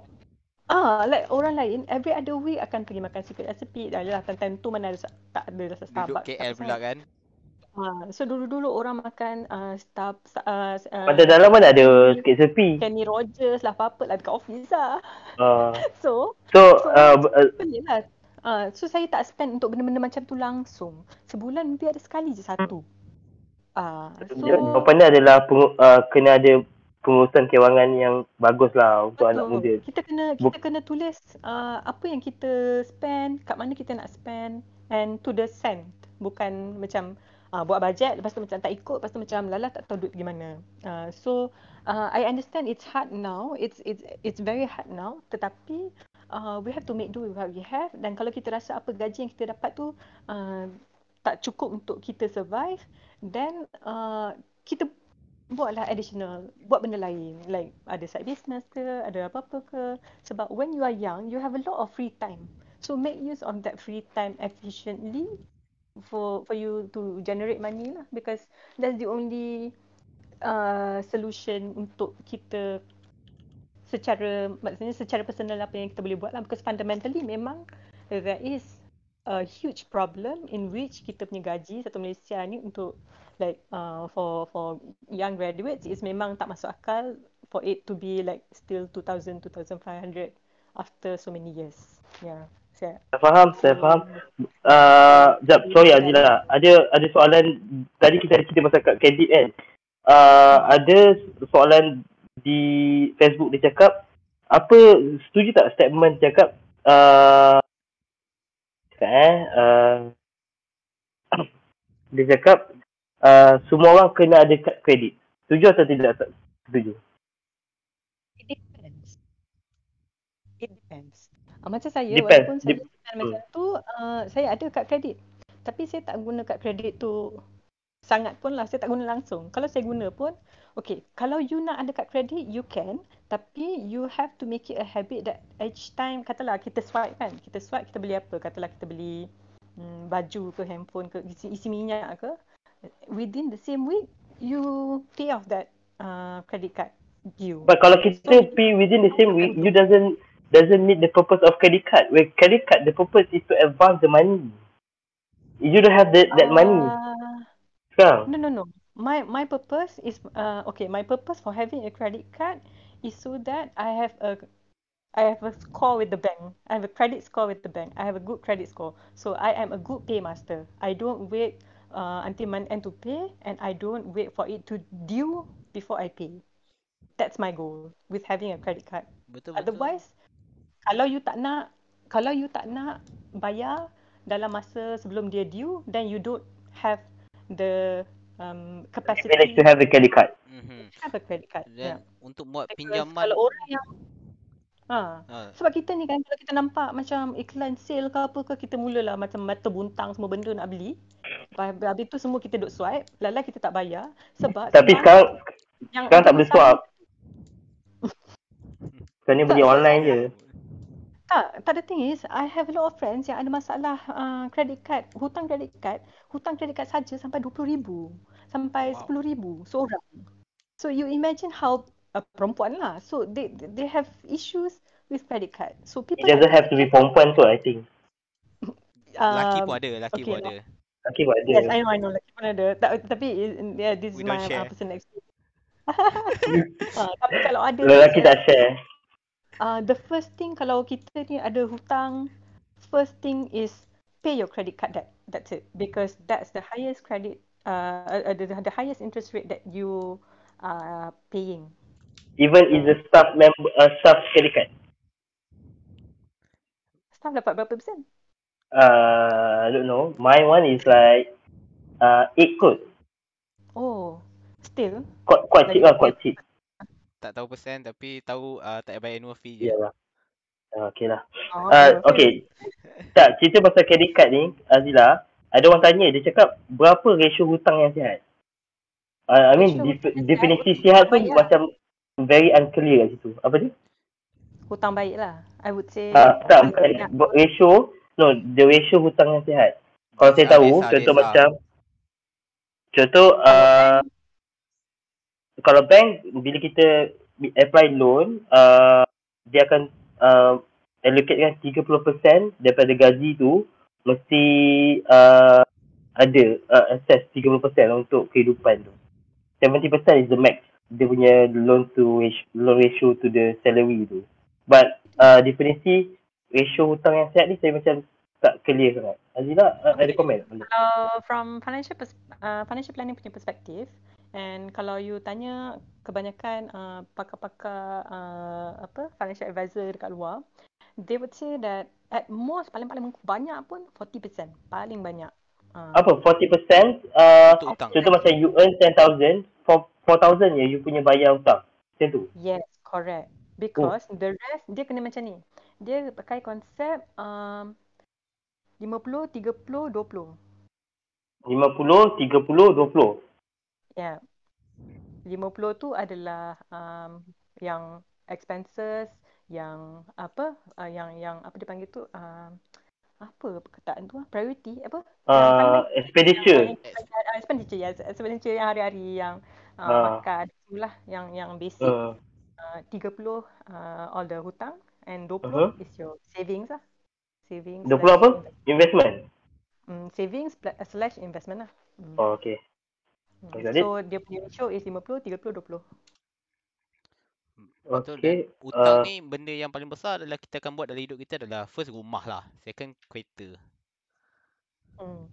ah, 0.72 1.04
like 1.04 1.28
orang 1.28 1.54
lain 1.60 1.80
every 1.92 2.16
other 2.16 2.40
week 2.40 2.64
akan 2.64 2.88
pergi 2.88 3.04
makan 3.04 3.22
sikit 3.28 3.52
sepi 3.60 3.92
dah 3.92 4.02
lah 4.08 4.24
time 4.24 4.56
tu 4.64 4.72
mana 4.72 4.96
ada 4.96 5.00
tak 5.36 5.46
ada 5.52 5.64
rasa 5.76 5.86
Starbucks. 5.86 6.26
Duduk 6.26 6.40
KL 6.40 6.54
pula 6.56 6.78
kan? 6.80 6.98
Ah, 7.76 8.08
so 8.08 8.24
dulu-dulu 8.24 8.72
orang 8.72 9.04
makan 9.04 9.52
uh, 9.52 9.76
stuff 9.76 10.16
uh, 10.48 10.80
uh, 10.80 11.08
pada 11.12 11.28
dalam 11.28 11.52
mana 11.52 11.76
ada 11.76 12.16
sikit 12.16 12.36
sepi. 12.40 12.80
Kenny 12.80 13.04
Rogers 13.04 13.68
lah 13.68 13.76
apa-apa 13.76 14.08
lah 14.08 14.16
dekat 14.16 14.32
office 14.32 14.72
lah. 14.72 15.04
Uh, 15.36 15.76
so 16.04 16.40
so, 16.56 16.80
so 16.80 16.88
uh, 16.96 17.20
uh, 17.20 17.52
lah 17.60 18.00
Uh, 18.46 18.70
so 18.78 18.86
saya 18.86 19.10
tak 19.10 19.26
spend 19.26 19.58
untuk 19.58 19.74
benda-benda 19.74 19.98
macam 19.98 20.22
tu 20.22 20.38
langsung. 20.38 21.02
Sebulan 21.26 21.66
mungkin 21.66 21.90
ada 21.90 21.98
sekali 21.98 22.30
je 22.30 22.46
satu. 22.46 22.86
Uh, 23.74 24.14
so, 24.38 24.46
Jawapan 24.46 25.02
dia 25.02 25.08
adalah 25.10 25.50
peng, 25.50 25.74
uh, 25.82 26.06
kena 26.14 26.38
ada 26.38 26.62
pengurusan 27.02 27.50
kewangan 27.50 27.90
yang 27.98 28.16
bagus 28.38 28.70
lah 28.78 29.10
untuk 29.10 29.26
betul. 29.26 29.34
anak 29.34 29.46
muda. 29.50 29.74
Kita 29.82 30.02
kena 30.06 30.26
kita 30.38 30.58
kena 30.62 30.80
tulis 30.86 31.18
uh, 31.42 31.82
apa 31.86 32.06
yang 32.06 32.22
kita 32.22 32.86
spend, 32.86 33.42
kat 33.50 33.58
mana 33.58 33.74
kita 33.74 33.98
nak 33.98 34.14
spend 34.14 34.62
and 34.94 35.18
to 35.26 35.34
the 35.34 35.50
cent. 35.50 35.86
Bukan 36.22 36.78
macam 36.78 37.18
uh, 37.50 37.66
buat 37.66 37.82
bajet 37.82 38.18
lepas 38.22 38.34
tu 38.34 38.46
macam 38.46 38.62
tak 38.62 38.74
ikut, 38.74 39.02
lepas 39.02 39.12
tu 39.14 39.22
macam 39.22 39.42
lala 39.50 39.74
tak 39.74 39.90
tahu 39.90 40.06
duit 40.06 40.14
pergi 40.14 40.26
mana. 40.26 40.50
Uh, 40.86 41.10
so 41.10 41.50
uh, 41.90 42.14
I 42.14 42.30
understand 42.30 42.70
it's 42.70 42.86
hard 42.86 43.10
now. 43.10 43.58
It's 43.58 43.82
it's 43.86 44.06
it's 44.22 44.42
very 44.42 44.70
hard 44.70 44.90
now. 44.90 45.22
Tetapi 45.30 45.90
uh, 46.30 46.58
we 46.64 46.72
have 46.72 46.86
to 46.86 46.94
make 46.94 47.12
do 47.12 47.26
with 47.26 47.36
what 47.36 47.52
we 47.52 47.62
have. 47.62 47.92
Dan 47.94 48.16
kalau 48.18 48.32
kita 48.34 48.54
rasa 48.54 48.80
apa 48.80 48.94
gaji 48.96 49.28
yang 49.28 49.32
kita 49.32 49.54
dapat 49.54 49.76
tu 49.76 49.94
uh, 50.30 50.66
tak 51.26 51.42
cukup 51.42 51.82
untuk 51.82 51.98
kita 52.06 52.30
survive 52.30 52.78
then 53.26 53.66
uh, 53.82 54.38
kita 54.62 54.86
buatlah 55.50 55.86
additional 55.90 56.50
buat 56.66 56.82
benda 56.82 56.98
lain. 56.98 57.42
Like 57.46 57.74
ada 57.86 58.06
side 58.10 58.26
business 58.26 58.66
ke 58.74 58.82
ada 58.82 59.30
apa-apa 59.30 59.58
ke. 59.66 59.84
Sebab 60.26 60.50
when 60.50 60.74
you 60.74 60.82
are 60.82 60.94
young 60.94 61.30
you 61.30 61.38
have 61.38 61.54
a 61.54 61.62
lot 61.66 61.78
of 61.82 61.94
free 61.94 62.14
time. 62.18 62.50
So 62.82 62.94
make 62.94 63.18
use 63.18 63.42
of 63.42 63.66
that 63.66 63.82
free 63.82 64.06
time 64.14 64.38
efficiently 64.42 65.26
for 66.06 66.46
for 66.46 66.54
you 66.54 66.90
to 66.94 67.22
generate 67.22 67.62
money 67.62 67.94
lah. 67.94 68.06
Because 68.10 68.42
that's 68.78 68.98
the 68.98 69.10
only 69.10 69.74
uh, 70.42 71.02
solution 71.06 71.74
untuk 71.78 72.18
kita 72.26 72.82
secara 73.90 74.52
maksudnya 74.62 74.94
secara 74.94 75.22
personal 75.22 75.62
apa 75.62 75.76
yang 75.78 75.90
kita 75.94 76.02
boleh 76.02 76.18
buat 76.18 76.32
lah. 76.34 76.42
Because 76.42 76.66
fundamentally 76.66 77.22
memang 77.22 77.66
there 78.10 78.42
is 78.42 78.64
a 79.26 79.42
huge 79.42 79.90
problem 79.90 80.46
in 80.50 80.70
which 80.70 81.02
kita 81.06 81.26
punya 81.26 81.58
gaji 81.58 81.82
satu 81.82 81.98
Malaysia 81.98 82.38
ni 82.46 82.62
untuk 82.62 82.98
like 83.42 83.60
uh, 83.74 84.08
for 84.14 84.48
for 84.54 84.80
young 85.10 85.36
graduates 85.36 85.84
is 85.84 86.06
memang 86.06 86.38
tak 86.38 86.48
masuk 86.48 86.72
akal 86.72 87.18
for 87.50 87.60
it 87.66 87.84
to 87.84 87.98
be 87.98 88.22
like 88.22 88.46
still 88.54 88.88
2000 88.94 89.44
2500 89.44 90.32
after 90.78 91.18
so 91.18 91.34
many 91.34 91.52
years. 91.52 91.76
Yeah. 92.24 92.48
Saya 92.76 93.00
faham 93.24 93.56
saya 93.64 93.76
faham. 93.80 94.00
Uh, 94.68 95.40
jap 95.48 95.64
sorry 95.72 95.96
Azila. 95.96 96.44
Ada 96.52 96.92
ada 96.92 97.08
soalan 97.16 97.46
tadi 98.04 98.20
kita 98.20 98.36
ada 98.36 98.44
cerita 98.44 98.68
pasal 98.68 98.82
kad 98.84 99.00
kredit 99.00 99.30
kan? 99.32 99.48
Uh, 100.06 100.58
ada 100.70 101.00
soalan 101.50 102.04
di 102.40 102.60
Facebook 103.16 103.56
dia 103.56 103.72
cakap 103.72 104.04
apa 104.52 104.78
setuju 105.30 105.56
tak 105.56 105.72
statement 105.80 106.20
cakap 106.20 106.60
uh, 106.84 107.64
eh 109.00 109.36
uh, 109.56 109.98
dia 112.16 112.26
cakap 112.36 112.76
uh, 113.24 113.56
semua 113.72 113.96
orang 113.96 114.12
kena 114.12 114.44
ada 114.44 114.56
kad 114.60 114.80
kredit. 114.84 115.16
Setuju 115.48 115.66
atau 115.72 115.86
tidak 115.88 116.12
tak 116.20 116.30
setuju. 116.68 116.94
It 118.42 118.60
depends. 118.60 119.10
It 120.60 120.70
depends. 120.74 121.18
Uh, 121.64 121.70
macam 121.72 121.90
saya 121.90 122.12
depends. 122.12 122.46
walaupun 122.46 122.58
saya 122.62 122.76
Dep- 122.76 122.90
macam 123.06 123.18
hmm. 123.22 123.52
tu 123.54 123.66
uh, 123.78 124.22
saya 124.28 124.48
ada 124.54 124.66
kad 124.74 124.86
kredit. 124.90 125.18
Tapi 125.66 125.82
saya 125.90 126.02
tak 126.06 126.18
guna 126.22 126.46
kad 126.46 126.62
kredit 126.62 127.02
tu 127.02 127.34
sangat 128.06 128.38
pun 128.38 128.54
lah 128.54 128.70
saya 128.70 128.86
tak 128.86 128.94
guna 128.94 129.04
langsung 129.04 129.50
kalau 129.50 129.66
saya 129.66 129.82
guna 129.82 130.14
pun 130.14 130.38
Okay, 130.76 131.08
kalau 131.16 131.40
you 131.40 131.64
nak 131.64 131.80
ada 131.80 131.96
kad 131.96 132.12
kredit, 132.12 132.52
you 132.52 132.60
can. 132.68 133.00
Tapi 133.32 133.88
you 133.88 134.12
have 134.12 134.36
to 134.36 134.44
make 134.44 134.68
it 134.68 134.76
a 134.76 134.84
habit 134.84 135.24
that 135.24 135.40
each 135.64 135.96
time, 135.96 136.20
katalah 136.20 136.60
kita 136.60 136.84
swipe 136.84 137.16
kan. 137.16 137.32
Kita 137.32 137.64
swipe, 137.64 137.88
kita 137.88 137.96
beli 138.04 138.20
apa? 138.20 138.36
Katalah 138.44 138.68
kita 138.68 138.84
beli 138.84 139.24
hmm, 139.80 140.12
baju 140.12 140.52
ke 140.52 140.68
handphone 140.68 141.08
ke, 141.08 141.24
isi, 141.24 141.48
isi 141.56 141.72
minyak 141.72 142.20
ke. 142.20 142.32
Within 143.08 143.48
the 143.48 143.60
same 143.64 143.88
week, 143.88 144.12
you 144.44 145.00
pay 145.16 145.32
off 145.32 145.48
that 145.48 145.72
uh, 146.04 146.44
credit 146.44 146.76
card 146.76 146.92
due. 147.40 147.64
But 147.64 147.80
kalau 147.80 148.04
kita 148.04 148.44
so, 148.44 148.52
pay 148.52 148.76
within 148.76 149.00
the 149.00 149.16
same 149.16 149.32
week, 149.32 149.56
you 149.56 149.72
doesn't 149.72 150.20
doesn't 150.52 150.84
meet 150.84 151.00
the 151.00 151.08
purpose 151.08 151.40
of 151.48 151.56
credit 151.64 151.88
card. 151.88 152.12
Where 152.12 152.28
credit 152.36 152.68
card, 152.68 152.84
the 152.84 152.92
purpose 152.92 153.32
is 153.32 153.48
to 153.48 153.56
advance 153.64 154.04
the 154.04 154.12
money. 154.12 154.52
You 155.64 155.80
don't 155.80 155.96
have 155.96 156.12
that 156.12 156.36
that 156.36 156.52
uh, 156.52 156.56
money. 156.60 156.84
Sekarang. 157.96 158.28
No, 158.28 158.38
no, 158.38 158.50
no 158.52 158.66
my 158.96 159.28
my 159.28 159.44
purpose 159.44 160.00
is 160.08 160.24
uh 160.40 160.64
okay 160.66 160.88
my 160.88 161.04
purpose 161.04 161.44
for 161.44 161.52
having 161.52 161.84
a 161.84 161.92
credit 161.92 162.24
card 162.32 162.64
is 163.04 163.12
so 163.12 163.36
that 163.44 163.76
I 163.76 163.92
have 163.92 164.16
a 164.24 164.40
I 165.16 165.32
have 165.32 165.44
a 165.44 165.56
score 165.56 165.96
with 165.96 166.12
the 166.12 166.20
bank. 166.20 166.40
I 166.68 166.76
have 166.76 166.84
a 166.84 166.92
credit 166.92 167.24
score 167.24 167.48
with 167.48 167.64
the 167.64 167.72
bank. 167.72 167.96
I 167.96 168.04
have 168.04 168.20
a 168.20 168.24
good 168.24 168.44
credit 168.44 168.68
score. 168.68 168.92
So 169.16 169.40
I 169.40 169.56
am 169.56 169.72
a 169.72 169.80
good 169.80 170.04
paymaster. 170.04 170.68
I 170.84 170.92
don't 170.92 171.32
wait 171.32 171.64
uh, 171.96 172.28
until 172.28 172.52
month 172.52 172.68
end 172.68 172.84
to 172.84 172.92
pay 172.92 173.32
and 173.48 173.56
I 173.64 173.72
don't 173.72 174.12
wait 174.12 174.36
for 174.36 174.44
it 174.44 174.68
to 174.68 174.84
due 175.08 175.48
before 175.72 176.04
I 176.04 176.12
pay. 176.12 176.44
That's 177.16 177.40
my 177.40 177.56
goal 177.56 177.96
with 178.12 178.28
having 178.28 178.52
a 178.52 178.60
credit 178.60 178.84
card. 178.84 179.08
Betul, 179.32 179.56
betul. 179.56 179.64
Otherwise, 179.64 180.12
kalau 180.84 181.08
you 181.08 181.24
tak 181.24 181.40
nak, 181.40 181.72
kalau 182.12 182.36
you 182.36 182.52
tak 182.52 182.68
nak 182.68 183.00
bayar 183.40 183.88
dalam 184.28 184.52
masa 184.52 185.00
sebelum 185.00 185.32
dia 185.32 185.48
due, 185.48 185.80
then 185.88 186.12
you 186.12 186.20
don't 186.20 186.44
have 186.76 187.00
the 187.52 188.04
um, 188.40 188.84
You 188.84 188.92
capacity 188.92 189.30
manage 189.32 189.54
to 189.56 189.64
have 189.64 189.78
the 189.80 189.88
credit 189.88 190.12
card. 190.12 190.32
Mhm. 190.50 190.90
have 191.04 191.14
a 191.14 191.22
credit 191.22 191.48
card. 191.52 191.68
Dan 191.72 192.00
Yeah. 192.00 192.00
untuk 192.24 192.48
buat 192.50 192.72
Because 192.72 192.80
pinjaman 192.80 193.24
kalau 193.28 193.38
orang 193.50 193.68
yang 193.70 193.88
Ha, 194.86 195.26
ha, 195.26 195.50
sebab 195.58 195.74
kita 195.74 195.98
ni 195.98 196.06
kan 196.06 196.22
kalau 196.22 196.38
kita 196.38 196.54
nampak 196.54 196.94
macam 196.94 197.34
iklan 197.34 197.74
sale 197.74 198.06
ke 198.06 198.22
apa 198.22 198.46
ke 198.46 198.70
kita 198.70 198.78
mulalah 198.78 199.18
macam 199.18 199.42
mata 199.42 199.66
buntang 199.66 200.14
semua 200.14 200.30
benda 200.30 200.54
nak 200.54 200.70
beli. 200.70 200.94
Lepas, 201.26 201.74
habis 201.82 202.06
tu 202.06 202.22
semua 202.22 202.38
kita 202.38 202.62
duk 202.62 202.70
swipe, 202.70 203.10
lala 203.18 203.42
kita 203.42 203.58
tak 203.58 203.74
bayar 203.74 204.14
sebab 204.38 204.70
Tapi 204.70 204.94
sekarang 205.02 205.42
sekarang 205.42 205.90
yang 205.90 206.06
sekarang 206.06 206.24
tak 206.30 206.34
boleh 206.38 206.50
swap. 206.54 206.78
Sekarang 209.26 209.38
ni 209.42 209.46
beli 209.50 209.64
online 209.66 210.02
je. 210.06 210.20
Tak, 211.36 211.68
tak 211.68 211.74
the 211.76 211.84
thing 211.84 212.00
is 212.16 212.24
I 212.32 212.48
have 212.48 212.72
a 212.72 212.76
lot 212.80 212.88
of 212.88 212.96
friends 212.96 213.28
yang 213.28 213.44
ada 213.44 213.52
masalah 213.52 214.00
uh, 214.08 214.48
credit 214.56 214.80
card, 214.88 215.04
hutang 215.20 215.52
credit 215.52 215.76
card, 215.84 216.00
hutang 216.32 216.56
credit 216.56 216.80
card 216.80 216.88
saja 216.88 217.20
sampai 217.20 217.44
20,000 217.44 218.08
sampai 218.48 218.96
Wow. 218.96 219.04
10,000 219.04 219.68
seorang. 219.68 220.04
So 220.80 220.88
you 220.88 221.12
imagine 221.12 221.52
how 221.52 221.84
uh, 222.16 222.24
perempuan 222.40 222.80
lah. 222.80 223.04
So 223.04 223.28
they 223.28 223.52
they 223.52 223.84
have 223.84 224.08
issues 224.24 224.80
with 225.12 225.28
credit 225.28 225.52
card. 225.52 225.76
So 225.84 226.00
people 226.08 226.24
It 226.24 226.40
doesn't 226.40 226.56
have 226.56 226.72
to 226.72 226.76
be 226.80 226.88
perempuan 226.88 227.36
tu 227.36 227.44
I 227.44 227.60
think. 227.60 227.84
laki 229.20 229.60
um, 229.60 229.68
pun 229.68 229.76
ada, 229.76 229.92
laki 230.08 230.24
okay, 230.24 230.32
pun 230.32 230.40
ada. 230.40 230.56
Okay 231.12 231.24
buat 231.28 231.38
ada. 231.44 231.52
Yes, 231.52 231.68
I 231.68 231.84
know, 231.84 231.92
I 231.92 231.98
know. 232.00 232.12
Lelaki 232.16 232.32
pun 232.32 232.46
ada. 232.48 232.66
Ta- 232.80 233.04
tapi 233.04 233.28
yeah, 233.76 234.00
this 234.00 234.16
We 234.16 234.24
is 234.24 234.28
my 234.28 234.40
share. 234.40 234.64
uh, 234.64 234.72
personal 234.72 234.96
experience. 234.96 235.32
uh, 236.96 237.12
tapi 237.28 237.38
kalau 237.44 237.62
ada 237.68 237.84
Lelaki 237.84 238.24
tak 238.24 238.40
share. 238.48 238.80
Uh, 239.60 239.82
the 239.82 239.96
first 239.96 240.32
thing 240.36 240.56
kalau 240.56 240.84
kita 240.84 241.28
ni 241.30 241.40
ada 241.40 241.68
hutang, 241.68 242.28
first 242.92 243.16
thing 243.22 243.48
is 243.52 243.72
pay 244.24 244.36
your 244.36 244.50
credit 244.50 244.76
card 244.78 244.94
debt. 244.94 245.14
That's 245.28 245.52
it. 245.52 245.66
Because 245.78 246.18
that's 246.28 246.52
the 246.52 246.62
highest 246.62 247.04
credit, 247.04 247.42
uh, 247.66 248.26
uh, 248.26 248.34
the, 248.34 248.48
the 248.48 248.74
highest 248.74 249.02
interest 249.02 249.34
rate 249.34 249.50
that 249.50 249.62
you 249.68 250.20
are 250.60 251.14
paying. 251.32 251.70
Even 252.38 252.68
is 252.68 252.84
a 252.90 253.00
staff 253.08 253.32
member 253.36 253.72
uh, 253.80 253.90
staff 254.04 254.20
credit 254.36 254.52
card. 254.54 254.70
Staff 257.16 257.32
dapat 257.32 257.54
berapa 257.56 257.72
persen? 257.72 258.04
Uh, 258.76 259.66
I 259.66 259.72
don't 259.72 259.88
know. 259.88 260.12
My 260.20 260.44
one 260.44 260.68
is 260.68 260.84
like 260.84 261.32
uh, 262.04 262.28
8 262.36 262.60
kot. 262.60 262.78
Oh, 263.76 264.20
still. 264.64 265.04
Quite, 265.24 265.48
quite 265.48 265.68
cheap 265.72 265.84
lah, 265.84 265.96
quite 265.96 266.20
cheap. 266.20 266.36
Tak 267.26 267.42
tahu 267.42 267.50
persen 267.50 267.82
tapi 267.82 268.22
tahu 268.22 268.62
uh, 268.62 268.86
tak 268.86 269.02
bayar 269.02 269.18
annual 269.18 269.34
fee 269.34 269.58
je. 269.58 269.74
Yalah. 269.74 269.90
Uh, 270.78 270.94
okay 270.94 271.10
lah. 271.10 271.26
Oh, 271.58 271.74
Uh, 271.74 271.98
okay. 272.06 272.46
Tak, 273.18 273.42
cerita 273.42 273.66
pasal 273.66 273.82
credit 273.82 274.14
card 274.14 274.30
ni, 274.30 274.54
Azila, 274.70 275.26
ada 275.50 275.66
orang 275.66 275.82
tanya, 275.82 276.14
dia 276.14 276.22
cakap 276.30 276.62
berapa 276.70 277.18
ratio 277.18 277.50
hutang 277.50 277.82
yang 277.82 277.94
sihat? 277.98 278.22
Uh, 279.26 279.52
I 279.52 279.54
mean, 279.58 279.74
Ratio 279.74 279.86
def- 279.90 280.16
definisi 280.22 280.72
sihat, 280.86 281.10
sihat 281.10 281.10
tu 281.10 281.18
bayar. 281.18 281.34
macam 281.34 281.60
very 282.30 282.54
unclear 282.54 283.10
kat 283.10 283.18
situ. 283.18 283.30
Apa 283.42 283.56
dia? 283.58 283.72
Hutang 284.70 284.94
baik 284.94 285.16
lah. 285.18 285.42
I 285.66 285.74
would 285.74 285.90
say. 285.90 286.14
Uh, 286.14 286.46
tak, 286.46 286.70
bukan. 286.70 287.10
Ber- 287.10 287.34
Ratio, 287.34 287.90
no, 288.22 288.38
the 288.38 288.64
ratio 288.70 289.02
hutang 289.02 289.34
yang 289.34 289.44
sihat. 289.50 289.82
Kalau 290.14 290.32
saya 290.38 290.48
tahu, 290.48 290.70
contoh 290.78 291.16
macam, 291.18 291.48
contoh, 292.94 293.28
uh, 293.42 294.00
kalau 295.64 295.88
bank, 295.88 296.26
bila 296.42 296.58
kita 296.60 297.16
apply 297.40 297.96
loan, 297.96 298.44
uh, 298.52 299.08
dia 299.48 299.64
akan 299.68 299.88
uh, 300.20 300.54
allocatekan 301.06 301.56
30% 301.64 302.58
daripada 302.60 302.92
gaji 302.92 303.38
tu, 303.38 303.64
mesti 304.04 304.44
uh, 305.08 305.64
ada 306.16 306.46
uh, 306.72 306.86
access 306.96 307.28
30% 307.36 307.62
untuk 307.92 308.32
kehidupan 308.32 308.84
tu. 308.84 308.94
70% 309.64 310.24
is 310.24 310.30
the 310.32 310.40
max 310.40 310.60
dia 310.92 311.06
punya 311.10 311.50
loan 311.50 311.90
to 311.98 312.22
ratio, 312.22 312.46
loan 312.54 312.78
ratio 312.78 313.08
to 313.18 313.28
the 313.34 313.58
salary 313.66 314.06
tu. 314.06 314.22
But 314.70 315.02
uh, 315.18 315.42
definisi 315.42 316.14
ratio 316.54 316.94
hutang 316.94 317.18
yang 317.18 317.30
sihat 317.34 317.50
ni 317.50 317.58
saya 317.58 317.74
macam 317.74 318.06
tak 318.42 318.62
clear 318.62 318.94
sangat. 318.94 319.18
Azila 319.34 319.66
uh, 319.82 319.96
ada 319.98 320.14
komen? 320.14 320.46
Kalau 320.46 321.20
from 321.26 321.58
financial 321.66 321.98
pers- 321.98 322.18
uh, 322.42 322.62
financial 322.70 322.94
planning 322.94 323.18
punya 323.18 323.34
perspektif 323.34 323.90
and 324.36 324.76
kalau 324.76 325.00
you 325.00 325.18
tanya 325.24 325.80
kebanyakan 326.04 326.68
uh, 326.76 327.02
pakar-pakar 327.16 328.04
uh, 328.12 328.72
apa 328.84 329.08
financial 329.16 329.50
advisor 329.50 329.88
dekat 329.90 330.12
luar 330.12 330.44
they 331.00 331.16
would 331.16 331.32
say 331.32 331.56
that 331.60 331.88
at 332.12 332.28
most 332.32 332.72
paling-paling 332.72 333.12
banyak 333.28 333.60
pun 333.68 333.84
40% 334.00 334.48
paling 334.72 335.04
banyak. 335.04 335.32
Uh, 335.76 335.92
Apa 335.92 336.24
40% 336.24 337.04
uh, 337.12 337.60
Untuk 337.60 337.92
contoh 337.92 338.12
macam 338.16 338.32
you 338.32 338.56
earn 338.56 338.72
10,000 338.80 339.44
for 339.68 339.92
4,000 340.08 340.56
je 340.56 340.64
you 340.72 340.80
punya 340.80 341.04
bayar 341.04 341.36
hutang. 341.36 341.68
Macam 341.96 342.08
tu. 342.12 342.22
yes 342.40 342.64
correct. 342.88 343.28
Because 343.56 344.04
the 344.12 344.36
rest 344.36 344.64
dia 344.72 344.84
kena 344.88 345.04
macam 345.04 345.24
ni. 345.24 345.36
Dia 345.80 346.12
pakai 346.12 346.40
konsep 346.40 347.04
um, 347.20 347.76
50 348.80 349.32
30 349.32 349.92
20 349.92 350.36
50, 352.20 352.32
30, 352.32 352.96
20. 352.96 353.35
Yeah. 353.96 354.20
50 355.26 355.82
tu 355.82 355.96
adalah 355.96 356.54
um, 356.70 357.24
yang 357.58 358.04
expenses, 358.30 359.10
yang 359.50 360.04
apa, 360.16 360.54
uh, 360.78 360.90
yang 360.90 361.18
yang 361.18 361.42
apa 361.42 361.56
dia 361.58 361.66
panggil 361.66 361.90
tu, 361.90 362.06
uh, 362.06 362.50
apa 363.18 363.48
perkataan 363.64 364.06
tu 364.06 364.20
ah, 364.20 364.28
priority 364.30 364.84
apa? 364.86 365.02
Uh, 365.26 365.82
expenditure. 365.98 366.76
Uh, 366.78 367.34
expenditure, 367.40 367.80
yes. 367.80 367.98
Expenditure 368.04 368.54
yang 368.54 368.70
hari-hari 368.70 369.18
yang 369.18 369.40
uh, 369.80 369.88
Ah. 369.88 370.02
makan, 370.20 370.46
itulah 370.68 370.94
yang 371.10 371.26
yang 371.34 371.50
basic. 371.58 371.84
Uh, 371.84 372.14
Uh, 372.56 372.80
30 372.88 373.44
uh, 373.68 374.08
all 374.16 374.24
the 374.26 374.40
hutang 374.40 374.80
and 375.06 375.28
20 375.28 375.44
Uh-huh. 375.44 375.70
is 375.76 375.92
your 376.00 376.16
savings 376.34 376.72
lah. 376.72 376.80
Savings. 377.52 377.84
20 377.84 378.00
slash 378.00 378.16
apa? 378.16 378.28
invest- 378.42 378.58
Investment. 378.66 379.16
Mm, 379.86 380.08
savings 380.16 380.54
slash 380.88 381.16
investment 381.20 381.68
lah. 381.68 381.72
Mm. 382.00 382.16
Oh, 382.16 382.34
okay. 382.34 382.56
It. 383.54 383.78
So 383.78 384.02
dia 384.02 384.20
punya 384.24 384.40
ratio 384.48 384.74
is 384.74 384.82
50, 384.82 385.22
30, 385.22 385.38
20. 385.38 385.82
Betul 387.86 388.18
Okay. 388.18 388.50
dan 388.50 388.66
hutang 388.66 388.98
Uh, 388.98 389.06
ni 389.06 389.16
benda 389.22 389.54
yang 389.54 389.70
paling 389.70 389.86
besar 389.86 390.18
adalah 390.18 390.42
kita 390.42 390.58
akan 390.58 390.74
buat 390.74 390.90
dalam 390.90 391.06
hidup 391.06 391.22
kita 391.22 391.46
adalah 391.46 391.70
first 391.70 391.94
rumah 391.94 392.26
lah, 392.26 392.44
second 392.66 392.98
kereta. 393.06 393.54
Hmm. 394.98 395.30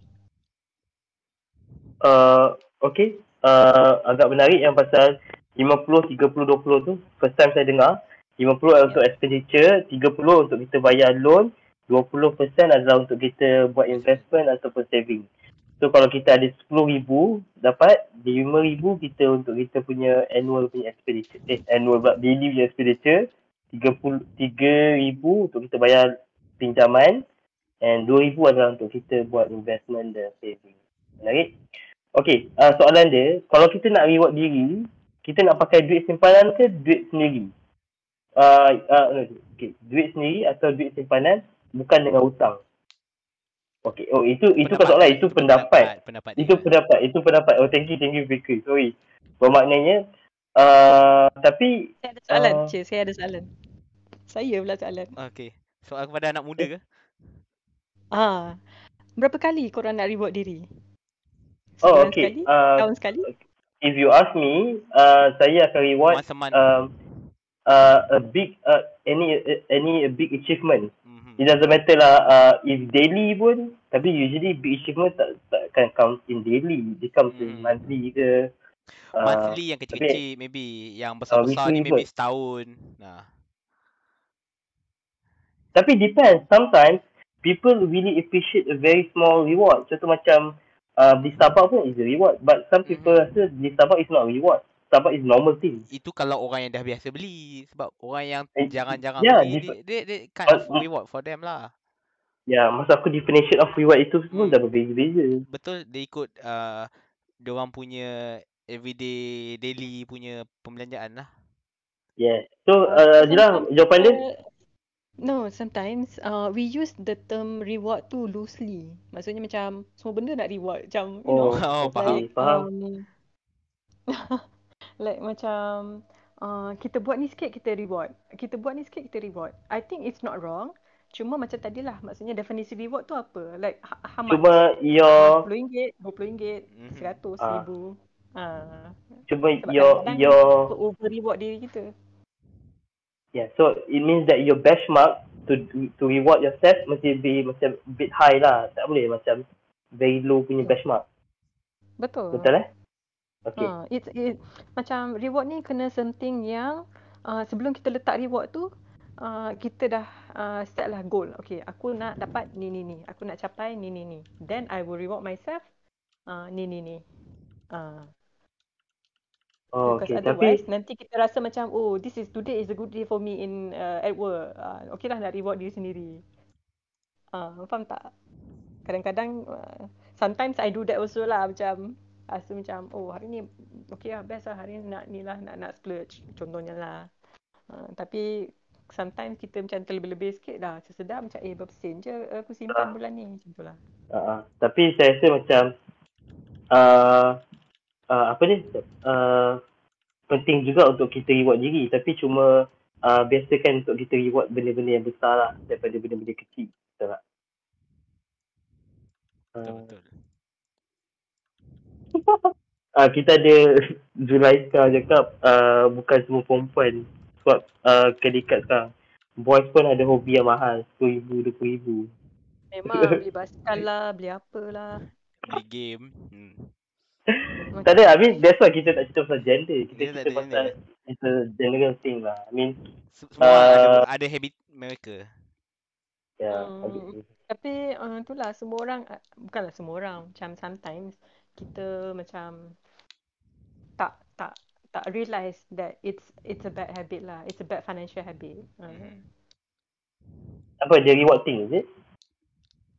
uh, 2.05 2.53
okay. 2.83 3.17
Uh, 3.41 3.99
agak 4.05 4.29
menarik 4.29 4.61
yang 4.61 4.77
pasal 4.77 5.17
50, 5.57 6.13
30, 6.13 6.45
20 6.45 6.87
tu. 6.87 6.93
First 7.17 7.35
time 7.41 7.51
saya 7.57 7.65
dengar. 7.65 7.91
50 8.37 8.49
adalah 8.73 8.89
untuk 8.89 9.03
expenditure, 9.05 9.85
30 9.89 10.45
untuk 10.49 10.57
kita 10.57 10.77
bayar 10.81 11.13
loan, 11.17 11.53
20% 11.85 12.33
adalah 12.65 13.05
untuk 13.05 13.21
kita 13.21 13.69
buat 13.69 13.85
investment 13.85 14.49
ataupun 14.49 14.83
saving. 14.89 15.21
So 15.83 15.91
kalau 15.91 16.07
kita 16.07 16.39
ada 16.39 16.47
RM10,000 16.71 17.11
dapat, 17.59 18.07
di 18.23 18.39
RM5,000 18.39 19.03
kita 19.03 19.23
untuk 19.35 19.59
kita 19.59 19.83
punya 19.83 20.23
annual 20.31 20.71
punya 20.71 20.95
expenditure. 20.95 21.43
Eh, 21.51 21.59
annual 21.67 21.99
pula, 21.99 22.15
daily 22.15 22.55
punya 22.55 22.71
expenditure. 22.71 23.27
RM3,000 23.75 25.19
untuk 25.19 25.59
kita 25.67 25.75
bayar 25.75 26.23
pinjaman 26.55 27.27
and 27.83 28.07
RM2,000 28.07 28.39
adalah 28.47 28.69
untuk 28.79 28.95
kita 28.95 29.27
buat 29.27 29.51
investment 29.51 30.15
dan 30.15 30.31
saving. 30.39 30.79
Menarik? 31.19 31.59
Okay, 32.15 32.47
uh, 32.55 32.71
soalan 32.79 33.11
dia, 33.11 33.43
kalau 33.51 33.67
kita 33.67 33.91
nak 33.91 34.07
reward 34.07 34.39
diri, 34.39 34.87
kita 35.19 35.43
nak 35.43 35.59
pakai 35.59 35.83
duit 35.83 36.07
simpanan 36.07 36.55
ke 36.55 36.71
duit 36.71 37.11
sendiri? 37.11 37.51
Uh, 38.39 38.71
uh, 38.87 39.27
okay, 39.59 39.75
duit 39.83 40.15
sendiri 40.15 40.47
atau 40.47 40.71
duit 40.71 40.95
simpanan 40.95 41.43
bukan 41.75 42.07
dengan 42.07 42.23
hutang. 42.23 42.55
Okay, 43.83 44.07
oh 44.15 44.23
itu 44.23 44.47
itu 44.55 44.71
kan 44.79 44.87
soalan, 44.87 45.11
itu 45.11 45.27
pendapat. 45.27 45.99
pendapat 46.07 46.39
Itu 46.39 46.55
dia. 46.55 46.63
pendapat, 46.63 46.97
itu 47.03 47.17
pendapat. 47.19 47.53
Oh, 47.59 47.67
thank 47.67 47.91
you, 47.91 47.99
thank 47.99 48.15
you, 48.15 48.23
Fikri. 48.23 48.63
Sorry. 48.63 48.95
Bermaknanya, 49.43 50.07
uh, 50.55 51.27
tapi 51.43 51.91
Saya 51.99 52.15
ada 52.15 52.21
soalan, 52.23 52.53
Ah. 52.55 52.67
Cik. 52.71 52.83
Saya 52.87 52.99
ada 53.03 53.13
soalan. 53.13 53.43
Saya 54.23 54.55
pula 54.63 54.75
soalan. 54.79 55.07
Okey. 55.27 55.49
Soal 55.83 56.07
kepada 56.07 56.31
anak 56.31 56.47
muda 56.47 56.63
ke? 56.63 56.79
Ah, 58.07 58.55
berapa 59.19 59.35
kali 59.35 59.67
korang 59.67 59.99
nak 59.99 60.07
reward 60.07 60.31
diri? 60.31 60.63
Oh, 61.83 62.07
Sebulan 62.07 62.07
okay. 62.07 62.23
sekali? 62.23 62.41
Uh, 62.47 62.75
Tahun 62.79 62.93
sekali? 62.95 63.19
if 63.83 63.93
you 63.99 64.07
ask 64.15 64.31
me, 64.31 64.79
uh, 64.95 65.35
saya 65.35 65.67
akan 65.67 65.81
reward 65.83 66.15
Once 66.23 66.31
a 66.31 66.37
month. 66.37 66.55
um, 66.55 66.81
uh, 67.67 67.99
a 68.15 68.19
big 68.23 68.55
uh, 68.63 68.79
any 69.03 69.43
any 69.67 70.07
big 70.07 70.31
achievement. 70.31 70.87
Mhm. 71.33 71.39
It 71.41 71.45
doesn't 71.49 71.69
matter 71.69 71.95
lah 71.97 72.15
uh, 72.29 72.53
if 72.61 72.79
daily 72.93 73.33
pun 73.33 73.73
tapi 73.89 74.09
usually 74.09 74.53
big 74.53 74.81
achievement 74.81 75.17
tak 75.17 75.37
tak 75.49 75.61
akan 75.73 75.87
count 75.97 76.19
in 76.29 76.45
daily. 76.45 76.93
Dia 77.01 77.09
comes 77.09 77.33
in 77.41 77.57
Hmm. 77.57 77.65
monthly 77.65 78.13
ke. 78.13 78.53
Uh, 79.13 79.21
Monthly 79.25 79.73
yang 79.73 79.79
kecil-kecil 79.81 80.37
maybe 80.37 80.93
yang 80.97 81.17
besar-besar 81.17 81.69
ni 81.69 81.81
weekly 81.81 81.85
maybe 81.85 82.03
kot. 82.05 82.09
setahun. 82.09 82.65
Nah. 82.97 83.23
Tapi 85.73 85.91
depends. 85.97 86.45
Sometimes 86.49 87.01
people 87.41 87.73
really 87.85 88.17
appreciate 88.21 88.69
a 88.69 88.77
very 88.77 89.09
small 89.13 89.45
reward. 89.45 89.85
Contoh 89.89 90.09
macam 90.09 90.57
uh, 90.97 91.13
beli 91.17 91.33
Starbucks 91.33 91.69
pun 91.69 91.89
is 91.89 91.97
a 91.97 92.05
reward. 92.05 92.37
But 92.41 92.69
some 92.69 92.85
people 92.85 93.13
Mhm. 93.13 93.21
rasa 93.25 93.41
beli 93.49 93.69
Starbucks 93.73 94.01
is 94.05 94.11
not 94.13 94.25
a 94.25 94.29
reward. 94.29 94.61
Starbucks 94.93 95.17
is 95.17 95.25
normal 95.25 95.57
thing. 95.57 95.81
Itu 95.89 96.13
kalau 96.13 96.37
orang 96.45 96.69
yang 96.69 96.71
dah 96.77 96.85
biasa 96.85 97.09
beli 97.09 97.65
sebab 97.73 97.89
orang 97.97 98.25
yang 98.29 98.43
Eh, 98.53 98.69
jarang-jarang 98.69 99.25
yeah, 99.25 99.41
beli 99.41 99.57
dia, 99.57 99.73
dia, 99.81 99.99
dia 100.05 100.17
kind 100.29 100.53
of 100.53 100.61
Uh, 100.69 100.77
reward 100.77 101.09
for 101.09 101.25
them 101.25 101.41
lah. 101.41 101.73
Ya, 102.45 102.69
masa 102.69 102.99
aku 102.99 103.09
definition 103.09 103.57
of 103.57 103.73
reward 103.73 104.05
itu 104.05 104.21
semua 104.29 104.45
Hmm. 104.45 104.53
dah 104.53 104.59
berbeza-beza. 104.61 105.41
Betul 105.49 105.77
dia 105.89 106.01
ikut 106.05 106.29
uh, 106.45 106.85
dia 107.41 107.51
orang 107.55 107.73
punya 107.73 108.37
everyday 108.69 109.55
daily 109.57 110.05
punya 110.05 110.45
pembelanjaan 110.61 111.23
lah. 111.23 111.27
Yeah. 112.13 112.45
So, 112.69 112.85
uh, 112.93 113.25
Jila, 113.25 113.65
sometimes 113.65 113.73
jawapan 113.73 113.99
dia? 114.05 114.13
kita- 114.13 114.41
No, 115.13 115.45
sometimes 115.53 116.17
uh, 116.25 116.49
we 116.49 116.65
use 116.65 116.97
the 116.97 117.13
term 117.29 117.61
reward 117.61 118.09
tu 118.09 118.25
loosely. 118.25 118.89
Maksudnya 119.13 119.45
macam 119.45 119.85
semua 119.93 120.13
benda 120.17 120.33
nak 120.33 120.49
reward. 120.49 120.89
Macam, 120.89 121.21
you 121.21 121.33
know, 121.37 121.53
Oh, 121.53 121.61
Oh, 121.61 121.81
okay, 121.87 121.93
faham. 121.93 122.17
like, 122.17 122.33
faham. 122.33 122.61
um, 122.65 123.05
like 125.03 125.19
macam 125.19 126.01
uh, 126.39 126.71
kita 126.79 126.97
buat 126.97 127.19
ni 127.19 127.27
sikit 127.27 127.51
kita 127.51 127.75
reward. 127.75 128.15
Kita 128.33 128.55
buat 128.55 128.73
ni 128.73 128.87
sikit 128.87 129.03
kita 129.05 129.19
reward. 129.19 129.51
I 129.67 129.83
think 129.83 130.07
it's 130.07 130.23
not 130.23 130.39
wrong. 130.39 130.71
Cuma 131.13 131.37
macam 131.37 131.59
tadilah 131.59 132.01
maksudnya 132.01 132.33
definisi 132.33 132.73
reward 132.73 133.05
tu 133.05 133.13
apa? 133.13 133.59
Like 133.59 133.77
ha- 133.85 134.01
how 134.01 134.25
much? 134.25 134.33
Cuma 134.33 134.73
your, 134.81 135.45
RM10, 135.45 135.93
RM20, 136.01 136.43
Mhm. 136.73 136.89
RM100, 136.97 137.37
Ah. 137.37 137.61
RM1000. 137.61 137.71
Ah. 138.33 138.87
cuma 139.29 139.47
Sebab 139.61 139.69
your, 139.69 139.91
your, 140.17 140.41
over 140.73 141.05
reward 141.05 141.37
diri 141.37 141.61
kita. 141.61 141.93
yeah. 143.29 143.45
So, 143.53 143.77
it 143.85 144.01
means 144.01 144.25
that 144.25 144.41
your 144.41 144.57
benchmark 144.57 145.21
to 145.45 145.53
to 145.99 146.09
reward 146.09 146.41
yourself 146.41 146.81
mesti 146.89 147.19
be 147.19 147.45
macam 147.45 147.77
bit 147.93 148.09
high 148.09 148.41
lah. 148.41 148.73
Tak 148.73 148.89
boleh 148.89 149.05
macam 149.05 149.45
very 149.93 150.17
low 150.25 150.41
punya 150.41 150.65
benchmark. 150.65 151.05
Betul. 152.01 152.33
Betul 152.33 152.57
eh? 152.57 152.65
Okay. 153.43 153.67
Ha, 153.67 153.83
it's 153.91 154.07
it, 154.15 154.39
macam 154.71 155.19
reward 155.19 155.51
ni 155.51 155.59
kena 155.59 155.91
something 155.91 156.47
yang 156.47 156.87
uh, 157.27 157.43
sebelum 157.43 157.75
kita 157.75 157.91
letak 157.91 158.15
reward 158.23 158.47
tu 158.55 158.71
uh, 159.19 159.51
kita 159.59 159.91
dah 159.91 160.07
uh, 160.31 160.61
set 160.63 160.87
lah 160.87 161.03
goal. 161.03 161.27
Okay, 161.43 161.59
aku 161.59 161.91
nak 161.91 162.15
dapat 162.15 162.47
ni 162.55 162.71
ni 162.71 162.87
ni. 162.87 162.97
Aku 163.03 163.27
nak 163.27 163.39
capai 163.43 163.75
ni 163.75 163.91
ni 163.91 164.07
ni. 164.07 164.19
Then 164.39 164.71
I 164.71 164.87
will 164.87 164.95
reward 164.95 165.27
myself 165.27 165.63
uh, 166.23 166.47
ni 166.47 166.65
ni 166.65 166.79
ni. 166.79 166.97
Uh, 167.67 168.07
Oh, 169.73 169.97
because 169.97 170.21
okay. 170.21 170.21
Tapi, 170.21 170.69
nanti 170.69 170.93
kita 170.93 171.17
rasa 171.17 171.41
macam 171.41 171.73
oh 171.73 171.97
this 171.97 172.13
is 172.21 172.29
today 172.29 172.61
is 172.61 172.69
a 172.69 172.77
good 172.77 172.93
day 172.93 173.09
for 173.09 173.17
me 173.17 173.41
in 173.41 173.73
uh, 173.73 174.05
at 174.05 174.13
work. 174.13 174.53
Uh, 174.53 174.93
okay 174.93 175.09
lah 175.09 175.17
nak 175.17 175.33
reward 175.33 175.57
diri 175.57 175.73
sendiri. 175.73 176.21
Uh, 177.33 177.65
faham 177.65 177.81
tak? 177.89 178.13
Kadang-kadang 178.85 179.49
uh, 179.49 179.89
sometimes 180.13 180.61
I 180.61 180.69
do 180.69 180.85
that 180.85 181.01
also 181.01 181.25
lah 181.25 181.49
macam 181.49 181.97
rasa 182.27 182.55
macam 182.55 182.87
oh 182.95 183.11
hari 183.11 183.27
ni 183.27 183.39
okay 183.91 184.15
lah 184.15 184.23
best 184.23 184.47
lah 184.47 184.55
hari 184.55 184.79
ni 184.79 184.87
nak 184.87 185.03
ni 185.11 185.19
lah 185.21 185.37
nak 185.43 185.55
nak 185.59 185.71
splurge 185.75 186.23
contohnya 186.39 186.73
lah. 186.75 186.99
Uh, 187.71 187.87
tapi 187.95 188.47
sometimes 188.91 189.39
kita 189.39 189.63
macam 189.63 189.81
terlebih-lebih 189.83 190.37
sikit 190.37 190.61
dah 190.61 190.77
sesedar 190.83 191.23
macam 191.23 191.39
eh 191.41 191.53
berapa 191.57 191.73
sen 191.73 191.99
je 192.03 192.13
aku 192.31 192.53
simpan 192.53 192.93
bulan 192.93 193.11
ni 193.15 193.25
macam 193.27 193.49
tu 193.51 193.61
lah. 193.63 193.75
uh, 194.13 194.39
tapi 194.59 194.93
saya 194.95 195.17
rasa 195.17 195.27
macam 195.33 195.63
uh, 196.71 197.29
uh, 198.07 198.25
apa 198.31 198.43
ni? 198.45 198.57
Uh, 199.03 199.53
penting 200.27 200.65
juga 200.65 200.89
untuk 200.89 201.11
kita 201.11 201.29
reward 201.35 201.59
diri. 201.59 201.91
Tapi 201.91 202.15
cuma 202.17 202.65
uh, 203.03 203.23
biasakan 203.27 203.83
untuk 203.85 203.99
kita 204.01 204.15
reward 204.17 204.47
benda-benda 204.49 204.97
yang 204.97 205.05
besar 205.05 205.33
lah 205.35 205.51
daripada 205.67 205.95
benda-benda 205.99 206.33
kecil. 206.33 206.71
Betul 206.71 207.07
tak? 207.13 207.21
Betul 209.53 209.61
Uh, 209.63 209.85
betul. 209.85 210.12
Uh, 212.27 213.09
kita 213.15 213.37
ada 213.39 213.55
Zulaika 214.29 214.89
cakap 214.89 215.35
uh, 215.41 215.89
bukan 215.91 216.19
semua 216.25 216.43
perempuan 216.45 217.03
sebab 217.43 217.59
uh, 217.83 218.09
kedikat 218.23 218.63
sekarang. 218.65 218.91
Boys 219.33 219.65
pun 219.73 219.89
ada 219.89 220.03
hobi 220.05 220.37
yang 220.37 220.45
mahal. 220.45 220.85
RM10,000, 221.01 221.57
RM20,000. 221.57 221.87
Memang 222.73 223.01
beli 223.21 223.33
basikal 223.33 223.79
lah, 223.81 224.05
beli 224.13 224.29
apa 224.29 224.61
lah. 224.69 224.93
Beli 225.49 225.63
game. 225.65 226.05
Hmm. 226.29 226.53
Tak 227.81 227.95
ada, 227.97 228.13
I 228.13 228.17
mean 228.19 228.43
that's 228.43 228.59
why 228.59 228.69
kita 228.69 228.93
tak 228.93 229.09
cerita 229.09 229.25
pasal 229.25 229.41
gender. 229.47 229.79
Kita 229.89 229.99
tak 229.99 230.05
cerita 230.05 230.21
ada 230.21 230.31
pasal 230.37 230.65
it's 231.07 231.23
a 231.23 231.49
general 231.55 231.93
thing 232.03 232.21
lah. 232.21 232.37
I 232.47 232.51
mean, 232.51 232.71
Se- 233.13 233.29
Semua 233.31 233.47
ada, 233.47 233.87
Uh, 233.87 234.03
ada 234.09 234.25
habit 234.27 234.53
mereka. 234.69 235.15
yeah. 236.37 236.67
Hmm. 236.67 236.83
okay. 236.83 237.21
Tapi 237.47 237.73
uh, 237.95 238.17
itulah 238.19 238.51
semua 238.55 238.77
orang 238.81 239.01
uh, 239.07 239.21
bukanlah 239.37 239.73
semua 239.75 239.93
orang 239.99 240.17
macam 240.31 240.49
sometimes 240.57 241.15
kita 241.55 242.11
macam 242.17 242.73
tak 243.95 244.17
tak 244.35 244.53
tak 244.93 245.05
realise 245.09 245.65
that 245.73 245.97
it's 246.05 246.29
it's 246.45 246.65
a 246.65 246.73
bad 246.73 246.93
habit 246.93 247.25
lah. 247.25 247.41
It's 247.49 247.61
a 247.61 247.67
bad 247.67 247.81
financial 247.81 248.21
habit. 248.21 248.61
Uh, 248.77 248.93
Mhm. 248.93 249.13
Apa, 250.83 250.99
dia 250.99 251.15
reward 251.15 251.47
thing, 251.47 251.63
is 251.63 251.71
it? 251.71 251.85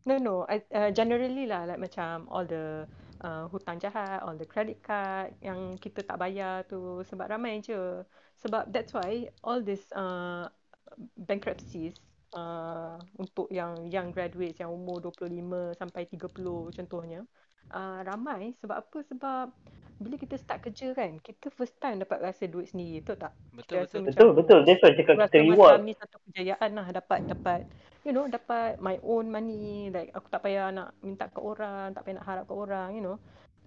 No 0.09 0.17
no, 0.21 0.45
I, 0.49 0.61
uh, 0.73 0.91
generally 0.93 1.49
lah 1.49 1.65
like 1.65 1.81
macam 1.81 2.29
all 2.29 2.45
the 2.45 2.85
uh, 3.25 3.49
hutang 3.49 3.81
jahat, 3.81 4.21
all 4.21 4.37
the 4.37 4.45
credit 4.45 4.85
card 4.85 5.33
yang 5.41 5.81
kita 5.81 6.05
tak 6.05 6.21
bayar 6.21 6.65
tu 6.69 7.01
sebab 7.09 7.29
ramai 7.29 7.65
je. 7.65 8.05
Sebab 8.45 8.69
that's 8.69 8.93
why 8.93 9.29
all 9.41 9.65
this 9.65 9.81
uh, 9.97 10.45
bankruptcies 11.17 11.97
uh, 12.37 13.01
untuk 13.17 13.49
yang 13.49 13.89
young 13.89 14.13
graduates 14.13 14.61
yang 14.61 14.69
umur 14.75 15.01
25 15.01 15.73
sampai 15.79 16.05
30 16.05 16.77
contohnya 16.77 17.25
uh, 17.73 18.01
ramai 18.05 18.53
sebab 18.61 18.77
apa? 18.85 18.99
Sebab 19.09 19.47
bila 20.03 20.19
kita 20.19 20.35
start 20.37 20.59
kerja 20.67 20.91
kan, 20.93 21.23
kita 21.23 21.49
first 21.55 21.79
time 21.79 22.03
dapat 22.03 22.19
rasa 22.19 22.51
duit 22.51 22.69
sendiri, 22.69 23.01
betul 23.01 23.17
tak? 23.17 23.33
Betul 23.55 23.87
Kita 23.87 23.97
betul. 23.97 24.01
Betul, 24.03 24.03
macam, 24.05 24.37
betul. 24.37 24.59
oh, 24.59 24.65
That's 24.67 24.81
why 24.83 24.93
cakap 24.93 25.15
kita 25.31 25.39
reward. 25.41 25.79
ni 25.87 25.95
satu 25.95 26.17
kejayaan 26.29 26.71
lah 26.75 26.87
dapat 26.91 27.19
dapat 27.31 27.61
you 28.05 28.13
know 28.13 28.29
dapat 28.29 28.77
my 28.85 29.01
own 29.03 29.33
money 29.33 29.89
like 29.89 30.13
aku 30.13 30.29
tak 30.29 30.45
payah 30.45 30.69
nak 30.71 30.93
minta 31.01 31.27
ke 31.33 31.41
orang 31.41 31.97
tak 31.97 32.05
payah 32.05 32.21
nak 32.21 32.29
harap 32.29 32.45
ke 32.45 32.55
orang 32.55 32.89
you 32.93 33.01
know 33.01 33.17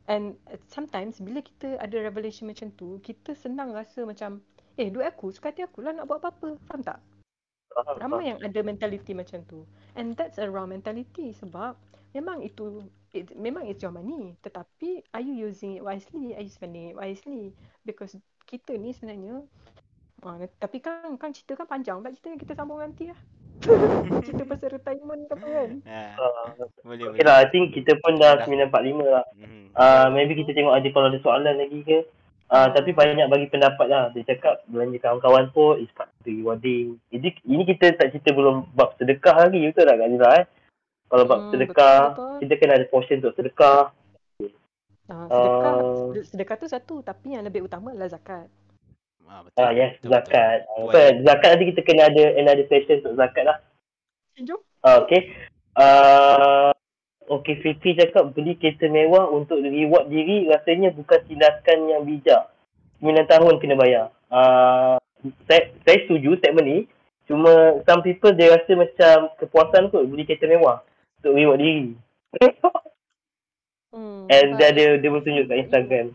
and 0.08 0.38
sometimes 0.70 1.18
bila 1.18 1.42
kita 1.42 1.76
ada 1.82 1.98
revelation 2.00 2.46
macam 2.46 2.70
tu 2.78 3.02
kita 3.02 3.34
senang 3.34 3.74
rasa 3.74 4.06
macam 4.06 4.40
eh 4.78 4.94
duit 4.94 5.10
aku 5.10 5.34
suka 5.34 5.50
hati 5.50 5.66
aku 5.66 5.82
lah 5.82 5.92
nak 5.92 6.06
buat 6.06 6.22
apa-apa 6.22 6.54
faham 6.70 6.86
tak 6.86 7.02
ramai 7.98 8.30
yang 8.34 8.40
ada 8.46 8.62
mentality 8.62 9.18
macam 9.18 9.42
tu 9.50 9.66
and 9.98 10.14
that's 10.14 10.38
a 10.38 10.46
wrong 10.46 10.70
mentality 10.70 11.34
sebab 11.34 11.74
memang 12.12 12.40
itu 12.40 12.84
it, 13.12 13.32
memang 13.34 13.64
it's 13.64 13.80
your 13.80 13.92
money 13.92 14.36
tetapi 14.40 15.02
are 15.12 15.20
you 15.20 15.34
using 15.34 15.76
it 15.76 15.82
wisely 15.82 16.32
are 16.34 16.42
you 16.42 16.50
spending 16.50 16.92
it 16.92 16.96
wisely 16.96 17.52
because 17.84 18.16
kita 18.44 18.76
ni 18.76 18.92
sebenarnya 18.92 19.44
uh, 20.22 20.36
tapi 20.58 20.80
kan 20.80 21.16
kan 21.16 21.32
cerita 21.32 21.56
kan 21.56 21.68
panjang 21.68 21.98
pula 21.98 22.12
cerita 22.12 22.38
kita 22.38 22.54
sambung 22.54 22.80
nanti 22.80 23.10
lah 23.10 23.20
cerita 24.24 24.46
pasal 24.46 24.70
retirement 24.72 25.22
ke 25.26 25.34
apa 25.34 25.48
kan 25.48 25.72
Ha, 25.84 26.02
Uh, 26.14 26.46
boleh 26.84 27.10
okay 27.10 27.20
boleh. 27.20 27.26
lah, 27.26 27.36
I 27.42 27.48
think 27.50 27.74
kita 27.74 27.98
pun 27.98 28.16
dah 28.16 28.38
Dah. 28.38 28.46
9.45 28.46 29.02
lah. 29.04 29.26
Mhm. 29.34 29.74
Uh, 29.74 30.08
maybe 30.14 30.34
kita 30.36 30.54
tengok 30.54 30.74
ada 30.74 30.88
kalau 30.88 31.08
ada 31.10 31.20
soalan 31.20 31.56
lagi 31.58 31.82
ke. 31.82 32.00
Uh, 32.48 32.64
Ah. 32.64 32.70
tapi 32.72 32.94
banyak 32.94 33.28
bagi 33.28 33.50
pendapat 33.50 33.88
lah. 33.88 34.04
Dia 34.14 34.24
cakap 34.26 34.62
belanja 34.66 35.02
kawan-kawan 35.02 35.50
pun 35.52 35.82
is 35.82 35.90
part 35.92 36.08
of 36.08 36.22
the 36.22 36.32
rewarding. 36.32 36.96
Ini, 37.10 37.28
ini 37.44 37.64
kita 37.66 37.92
tak 37.94 38.14
cerita 38.14 38.32
belum 38.32 38.72
bab 38.72 38.96
sedekah 38.96 39.36
lagi. 39.36 39.60
Betul 39.60 39.84
tak 39.84 39.98
Kak 39.98 40.08
Zila 40.08 40.30
eh? 40.38 40.46
Kalau 41.08 41.24
bab 41.24 41.40
Hmm, 41.40 41.52
sedekah, 41.56 42.00
betul, 42.12 42.12
betul. 42.12 42.38
kita 42.44 42.54
kena 42.60 42.74
ada 42.76 42.88
portion 42.92 43.18
untuk 43.24 43.34
sedekah. 43.40 43.82
uh, 45.08 45.28
sedekah 45.32 45.74
Uh, 45.80 46.24
sedekah 46.28 46.56
tu 46.60 46.68
satu 46.68 46.96
tapi 47.00 47.32
yang 47.32 47.48
lebih 47.48 47.64
utama 47.64 47.96
adalah 47.96 48.12
zakat 48.12 48.52
Ah 49.28 49.44
betul. 49.44 49.60
ah, 49.60 49.72
yes, 49.76 49.92
betul, 50.00 50.12
zakat. 50.16 50.58
Betul. 50.64 50.88
Apa, 50.88 51.00
zakat 51.28 51.48
nanti 51.52 51.66
kita 51.76 51.82
kena 51.84 52.04
ada 52.08 52.24
another 52.40 52.66
session 52.72 52.96
untuk 53.04 53.16
zakat 53.20 53.44
lah. 53.44 53.58
jom 54.40 54.60
Ah, 54.88 55.04
okay. 55.04 55.22
Uh, 55.76 56.72
okay, 57.28 57.60
Fikri 57.60 58.00
cakap 58.00 58.32
beli 58.32 58.56
kereta 58.56 58.88
mewah 58.88 59.28
untuk 59.28 59.60
reward 59.60 60.08
diri 60.08 60.48
rasanya 60.48 60.96
bukan 60.96 61.20
tindakan 61.28 61.80
yang 61.92 62.08
bijak. 62.08 62.48
9 63.04 63.14
tahun 63.28 63.60
kena 63.60 63.76
bayar. 63.76 64.06
Uh, 64.32 64.96
saya, 65.52 65.76
saya 65.84 65.98
setuju 66.08 66.40
statement 66.40 66.68
ni. 66.68 66.80
Cuma 67.28 67.84
some 67.84 68.00
people 68.08 68.32
dia 68.32 68.56
rasa 68.56 68.72
macam 68.80 69.28
kepuasan 69.44 69.92
kot 69.92 70.08
beli 70.08 70.24
kereta 70.24 70.48
mewah 70.48 70.88
untuk 71.22 71.34
reward 71.34 71.60
diri. 71.60 71.98
hmm, 73.94 74.30
And 74.30 74.48
dia 74.58 74.68
ada 74.72 74.86
dia 75.02 75.10
pun 75.10 75.22
tunjuk 75.26 75.46
kat 75.50 75.58
Instagram. 75.66 76.08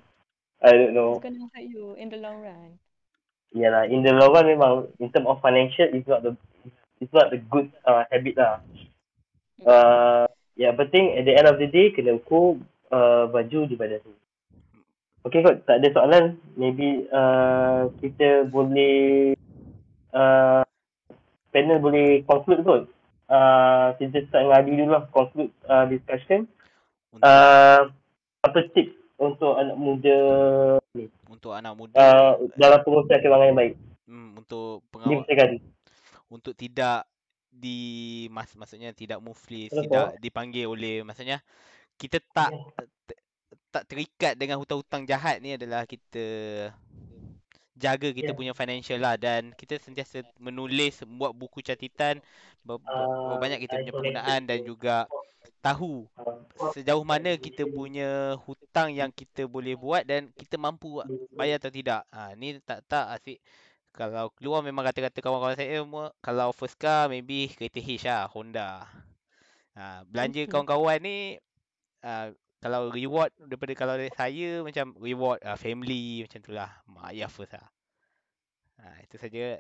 I 0.63 0.71
don't 0.79 0.95
know. 0.95 1.19
it's 1.19 1.27
gonna 1.27 1.51
hurt 1.51 1.67
you 1.67 1.99
in 1.99 2.07
the 2.07 2.23
long 2.23 2.39
run 2.39 2.79
Yalah, 3.51 3.91
in 3.91 4.07
the 4.07 4.15
long 4.15 4.31
run 4.31 4.47
memang 4.47 4.73
in 5.03 5.11
term 5.11 5.27
of 5.27 5.43
financial 5.43 5.91
it's 5.91 6.07
not 6.07 6.23
the 6.23 6.39
it's 7.03 7.11
not 7.11 7.35
the 7.35 7.43
good 7.51 7.69
uh, 7.83 8.07
habit 8.09 8.39
lah. 8.39 8.63
Uh, 9.67 10.25
yang 10.55 10.79
penting 10.79 11.19
at 11.19 11.27
the 11.27 11.35
end 11.35 11.51
of 11.51 11.59
the 11.59 11.67
day 11.67 11.91
kena 11.91 12.17
ukur 12.17 12.63
uh, 12.95 13.27
baju 13.29 13.61
di 13.67 13.75
badan 13.75 14.01
tu. 14.07 14.15
Okay 15.23 15.39
kot, 15.43 15.63
tak 15.67 15.79
ada 15.83 15.89
soalan. 15.95 16.25
Maybe 16.59 17.07
uh, 17.11 17.91
kita 18.03 18.47
boleh 18.51 19.35
uh, 20.15 20.63
panel 21.55 21.79
boleh 21.79 22.27
conclude 22.27 22.63
kot. 22.67 22.83
Uh, 23.33 23.97
kita 23.97 24.29
start 24.29 24.45
dengan 24.45 24.61
Adi 24.61 24.73
dulu 24.77 24.93
lah 24.93 25.09
conclude 25.09 25.49
uh, 25.65 25.89
discussion. 25.89 26.45
Uh, 27.25 27.89
apa 28.45 28.61
tips 28.77 28.93
untuk 29.17 29.55
anak 29.55 29.77
muda 29.79 30.19
ni 30.93 31.07
Untuk 31.31 31.53
anak 31.55 31.73
muda 31.79 31.97
uh, 31.97 32.33
dalam 32.59 32.81
pengurusan 32.85 33.21
kewangan 33.23 33.49
yang 33.53 33.59
baik? 33.59 33.75
hmm, 34.13 34.29
untuk 34.45 34.85
pengawal 34.93 35.25
untuk 36.33 36.57
tidak 36.57 37.05
di 37.53 38.25
mas 38.33 38.49
maksudnya 38.57 38.97
tidak 38.97 39.21
muflis, 39.21 39.69
Betul. 39.69 39.85
tidak 39.89 40.09
dipanggil 40.21 40.67
oleh 40.73 41.05
maksudnya 41.05 41.45
kita 42.01 42.19
tak 42.33 42.49
t- 43.05 43.21
tak 43.69 43.85
terikat 43.85 44.35
dengan 44.37 44.57
hutang-hutang 44.57 45.05
jahat 45.05 45.41
ni 45.45 45.57
adalah 45.61 45.85
kita 45.85 46.25
jaga 47.85 48.09
kita 48.19 48.31
Ya. 48.33 48.37
punya 48.39 48.53
financial 48.61 48.99
lah 49.05 49.15
dan 49.19 49.51
kita 49.61 49.75
sentiasa 49.83 50.23
menulis 50.47 51.03
buat 51.19 51.33
buku 51.41 51.59
catatan 51.69 52.23
ber- 52.67 52.83
berapa 52.83 53.35
Ah, 53.35 53.41
banyak 53.43 53.59
kita 53.65 53.75
punya 53.83 53.93
penggunaan 53.97 54.41
dan 54.51 54.59
juga 54.71 54.97
tahu 55.65 56.07
Uh, 56.61 56.71
sejauh 56.75 57.03
mana 57.03 57.35
kita 57.47 57.63
punya 57.67 58.39
hutang 58.47 58.89
yang 58.95 59.11
kita 59.11 59.43
boleh 59.49 59.75
buat 59.75 60.03
dan 60.07 60.31
kita 60.41 60.55
mampu 60.61 61.03
bayar 61.39 61.59
atau 61.59 61.73
tidak. 61.73 62.01
Ha, 62.15 62.37
ni 62.39 62.61
tak 62.63 62.85
tak 62.87 63.05
asyik 63.19 63.39
kalau 63.93 64.31
keluar 64.37 64.61
memang 64.65 64.85
kata-kata 64.89 65.19
kawan-kawan 65.25 65.57
saya 65.59 65.83
semua 65.83 66.05
kalau 66.25 66.49
first 66.55 66.77
car 66.79 67.09
maybe 67.13 67.51
kereta 67.57 67.81
H 67.83 68.05
lah, 68.09 68.23
Honda. 68.31 68.87
Ha, 69.77 70.05
belanja 70.05 70.45
kawan-kawan 70.53 70.99
ni 71.01 71.17
uh, 72.05 72.29
kalau 72.63 72.95
reward 72.95 73.35
daripada 73.43 73.75
kalau 73.75 73.95
dari 73.99 74.15
saya 74.15 74.63
macam 74.63 74.95
reward 75.03 75.43
uh, 75.43 75.59
family 75.59 76.23
macam 76.23 76.39
tu 76.39 76.55
lah. 76.55 76.71
Mak 76.87 77.11
ayah 77.11 77.27
first 77.27 77.59
lah. 77.59 77.67
Ha, 78.79 79.03
itu 79.03 79.19
saja. 79.19 79.59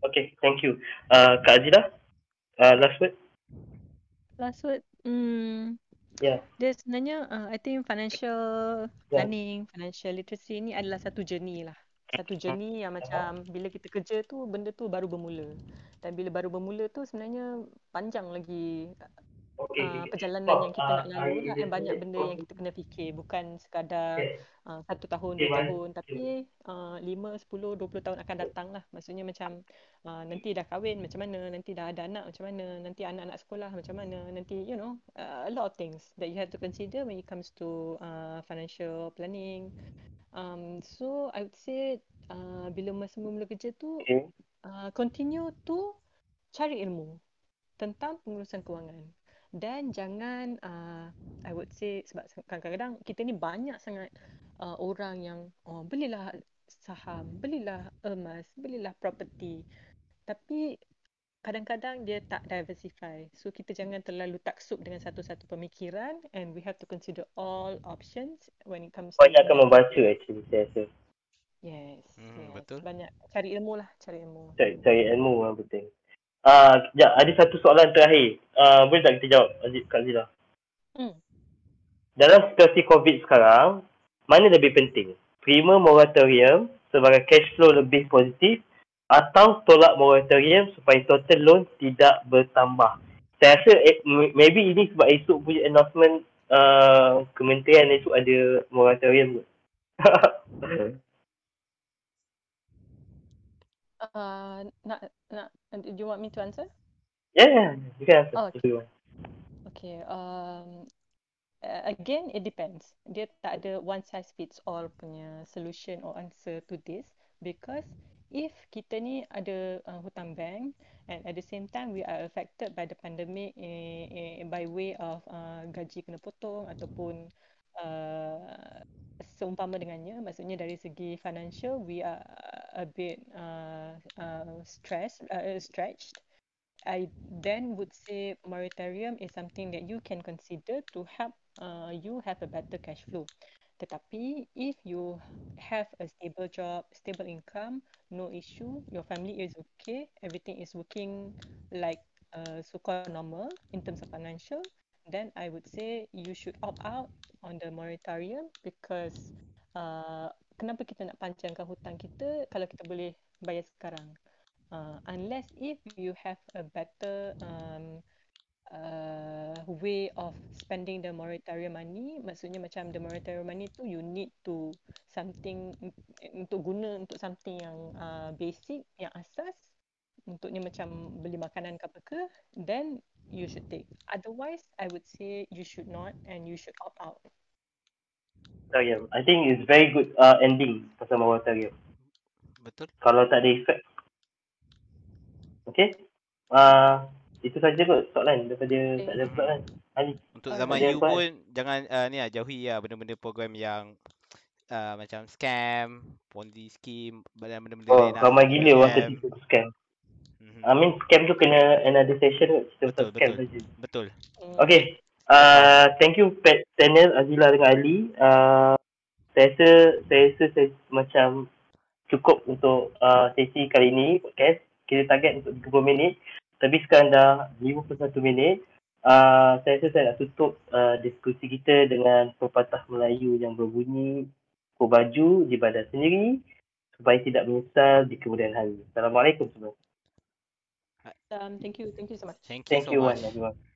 okay, 0.00 0.32
thank 0.40 0.64
you. 0.64 0.80
Uh, 1.12 1.36
Kak 1.44 1.60
Azila, 1.60 1.92
uh, 2.64 2.74
last 2.80 2.96
word? 3.00 3.14
Last 4.40 4.60
word, 4.64 4.82
hmm, 5.04 5.76
Ya. 6.20 6.44
dia 6.60 6.72
sebenarnya 6.76 7.24
uh, 7.28 7.48
I 7.48 7.56
think 7.56 7.88
financial 7.88 8.84
planning, 9.08 9.64
financial 9.68 10.12
literacy 10.16 10.60
ni 10.60 10.72
adalah 10.76 11.00
satu 11.00 11.24
journey 11.24 11.64
lah. 11.64 11.76
Satu 12.12 12.36
journey 12.36 12.84
yang 12.84 12.92
macam 12.92 13.44
bila 13.48 13.72
kita 13.72 13.88
kerja 13.88 14.20
tu 14.28 14.44
benda 14.44 14.72
tu 14.72 14.88
baru 14.88 15.08
bermula. 15.08 15.56
Dan 16.04 16.16
bila 16.16 16.28
baru 16.28 16.52
bermula 16.52 16.88
tu 16.92 17.04
sebenarnya 17.08 17.64
panjang 17.92 18.28
lagi 18.28 18.92
Okay. 19.60 19.84
uh, 19.84 20.04
perjalanan 20.08 20.56
yang 20.64 20.72
kita 20.72 20.94
nak 21.04 21.06
lalu 21.12 21.36
lah 21.44 21.56
and 21.60 21.68
banyak 21.68 21.94
benda 22.00 22.16
yang 22.16 22.38
kita 22.40 22.52
kena 22.56 22.72
fikir 22.72 23.08
bukan 23.12 23.44
sekadar 23.60 24.16
uh, 24.64 24.80
satu 24.88 25.04
tahun, 25.04 25.36
dua 25.36 25.68
tahun 25.68 25.88
tapi 25.92 26.48
uh, 26.64 26.96
lima, 27.04 27.36
sepuluh, 27.36 27.76
dua 27.76 27.88
puluh 27.92 28.00
tahun 28.00 28.24
akan 28.24 28.36
datang 28.40 28.68
lah. 28.72 28.80
Maksudnya 28.88 29.20
macam 29.20 29.60
uh, 30.08 30.22
nanti 30.24 30.56
dah 30.56 30.64
kahwin 30.64 31.04
macam 31.04 31.20
mana 31.28 31.52
nanti 31.52 31.76
dah 31.76 31.92
ada 31.92 32.08
anak 32.08 32.24
macam 32.32 32.44
mana 32.48 32.64
nanti 32.80 33.02
anak-anak 33.04 33.36
sekolah 33.36 33.70
macam 33.76 33.94
mana 34.00 34.18
nanti 34.32 34.56
you 34.64 34.80
know 34.80 34.96
uh, 35.20 35.44
a 35.44 35.52
lot 35.52 35.68
of 35.68 35.76
things 35.76 36.08
that 36.16 36.32
you 36.32 36.40
have 36.40 36.48
to 36.48 36.56
consider 36.56 37.04
when 37.04 37.20
it 37.20 37.28
comes 37.28 37.52
to 37.52 38.00
uh, 38.00 38.40
financial 38.48 39.12
planning. 39.12 39.68
Um, 40.32 40.80
so 40.80 41.28
I 41.36 41.44
would 41.44 41.58
say 41.58 42.00
uh, 42.32 42.72
bila 42.72 42.96
masa 42.96 43.20
mula 43.20 43.44
kerja 43.44 43.76
tu 43.76 44.00
Okay. 44.00 44.24
uh, 44.64 44.88
continue 44.96 45.52
to 45.68 45.92
cari 46.56 46.80
ilmu 46.80 47.20
tentang 47.76 48.16
pengurusan 48.24 48.64
kewangan 48.64 48.96
dan 49.50 49.90
jangan 49.90 50.58
uh, 50.62 51.10
I 51.42 51.52
would 51.54 51.70
say 51.74 52.06
sebab 52.06 52.26
kadang-kadang 52.46 53.02
kita 53.02 53.26
ni 53.26 53.34
banyak 53.34 53.78
sangat 53.82 54.14
uh, 54.62 54.78
orang 54.78 55.22
yang 55.22 55.40
oh 55.66 55.82
belilah 55.82 56.30
saham, 56.70 57.26
belilah 57.42 57.90
emas, 58.06 58.46
belilah 58.54 58.94
property. 59.02 59.66
Tapi 60.22 60.78
kadang-kadang 61.40 62.04
dia 62.04 62.20
tak 62.22 62.44
diversify. 62.46 63.24
So 63.32 63.50
kita 63.50 63.72
jangan 63.72 64.04
terlalu 64.04 64.38
taksub 64.44 64.84
dengan 64.84 65.00
satu-satu 65.00 65.48
pemikiran 65.48 66.20
and 66.36 66.52
we 66.52 66.60
have 66.62 66.76
to 66.78 66.86
consider 66.86 67.24
all 67.34 67.80
options 67.82 68.52
when 68.68 68.84
it 68.86 68.92
comes 68.92 69.16
to 69.16 69.24
Banyak 69.24 69.40
akan 69.48 69.56
membaca 69.66 70.00
actually 70.06 70.44
saya 70.52 70.68
rasa. 70.68 70.84
Yes, 71.60 72.00
Hmm, 72.16 72.40
yes. 72.40 72.52
betul. 72.56 72.80
Banyak 72.80 73.10
cari 73.36 73.52
ilmu 73.52 73.76
lah, 73.76 73.88
cari 74.00 74.24
ilmu. 74.24 74.56
Cari, 74.56 74.80
cari 74.80 75.00
ilmu 75.12 75.44
yang 75.44 75.56
penting. 75.60 75.84
Uh, 76.40 76.74
sekejap, 76.88 77.12
ada 77.20 77.32
satu 77.36 77.56
soalan 77.60 77.92
terakhir. 77.92 78.40
Uh, 78.56 78.88
boleh 78.88 79.04
tak 79.04 79.20
kita 79.20 79.36
jawab 79.36 79.48
Aziz, 79.64 79.84
Kak 79.92 80.02
Zila? 80.08 80.24
Hmm. 80.96 81.14
Dalam 82.16 82.40
situasi 82.52 82.80
COVID 82.88 83.16
sekarang, 83.24 83.84
mana 84.24 84.46
lebih 84.48 84.72
penting? 84.72 85.12
Terima 85.44 85.76
moratorium 85.76 86.72
sebagai 86.92 87.24
cash 87.28 87.48
flow 87.56 87.76
lebih 87.76 88.08
positif 88.08 88.60
atau 89.10 89.60
tolak 89.66 89.96
moratorium 90.00 90.70
supaya 90.76 91.00
total 91.04 91.40
loan 91.44 91.62
tidak 91.80 92.24
bertambah? 92.28 93.00
Saya 93.40 93.56
rasa 93.56 93.72
eh, 93.88 93.98
maybe 94.36 94.68
ini 94.72 94.92
sebab 94.92 95.08
esok 95.08 95.48
punya 95.48 95.64
announcement 95.64 96.24
uh, 96.52 97.24
kementerian 97.36 97.88
esok 97.88 98.12
ada 98.16 98.38
moratorium 98.68 99.40
kot. 99.40 99.48
Uh, 104.00 104.64
nak, 104.88 105.12
nak, 105.28 105.52
do 105.84 105.92
you 105.92 106.08
want 106.08 106.20
me 106.20 106.32
to 106.32 106.40
answer? 106.40 106.64
yeah, 107.36 107.46
yeah, 107.46 107.70
you 108.00 108.06
can 108.06 108.16
answer 108.24 108.36
Oh, 108.36 108.50
want. 108.80 108.88
Okay, 109.68 110.00
um, 110.08 110.88
uh, 111.62 111.82
again, 111.84 112.32
it 112.32 112.42
depends. 112.42 112.96
Dia 113.04 113.28
tak 113.44 113.60
ada 113.60 113.78
one 113.78 114.02
size 114.02 114.32
fits 114.34 114.58
all 114.64 114.88
punya 114.98 115.44
solution 115.44 116.00
or 116.00 116.16
answer 116.16 116.64
to 116.64 116.80
this 116.88 117.04
because 117.44 117.84
if 118.32 118.54
kita 118.70 118.98
ni 119.02 119.26
ada 119.28 119.82
uh, 119.84 120.00
hutang 120.00 120.32
bank 120.32 120.72
and 121.10 121.20
at 121.26 121.34
the 121.34 121.42
same 121.44 121.66
time 121.66 121.90
we 121.90 122.06
are 122.06 122.22
affected 122.22 122.72
by 122.78 122.86
the 122.86 122.94
pandemic 122.94 123.52
eh, 123.58 124.06
eh, 124.40 124.46
by 124.46 124.64
way 124.70 124.94
of 125.02 125.20
uh, 125.26 125.66
gaji 125.74 126.06
kena 126.06 126.22
potong 126.22 126.70
ataupun 126.70 127.26
uh, 127.82 128.80
seumpama 129.34 129.76
dengannya 129.76 130.22
maksudnya 130.22 130.54
dari 130.54 130.78
segi 130.78 131.18
financial 131.18 131.82
we 131.82 132.00
are 132.00 132.22
a 132.74 132.86
bit 132.86 133.20
uh, 133.36 133.94
uh, 134.20 134.62
stressed 134.64 135.22
uh, 135.30 135.58
stretched 135.60 136.14
I 136.86 137.10
then 137.28 137.76
would 137.76 137.92
say 137.92 138.36
moratorium 138.46 139.16
is 139.20 139.32
something 139.32 139.70
that 139.72 139.88
you 139.88 140.00
can 140.00 140.22
consider 140.22 140.80
to 140.92 141.04
help 141.04 141.34
uh, 141.58 141.90
you 141.92 142.20
have 142.24 142.40
a 142.42 142.46
better 142.46 142.78
cash 142.78 143.04
flow. 143.10 143.28
Tetapi 143.80 144.48
if 144.54 144.76
you 144.84 145.20
have 145.58 145.88
a 146.00 146.08
stable 146.08 146.48
job, 146.48 146.84
stable 146.92 147.26
income, 147.26 147.82
no 148.10 148.30
issue, 148.32 148.82
your 148.90 149.02
family 149.04 149.40
is 149.42 149.54
okay, 149.56 150.08
everything 150.22 150.58
is 150.58 150.74
working 150.74 151.34
like 151.72 152.00
uh, 152.34 152.62
so-called 152.62 153.00
normal 153.00 153.44
in 153.72 153.72
terms 153.82 153.92
of 153.92 153.98
financial, 153.98 154.58
then 155.06 155.32
I 155.36 155.48
would 155.48 155.66
say 155.66 156.08
you 156.12 156.34
should 156.34 156.56
opt 156.62 156.80
out 156.84 157.10
on 157.42 157.58
the 157.62 157.70
moratorium 157.70 158.50
because 158.62 159.32
uh, 159.74 160.28
kenapa 160.60 160.84
kita 160.84 161.08
nak 161.08 161.16
panjangkan 161.16 161.64
hutang 161.64 161.96
kita 161.96 162.44
kalau 162.52 162.68
kita 162.68 162.84
boleh 162.84 163.16
bayar 163.40 163.64
sekarang? 163.64 164.04
Uh, 164.68 165.00
unless 165.08 165.48
if 165.56 165.80
you 165.96 166.12
have 166.20 166.38
a 166.52 166.60
better 166.62 167.32
um, 167.40 168.04
uh, 168.68 169.56
way 169.66 170.12
of 170.20 170.36
spending 170.60 171.00
the 171.00 171.08
moratorium 171.08 171.80
money, 171.80 172.20
maksudnya 172.20 172.60
macam 172.60 172.92
the 172.92 173.00
moratorium 173.00 173.48
money 173.48 173.72
tu 173.72 173.88
you 173.88 174.04
need 174.04 174.28
to 174.44 174.68
something 175.08 175.72
untuk 176.36 176.60
guna 176.60 177.00
untuk 177.00 177.16
something 177.16 177.56
yang 177.56 177.78
uh, 177.96 178.30
basic, 178.36 178.84
yang 179.00 179.10
asas, 179.16 179.56
untuknya 180.28 180.60
macam 180.60 181.18
beli 181.24 181.40
makanan 181.40 181.80
ke 181.80 181.84
apa 181.88 181.98
ke, 182.04 182.20
then 182.54 183.00
you 183.32 183.48
should 183.48 183.64
take. 183.72 183.88
Otherwise, 184.12 184.62
I 184.76 184.92
would 184.92 185.08
say 185.08 185.48
you 185.48 185.64
should 185.64 185.88
not 185.88 186.12
and 186.28 186.44
you 186.44 186.60
should 186.60 186.76
opt 186.84 187.00
out. 187.00 187.18
Moratorium. 188.70 189.10
I 189.10 189.20
think 189.26 189.50
it's 189.50 189.66
very 189.66 189.90
good 189.90 190.14
uh, 190.14 190.38
ending 190.38 190.86
pasal 190.94 191.18
moratorium. 191.18 191.74
Betul? 192.62 192.86
Kalau 193.02 193.26
tak 193.26 193.42
ada 193.42 193.50
effect. 193.50 193.82
Okay. 195.66 195.90
Uh, 196.50 197.06
itu 197.42 197.58
saja 197.58 197.82
kot 197.82 198.06
soalan 198.12 198.46
daripada 198.46 198.70
Okay. 198.70 199.06
tak 199.06 199.14
ada 199.16 199.24
soalan. 199.34 199.60
Ali. 199.98 200.14
Untuk 200.32 200.54
zaman 200.54 200.76
Ada 200.78 200.86
you 200.86 200.96
apa? 200.96 201.08
pun 201.10 201.26
jangan 201.50 201.78
uh, 201.90 202.06
ni 202.06 202.16
lah 202.22 202.30
jauhi 202.30 202.70
lah 202.70 202.78
benda-benda 202.78 203.18
program 203.18 203.50
yang 203.52 203.98
uh, 204.70 204.94
macam 204.94 205.26
scam, 205.26 205.98
ponzi 206.30 206.70
scheme 206.70 207.26
benda-benda 207.34 207.90
Oh, 207.90 208.06
lain 208.06 208.14
lah. 208.14 208.22
ramai 208.22 208.46
gila 208.46 208.70
orang 208.78 208.86
Scam. 208.86 208.98
tertipu 209.02 209.26
scam. 209.42 209.66
Mhm. 210.40 210.62
I 210.62 210.72
mean 210.72 210.90
scam 211.02 211.26
tu 211.26 211.34
kena 211.34 211.82
another 211.82 212.14
session 212.22 212.48
kot. 212.54 212.64
Cerita 212.70 212.86
pasal 212.86 212.86
Betul, 212.86 213.10
scam 213.10 213.28
betul. 213.28 213.38
saja. 213.42 213.58
Betul. 213.82 214.06
Mm. 214.38 214.56
Okay. 214.62 214.80
Uh, 215.30 215.94
thank 216.02 216.18
you 216.18 216.34
Pat 216.42 216.66
Daniel, 216.74 217.14
Azila 217.14 217.54
dengan 217.54 217.70
Ali. 217.70 218.10
Uh, 218.18 218.74
saya 219.30 219.54
rasa, 219.54 219.70
saya 220.10 220.22
rasa 220.34 220.44
saya 220.58 220.66
macam 220.90 221.46
cukup 222.10 222.42
untuk 222.50 222.90
uh, 222.98 223.30
sesi 223.38 223.70
kali 223.70 223.94
ini 223.94 224.18
podcast. 224.18 224.58
Kita 224.90 225.06
target 225.06 225.46
untuk 225.46 225.70
30 225.70 225.86
minit. 225.86 226.18
Tapi 226.58 226.82
sekarang 226.82 227.14
dah 227.14 227.46
51 227.62 228.10
minit. 228.18 228.58
Uh, 229.06 229.62
saya 229.62 229.78
rasa 229.78 229.88
saya 229.94 230.02
nak 230.10 230.18
tutup 230.18 230.58
uh, 230.74 230.98
diskusi 230.98 231.46
kita 231.46 231.86
dengan 231.86 232.34
pepatah 232.42 232.82
Melayu 232.90 233.38
yang 233.38 233.54
berbunyi 233.54 234.26
Kau 234.80 234.88
baju 234.88 235.44
di 235.44 235.60
badan 235.60 235.84
sendiri 235.92 236.40
supaya 236.96 237.20
tidak 237.20 237.44
menyesal 237.44 238.08
di 238.08 238.16
kemudian 238.16 238.56
hari. 238.56 238.80
Assalamualaikum 238.90 239.52
semua. 239.52 239.76
Um, 241.30 241.60
thank 241.60 241.76
you, 241.76 241.92
thank 241.92 242.08
you 242.08 242.16
so 242.16 242.24
much. 242.24 242.40
Thank 242.48 242.66
you 242.66 242.80
Thank 242.80 242.88
so 242.88 242.96
you 242.96 243.04
much. 243.04 243.20
one 243.20 243.28
everyone. 243.28 243.69